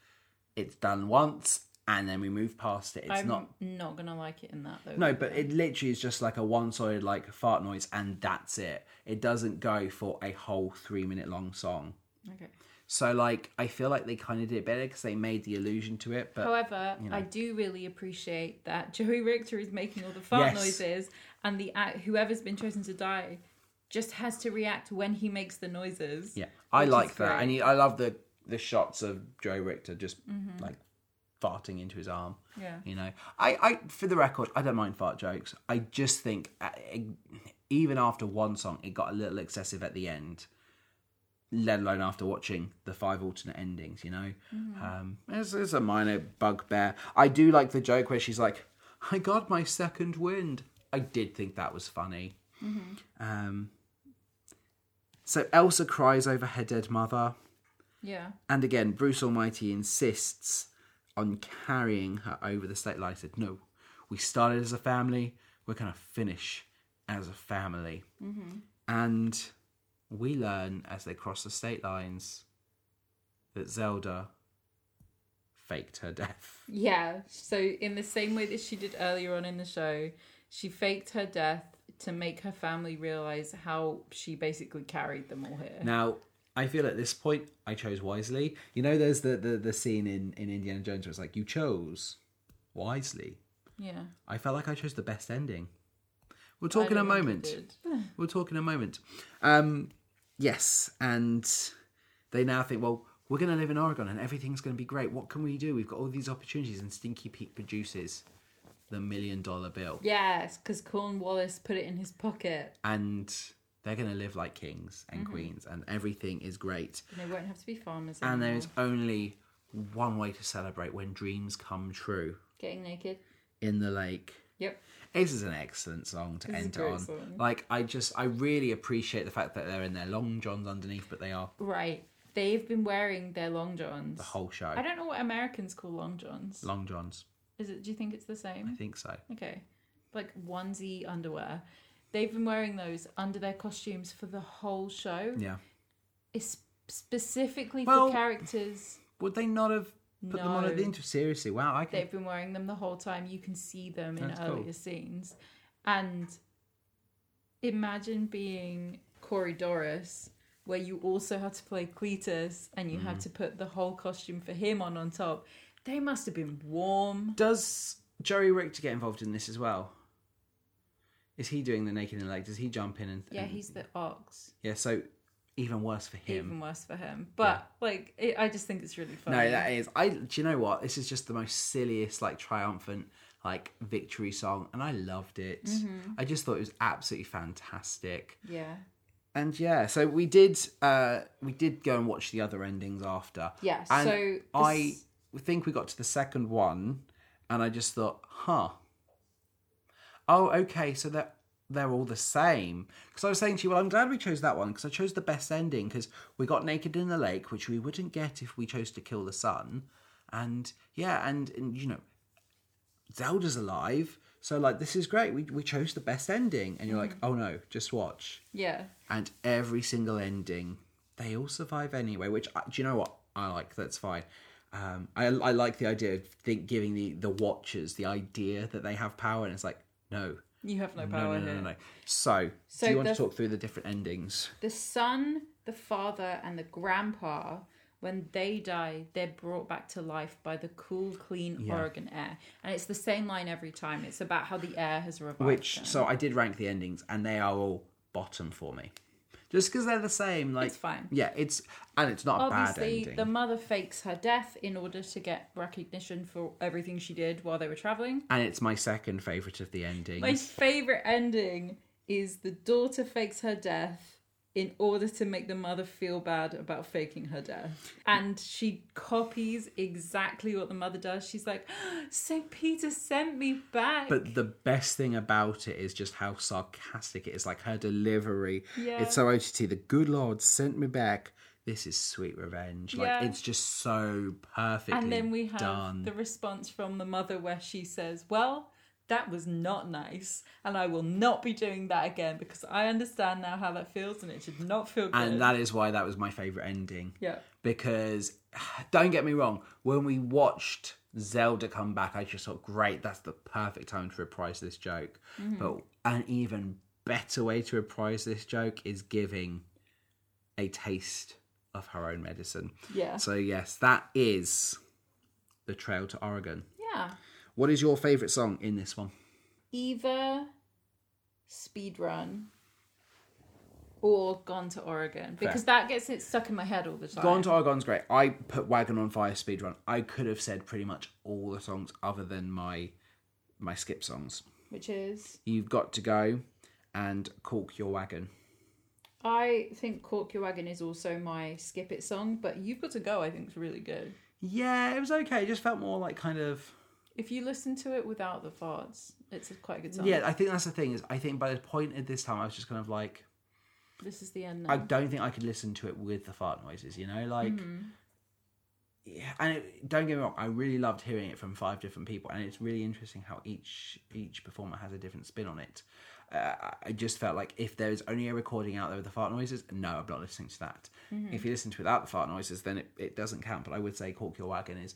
[0.55, 3.05] it's done once and then we move past it.
[3.07, 4.95] It's I'm not not gonna like it in that though.
[4.97, 8.85] no, but it literally is just like a one-sided like fart noise and that's it.
[9.05, 11.93] It doesn't go for a whole three minute long song.
[12.33, 12.47] Okay.
[12.87, 15.55] So like I feel like they kind of did it better because they made the
[15.55, 20.11] allusion to it, but However, I do really appreciate that Joey Richter is making all
[20.11, 20.55] the fart Yes.
[20.55, 21.09] noises,
[21.43, 23.37] and the act, whoever's been chosen to die
[23.89, 26.35] just has to react when he makes the noises.
[26.35, 27.57] Yeah, I like that, great.
[27.59, 28.15] and I love the
[28.45, 30.18] the shots of Joe Richter just
[30.61, 30.76] like
[31.41, 32.35] farting into his arm.
[32.51, 32.61] Mm-hmm.
[32.61, 32.76] Yeah.
[32.85, 35.53] you know, I, I for the record, I don't mind fart jokes.
[35.69, 36.69] I just think uh,
[37.69, 40.45] even after one song, it got a little excessive at the end.
[41.49, 44.84] Let alone after watching the five alternate endings, you know, Mm-hmm.
[44.84, 46.95] um, it's, it's a minor bugbear.
[47.15, 48.65] I do like the joke where she's like,
[49.11, 52.35] "I got my second wind." I did think that was funny.
[52.64, 53.23] Mm-hmm.
[53.23, 53.69] Um,
[55.27, 57.35] so Elsa cries over her dead mother.
[58.01, 58.27] Yeah.
[58.49, 60.67] And again, Bruce Almighty insists
[61.17, 63.11] on carrying her over the state line.
[63.11, 63.57] He said, No,
[64.09, 65.35] we started as a family,
[65.65, 66.65] we're going to finish
[67.09, 68.05] as a family.
[68.23, 68.59] Mm-hmm.
[68.87, 69.37] And
[70.09, 72.45] we learn as they cross the state lines
[73.53, 74.29] that Zelda
[75.67, 76.61] faked her death.
[76.69, 77.17] Yeah.
[77.27, 80.09] So in the same way that she did earlier on in the show,
[80.49, 85.57] she faked her death to make her family realize how she basically carried them all
[85.57, 85.79] here.
[85.83, 86.17] Now,
[86.55, 88.55] I feel at this point I chose wisely.
[88.73, 91.43] You know, there's the, the, the scene in, in Indiana Jones where it's like, You
[91.43, 92.17] chose
[92.73, 93.37] wisely.
[93.79, 94.03] Yeah.
[94.27, 95.67] I felt like I chose the best ending.
[96.59, 97.77] We'll talk in a don't think you moment.
[98.17, 98.99] We'll talk in a moment.
[99.43, 99.89] Um,
[100.39, 101.47] yes, and
[102.31, 104.85] they now think, well, we're going to live in Oregon and everything's going to be
[104.85, 105.11] great.
[105.11, 105.75] What can we do?
[105.75, 108.23] We've got all these opportunities, and Stinky Pete produces
[108.89, 112.73] the million dollar bill, Yes, because Cornwallis put it in his pocket.
[112.84, 113.34] and
[113.84, 115.31] they're going to live like kings and Mm-hmm.
[115.31, 117.03] queens, and everything is great.
[117.11, 118.49] And they won't have to be farmers And anymore.
[118.49, 119.38] there's only
[119.93, 123.18] one way to celebrate when dreams come true Getting naked.
[123.61, 124.34] in the lake.
[124.59, 124.77] Yep.
[125.14, 126.99] This is an excellent song to a great on.
[126.99, 127.34] song.
[127.38, 131.07] Like I just I really appreciate the fact that they're in their long johns underneath,
[131.09, 132.03] but they are Right.
[132.34, 134.18] They've been wearing their long johns.
[134.18, 134.68] the whole show.
[134.76, 136.64] I don't know what Americans call long johns.
[136.64, 137.26] Long johns.
[137.59, 137.84] Is it?
[137.84, 138.69] Do you think it's the same?
[138.71, 139.15] I think so.
[139.31, 139.61] Okay.
[140.13, 141.61] Like onesie underwear.
[142.11, 145.34] They've been wearing those under their costumes for the whole show.
[145.38, 145.57] Yeah.
[146.34, 146.57] It's
[146.88, 148.99] specifically Well, for characters.
[149.19, 149.88] Would they not have
[150.29, 151.03] put them on at the intro?
[151.03, 153.27] Seriously, wow, I can They've been wearing them the whole time.
[153.27, 154.49] You can see them in That's cool.
[154.49, 155.35] earlier scenes.
[155.85, 156.27] And
[157.61, 160.29] imagine being Corey Dorris,
[160.65, 163.23] where you also had to play Cletus and you had mm.
[163.23, 165.45] to put the whole costume for him on on top.
[165.88, 167.34] They must have been warm.
[167.35, 169.91] Does Joey Richter get involved in this as well?
[171.38, 172.45] Is he doing the naked in the lake?
[172.45, 174.51] Does he jump in and Yeah, and- he's the ox.
[174.64, 175.01] Yeah, so
[175.55, 176.45] even worse for him.
[176.47, 177.27] Even worse for him.
[177.35, 179.38] But like, it, I just think it's really funny.
[179.38, 179.89] No, that is.
[179.95, 180.09] I.
[180.09, 180.81] Do you know what?
[180.81, 183.07] This is just the most silliest, like triumphant,
[183.45, 185.64] like victory song, and I loved it.
[185.65, 186.11] Mm-hmm.
[186.18, 188.38] I just thought it was absolutely fantastic.
[188.49, 188.76] yeah.
[189.35, 190.59] And yeah, so we did.
[190.81, 193.51] uh We did go and watch the other endings after.
[193.61, 195.03] Yeah, And so I this-
[195.38, 197.01] think we got to the second one,
[197.49, 198.69] and I just thought, huh.
[200.27, 200.93] Oh, okay.
[200.93, 201.38] So that
[201.69, 202.88] they're all the same.
[203.09, 204.89] Because I was saying to you, well, I'm glad we chose that one because I
[204.89, 206.07] chose the best ending because
[206.38, 209.26] we got naked in the lake, which we wouldn't get if we chose to kill
[209.26, 209.84] the sun.
[210.31, 211.99] And yeah, and, and you know,
[213.15, 214.18] Zelda's alive.
[214.41, 215.34] So like, this is great.
[215.34, 217.19] We we chose the best ending, and you're like, mm.
[217.23, 218.41] oh no, just watch.
[218.53, 218.84] Yeah.
[219.09, 220.77] And every single ending,
[221.18, 222.30] they all survive anyway.
[222.30, 223.76] Which uh, do you know what I like?
[223.76, 224.23] That's fine.
[224.73, 228.84] Um, I I like the idea of think, giving the the watchers the idea that
[228.84, 229.80] they have power, and it's like
[230.11, 231.56] no, You have no no, power no, no, here.
[231.56, 231.76] no, no.
[232.06, 234.49] So, So do you want the- to talk through the different endings?
[234.61, 237.60] The son, the father, and the grandpa,
[237.99, 241.76] when they die, they're brought back to life by the cool, clean Yeah.
[241.76, 242.38] Oregon air.
[242.64, 244.03] And it's the same line every time.
[244.06, 245.41] It's about how the air has revived.
[245.48, 245.85] Which them.
[245.85, 247.84] so I did rank the endings, and they are all
[248.14, 248.91] bottom for me,
[249.49, 250.53] just because they're the same.
[250.53, 251.07] Like It's fine.
[251.11, 251.61] Yeah, it's
[251.97, 255.49] and it's not a bad Obviously, the mother fakes her death in order to get
[255.55, 258.23] recognition for everything she did while they were traveling.
[258.29, 260.21] And it's my second favorite of the endings.
[260.21, 264.16] My favorite ending is the daughter fakes her death
[264.57, 267.93] in order to make the mother feel bad about faking her death.
[268.07, 271.29] And she copies exactly what the mother does.
[271.29, 272.49] She's like, ah, St.
[272.49, 274.09] Peter sent me back.
[274.09, 277.45] But the best thing about it is just how sarcastic it is.
[277.45, 278.63] Like her delivery.
[278.75, 279.03] Yeah.
[279.03, 279.69] It's so OTT.
[279.69, 281.34] The good Lord sent me back.
[281.65, 282.95] This is sweet revenge.
[282.95, 283.25] Like Yeah.
[283.25, 286.01] it's just so perfectly and then we have done.
[286.01, 288.71] the response from the mother where she says, Well,
[289.07, 293.41] that was not nice, and I will not be doing that again because I understand
[293.41, 295.15] now how that feels, and it did not feel good.
[295.15, 297.13] And that is why that was my favourite ending.
[297.19, 298.34] yeah, because
[298.91, 303.19] don't get me wrong when we watched zelda come back i just thought great that's
[303.19, 305.55] the perfect time to reprise this joke mm-hmm.
[305.55, 306.75] but an even
[307.05, 309.61] better way to reprise this joke is giving
[310.57, 311.35] a taste
[311.73, 314.77] of her own medicine yeah, so yes that is
[315.65, 316.63] the trail to oregon
[316.93, 317.09] yeah.
[317.57, 319.11] What is your favorite song in this one
[319.73, 320.45] Either
[321.49, 322.45] speedrun
[324.01, 327.23] or Gone to Oregon because that gets it stuck in my head all the time.
[327.23, 328.03] Gone to Oregon's great.
[328.09, 329.75] I put Wagon on Fire speedrun.
[329.88, 332.91] I could have said pretty much all the songs other than my
[333.59, 334.43] my skip songs.
[334.69, 336.41] which is You've got to go
[336.93, 338.29] and cork your wagon.
[339.23, 342.99] I think Cork Your Wagon is also my skip it song, but You've Got to
[342.99, 344.13] Go I think is really good.
[344.41, 345.43] Yeah, it was okay.
[345.43, 346.63] It just felt more like kind of
[347.18, 350.06] If you listen to it without the farts, it's a quite a good song.
[350.06, 350.22] yeah.
[350.23, 352.45] I think that's the thing is I think by the point at this time I
[352.45, 353.26] was just kind of like
[354.03, 354.73] This is the end now.
[354.73, 356.98] I don't think I could listen to it with the fart noises.
[356.98, 357.81] You know, like Mm-hmm.
[359.06, 359.31] yeah.
[359.39, 362.30] And it, don't get me wrong, I really loved hearing it from five different people,
[362.31, 365.84] and it's really interesting how each each performer has a different spin on it.
[366.30, 366.53] Uh,
[366.84, 369.64] I just felt like if there's only a recording out there with the fart noises,
[369.72, 370.89] no, I'm not listening to that.
[371.14, 371.34] Mm-hmm.
[371.34, 373.64] If you listen to it without the fart noises, then it, it doesn't count.
[373.64, 374.95] But I would say "Cork Your Wagon" is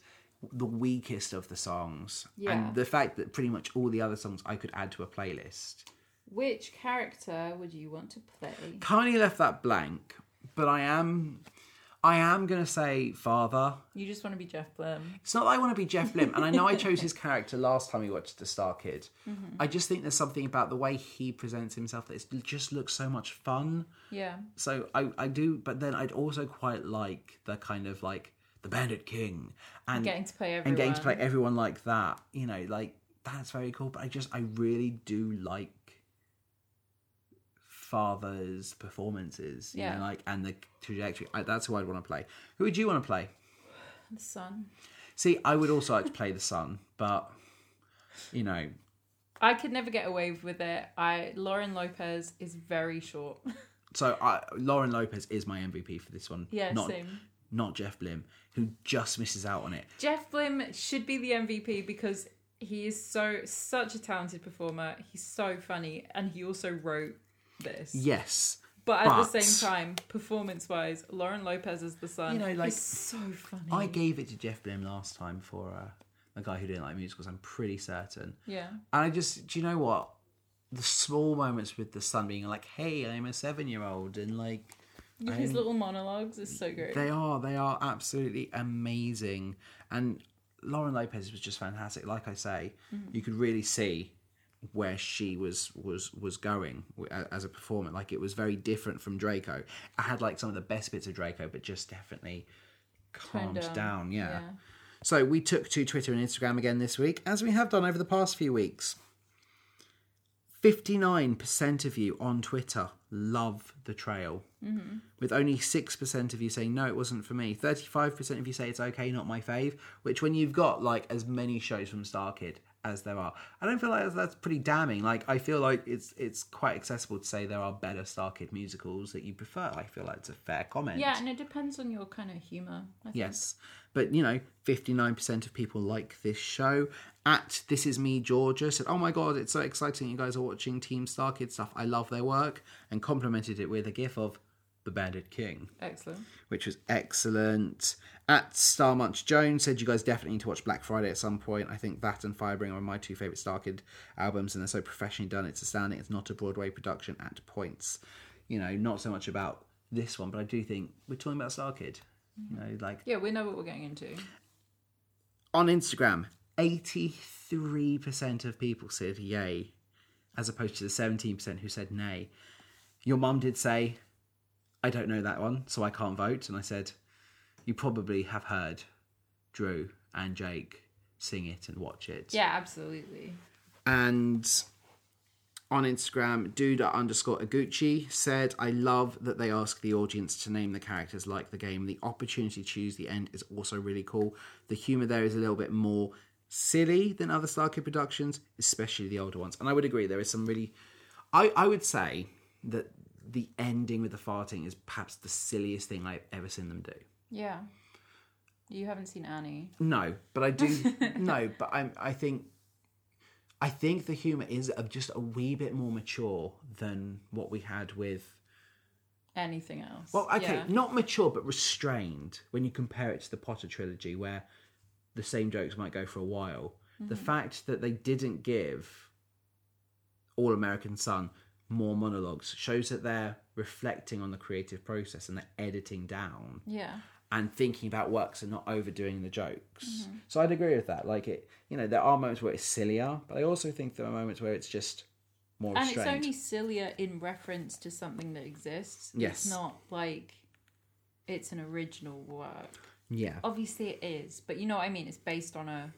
[0.51, 2.51] the weakest of the songs, Yeah.
[2.53, 5.07] and the fact that pretty much all the other songs I could add to a
[5.07, 5.83] playlist.
[6.29, 8.51] Which character would you want to play?
[8.79, 10.15] Kindly left that blank,
[10.55, 11.41] but I am,
[12.03, 13.75] I am gonna say father.
[13.93, 15.01] You just want to be Jeff Blim.
[15.17, 17.13] It's not that I want to be Jeff Blim, and I know I chose his
[17.13, 19.09] character last time we watched The Star Kid.
[19.29, 19.57] Mm-hmm.
[19.59, 22.93] I just think there's something about the way he presents himself that it just looks
[22.93, 23.85] so much fun.
[24.09, 24.37] Yeah.
[24.55, 28.31] So I, I do, but then I'd also quite like the kind of like
[28.61, 29.53] the Bandit King
[29.87, 30.67] and Getting to play everyone.
[30.67, 32.19] and getting to play everyone like that.
[32.33, 33.89] You know, like that's very cool.
[33.89, 35.71] But I just I really do like
[37.67, 39.73] father's performances.
[39.75, 39.95] You Yeah.
[39.95, 41.27] know, like and the trajectory.
[41.33, 42.25] I, that's who I'd want to play.
[42.57, 43.29] Who would you want to play?
[44.11, 44.65] The sun.
[45.15, 47.31] See, I would also like to play the son, but
[48.31, 48.69] you know,
[49.39, 50.85] I could never get away with it.
[50.97, 53.37] I Lauren Lopez is very short.
[53.93, 56.47] so I, Lauren Lopez is my MVP for this one.
[56.51, 57.19] yeah, not same.
[57.51, 59.85] not Jeff Blim, who just misses out on it.
[59.97, 62.27] Jeff Blim should be the MVP because
[62.59, 64.95] he is so such a talented performer.
[65.11, 67.15] He's so funny, and he also wrote
[67.63, 67.95] this.
[67.95, 72.33] Yes, But at the same time, performance wise, Lauren Lopez is the son.
[72.33, 73.63] You know, like, so funny.
[73.71, 75.89] I gave it to Jeff Blim last time for uh,
[76.35, 77.27] a guy who didn't like musicals.
[77.27, 78.33] I'm pretty certain.
[78.45, 78.67] yeah.
[78.93, 80.09] And I just, do you know what?
[80.73, 84.63] The small moments with the son being like, "Hey, I'm a seven-year-old," and like,
[85.29, 86.95] His little monologues is so great.
[86.95, 87.39] They are.
[87.39, 89.55] They are absolutely amazing.
[89.91, 90.21] And
[90.63, 92.05] Lauren Lopez was just fantastic.
[92.05, 93.15] Like I say, mm-hmm.
[93.15, 94.11] you could really see
[94.73, 96.83] where she was was was going
[97.31, 97.91] as a performer.
[97.91, 99.63] Like it was very different from Draco.
[99.97, 102.45] I had like some of the best bits of Draco, but just definitely
[103.13, 104.11] calmed Toned down.
[104.11, 104.29] yeah.
[104.29, 104.49] yeah.
[105.03, 107.97] So we took to Twitter and Instagram again this week, as we have done over
[107.97, 108.97] the past few weeks.
[110.61, 114.97] 59% of you on Twitter love the trail, Mm-hmm.
[115.19, 117.55] with only 6% of you saying, no, it wasn't for me.
[117.55, 121.25] 35% of you say it's okay, not my fave, which when you've got like as
[121.25, 124.59] many shows from Star Kid as there are, I don't feel like that's, that's pretty
[124.59, 125.03] damning.
[125.03, 128.53] Like, I feel like it's it's quite accessible to say there are better Star Kid
[128.53, 129.71] musicals that you prefer.
[129.75, 130.99] I feel like it's a fair comment.
[130.99, 132.83] Yeah, and it depends on your kind of humor.
[133.13, 133.55] Yes.
[133.93, 136.87] But, you know, 59% of people like this show.
[137.25, 140.41] At This Is Me Georgia said, Oh my God, it's so exciting you guys are
[140.41, 141.71] watching Team Star Kid stuff.
[141.75, 142.63] I love their work.
[142.89, 144.39] And complimented it with a gif of
[144.83, 146.21] the Bandit King, Excellent.
[146.49, 147.95] which was excellent.
[148.29, 151.37] At Star Munch Jones said, You guys definitely need to watch Black Friday at some
[151.37, 151.67] point.
[151.69, 153.81] I think that and Firebringer are my two favourite Star Kid
[154.17, 155.45] albums, and they're so professionally done.
[155.45, 155.99] It's astounding.
[155.99, 157.99] It's not a Broadway production at points.
[158.47, 161.51] You know, not so much about this one, but I do think we're talking about
[161.51, 161.99] Star Kid.
[162.49, 164.15] You know, like Yeah, we know what we're getting into.
[165.53, 166.25] on Instagram,
[166.57, 169.73] 83% of people said yay,
[170.37, 172.29] as opposed to the 17% who said nay.
[173.03, 173.97] Your mum did say,
[174.83, 176.49] I don't know that one, so I can't vote.
[176.49, 176.91] And I said,
[177.65, 178.83] You probably have heard
[179.53, 180.83] Drew and Jake
[181.17, 182.33] sing it and watch it.
[182.33, 183.33] Yeah, absolutely.
[183.85, 184.45] And
[185.69, 190.73] on Instagram, Duda underscore Aguchi said, I love that they ask the audience to name
[190.73, 191.85] the characters like the game.
[191.85, 194.35] The opportunity to choose the end is also really cool.
[194.67, 196.11] The humour there is a little bit more
[196.49, 199.55] silly than other Star Kid productions, especially the older ones.
[199.59, 200.73] And I would agree, there is some really.
[201.31, 202.27] I, I would say
[202.65, 202.91] that
[203.31, 206.93] the ending with the farting is perhaps the silliest thing I've ever seen them do.
[207.29, 207.59] Yeah.
[208.69, 209.69] You haven't seen Annie.
[209.79, 210.93] No, but I do.
[211.17, 212.45] no, but I I think
[213.61, 217.93] I think the humor is just a wee bit more mature than what we had
[217.93, 218.35] with.
[219.35, 220.11] Anything else?
[220.13, 220.65] Well, okay, Yeah.
[220.67, 224.43] not mature but restrained when you compare it to the Potter trilogy, where
[225.15, 226.73] the same jokes might go for a while.
[226.99, 227.23] The Mm-hmm.
[227.25, 229.09] fact that they didn't give
[230.35, 231.29] All American Son
[231.71, 236.99] more monologues shows that they're reflecting on the creative process and they're editing down Yeah.
[237.31, 239.85] and thinking about works and not overdoing the jokes.
[240.03, 240.17] Mm-hmm.
[240.27, 241.07] So I'd agree with that.
[241.07, 244.05] Like it, you know, there are moments where it's sillier, but I also think there
[244.05, 245.05] are moments where it's just
[245.59, 249.11] more And it's only sillier in reference to something that exists.
[249.15, 249.45] Yes.
[249.45, 250.33] It's not like
[251.27, 252.79] it's an original work.
[253.09, 255.07] Yeah, Obviously it is, but you know what I mean?
[255.07, 255.93] It's based on a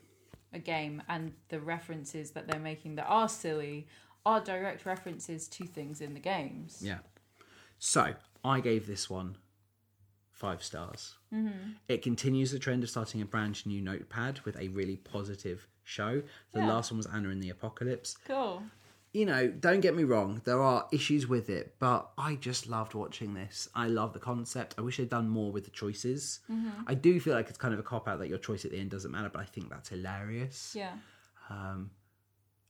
[0.56, 3.88] a game and the references that they're making that are silly
[4.26, 6.80] are direct references to things in the games.
[6.82, 7.00] yeah.
[7.80, 8.14] So
[8.45, 9.36] I gave this one
[10.32, 11.16] five stars.
[11.34, 11.72] Mm-hmm.
[11.88, 16.22] It continues the trend of starting a brand new notepad with a really positive show.
[16.54, 16.68] The Yeah.
[16.74, 18.16] last one was Anna and the Apocalypse.
[18.26, 18.64] Cool.
[19.16, 22.95] you know, don't get me wrong, there are issues with it, but I just loved
[22.95, 23.70] watching this.
[23.76, 24.74] I love the concept.
[24.76, 26.40] I wish they'd done more with the choices.
[26.88, 28.80] I do feel like it's kind of a cop out that your choice at the
[28.80, 30.74] end doesn't matter, but I think that's hilarious.
[30.76, 30.94] Yeah.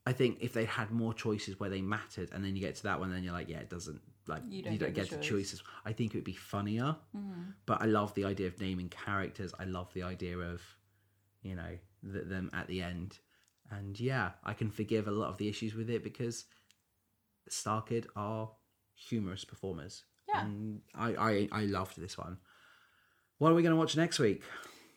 [0.05, 2.83] I think if they had more choices where they mattered, and then you get to
[2.83, 5.27] that one, then you're like, yeah, it doesn't like you don't, get, the choice.
[5.27, 5.63] choices.
[5.85, 6.95] I think it would be funnier.
[7.15, 7.41] Mm-hmm.
[7.65, 9.53] But I love the idea of naming characters.
[9.59, 10.61] I love the idea of,
[11.41, 11.77] you know,
[12.11, 13.17] th- them at the end.
[13.71, 16.45] And yeah, I can forgive a lot of the issues with it because
[17.49, 18.51] Starkid are
[18.95, 20.03] humorous performers.
[20.27, 20.45] Yeah.
[20.45, 22.37] And I, I, I loved this one.
[23.39, 24.43] What are we going to watch next week?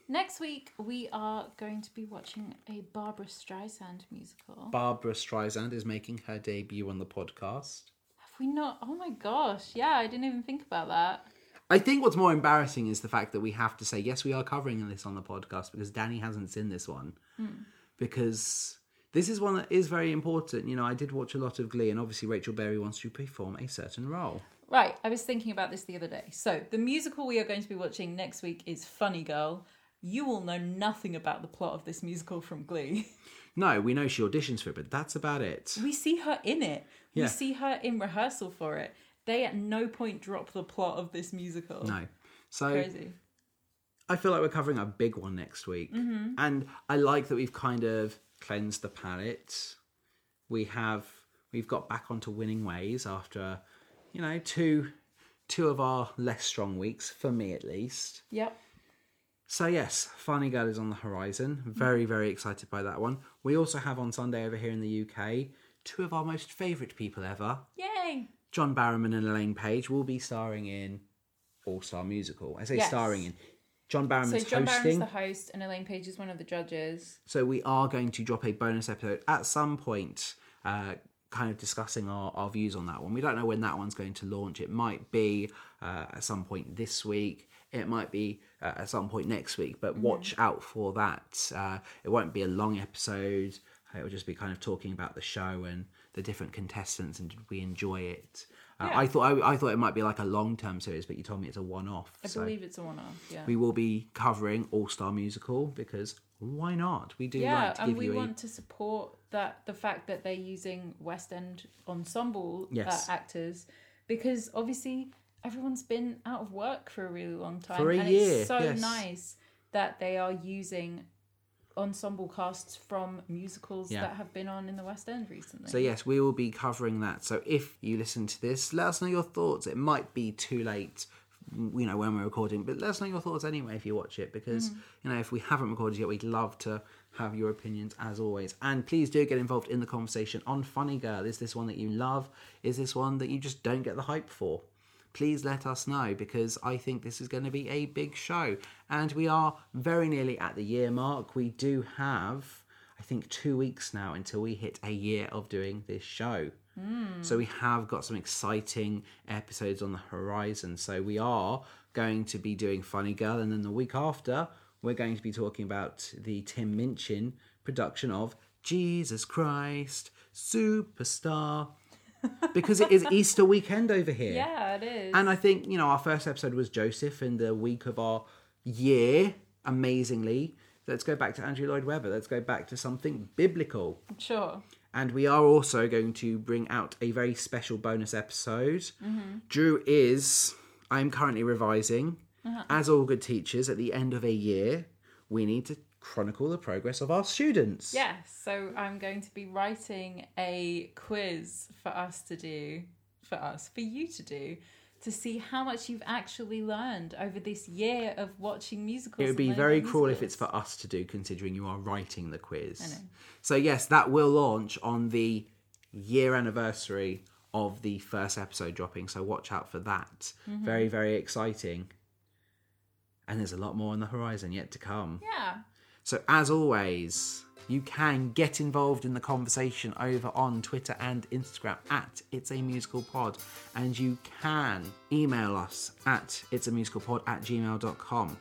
[0.09, 4.69] Next week we are going to be watching a Barbra Streisand musical.
[4.71, 7.91] Barbra Streisand is making her debut on the podcast.
[8.19, 8.79] Have we not?
[8.83, 9.71] Oh my gosh!
[9.75, 11.27] Yeah, I didn't even think about that.
[11.69, 14.33] I think what's more embarrassing is the fact that we have to say, yes, we
[14.33, 17.15] are covering this on the podcast because Danny hasn't seen this one.
[17.37, 17.65] Hmm.
[17.99, 18.79] Because
[19.13, 20.69] this is one that is very important.
[20.69, 23.11] You know, I did watch a lot of Glee, and obviously Rachel Berry wants to
[23.11, 24.41] perform a certain role.
[24.69, 26.25] Right, I was thinking about this the other day.
[26.31, 29.65] So, the musical we are going to be watching next week is Funny Girl.
[30.09, 33.09] You will know nothing about the plot of this musical from Glee.
[33.59, 35.77] No, we know she auditions for it, but that's about it.
[35.83, 36.87] We see her in it.
[37.15, 37.25] Yeah.
[37.25, 38.95] We see her in rehearsal for it.
[39.25, 41.83] They at no point drop the plot of this musical.
[41.85, 42.07] No.
[42.51, 43.13] So Crazy.
[44.11, 45.95] I feel like we're covering a big one next week.
[45.95, 46.35] Mm-hmm.
[46.37, 49.75] And I like that we've kind of cleansed the palette.
[50.51, 51.07] We have
[51.51, 53.59] we've got back onto winning ways after,
[54.13, 54.93] you know, two
[55.49, 58.23] two of our less strong weeks, for me at least.
[58.31, 58.57] Yep.
[59.47, 61.63] So yes, Funny Girl is on the horizon.
[61.67, 63.19] Very, very excited by that one.
[63.45, 65.47] We also have on Sunday over here in the UK
[65.85, 67.59] two of our most favourite people ever.
[67.77, 68.29] Yay!
[68.51, 71.01] John Barrowman and Elaine Paige will be starring in
[71.65, 72.57] All Star Musical.
[72.61, 72.89] I say Yes.
[72.89, 73.35] starring in.
[73.89, 74.99] John So Barrowman's John Barron's hosting.
[74.99, 77.21] the host and Elaine Paige is one of the judges.
[77.25, 80.95] So we are going to drop a bonus episode at some point, uh,
[81.31, 83.15] kind of discussing our, our views on that one.
[83.15, 84.61] We don't know when that one's going to launch.
[84.61, 85.51] It might be
[85.81, 87.49] uh, at some point this week.
[87.71, 91.53] It might be uh, at some point next week, but watch out for that.
[91.55, 93.59] Uh, it won't be a long episode.
[93.97, 97.31] It will just be kind of talking about the show and the different contestants and
[97.31, 98.47] did we enjoy it.
[98.79, 98.99] Uh, Yeah.
[98.99, 101.23] I thought I, I thought it might be like a long term series, but you
[101.23, 102.13] told me it's a one off.
[102.25, 103.31] I So believe it's a one off.
[103.31, 103.43] Yeah.
[103.47, 107.15] we will be covering All Star Musical because why not?
[107.19, 110.07] We do yeah, like to and we you a want to support that the fact
[110.09, 113.09] that they're using West End ensemble Yes.
[113.09, 113.67] uh, actors
[114.07, 115.09] because obviously
[115.47, 118.49] everyone's been out of work for a really long time, For a and year, it's
[118.49, 118.81] so yes.
[118.81, 119.37] nice
[119.73, 121.05] that they are using
[121.77, 124.01] ensemble casts from musicals Yeah.
[124.03, 125.71] that have been on in the West End recently.
[125.71, 127.23] So yes, we will be covering that.
[127.23, 129.67] So if you listen to this, let us know your thoughts.
[129.67, 131.07] It might be too late,
[131.55, 134.19] you know, when we're recording, but let us know your thoughts anyway if you watch
[134.19, 134.77] it, because mm.
[135.05, 136.81] you know if we haven't recorded yet, we'd love to
[137.19, 138.55] have your opinions as always.
[138.63, 141.25] And please do get involved in the conversation on Funny Girl.
[141.27, 142.31] Is this one that you love?
[142.63, 144.63] Is this one that you just don't get the hype for?
[145.17, 148.59] Please let us know because I think this is going to be a big show.
[148.91, 151.35] And we are very nearly at the year mark.
[151.35, 152.63] We do have,
[153.01, 156.51] I think, two weeks now until we hit a year of doing this show.
[156.79, 157.23] Hmm.
[157.23, 160.77] So we have got some exciting episodes on the horizon.
[160.77, 161.63] So we are
[161.95, 164.49] going to be doing Funny Girl, and then the week after,
[164.83, 167.33] we're going to be talking about the Tim Minchin
[167.65, 171.69] production of Jesus Christ Superstar.
[172.55, 174.33] Because it is Easter weekend over here.
[174.47, 175.13] yeah, it is.
[175.15, 178.25] And I think, you know, our first episode was Joseph in the week of our
[178.65, 179.35] year,
[179.65, 180.57] amazingly.
[180.87, 182.09] Let's go back to Andrew Lloyd Webber.
[182.09, 184.01] Let's go back to something biblical.
[184.19, 184.63] sure.
[184.95, 188.81] And we are also going to bring out a very special bonus episode.
[189.05, 189.39] Mm-hmm.
[189.47, 190.55] Drew is,
[190.91, 192.17] I'm currently revising.
[192.47, 192.63] Uh-huh.
[192.71, 194.87] As all good teachers, at the end of a year,
[195.29, 195.77] we need to
[196.13, 197.93] chronicle the progress of our students.
[197.93, 202.83] Yes, so I'm going to be writing a quiz for us to do,
[203.23, 204.57] for us, for you to do,
[205.03, 209.25] to see how much you've actually learned over this year of watching musicals.
[209.25, 211.79] It would be very about cruel if it's for us to do, considering you are
[211.79, 212.81] writing the quiz.
[212.83, 213.03] I know.
[213.43, 215.47] So yes, that will launch on the
[215.93, 219.09] year anniversary of the first episode dropping.
[219.09, 220.33] So watch out for that.
[220.49, 220.65] Mm-hmm.
[220.65, 221.91] Very very exciting.
[223.29, 225.21] And there's a lot more on the horizon yet to come.
[225.23, 225.57] Yeah.
[226.07, 231.79] So as always, you can get involved in the conversation over on Twitter and Instagram
[231.91, 233.39] at It's a Musical Pod.
[233.75, 238.37] And you can email us at It's a Musical Pod at gmail.com.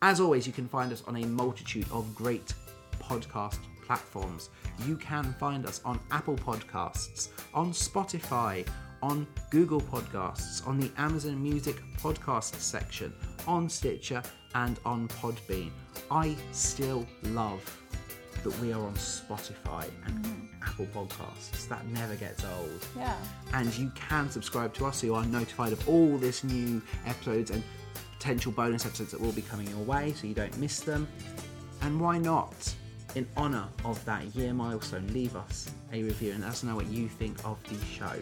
[0.00, 2.54] As always, you can find us on a multitude of great
[3.00, 4.50] podcast platforms.
[4.86, 8.64] You can find us on Apple Podcasts, on Spotify,
[9.02, 13.12] on Google Podcasts, on the Amazon Music podcast section,
[13.48, 14.22] on Stitcher,
[14.54, 15.70] and on Podbean.
[16.10, 17.62] I still love
[18.44, 20.62] that we are on Spotify and mm-hmm.
[20.64, 21.68] Apple Podcasts.
[21.68, 23.14] That never gets old Yeah.
[23.54, 27.50] and you can subscribe to us so you are notified of all this new episodes
[27.50, 27.62] and
[28.18, 31.06] potential bonus episodes that will be coming your way so you don't miss them
[31.82, 32.74] and why not
[33.14, 36.86] in honor of that year milestone leave us a review and let us know what
[36.86, 38.12] you think of the show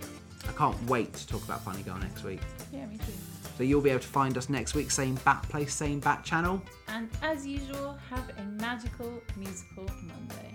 [0.48, 2.40] i can't wait to talk about funny girl next week
[2.72, 3.12] Yeah, me too.
[3.60, 6.62] So you'll be able to find us next week same bat place same bat channel
[6.88, 10.54] And as usual, have a magical musical Monday.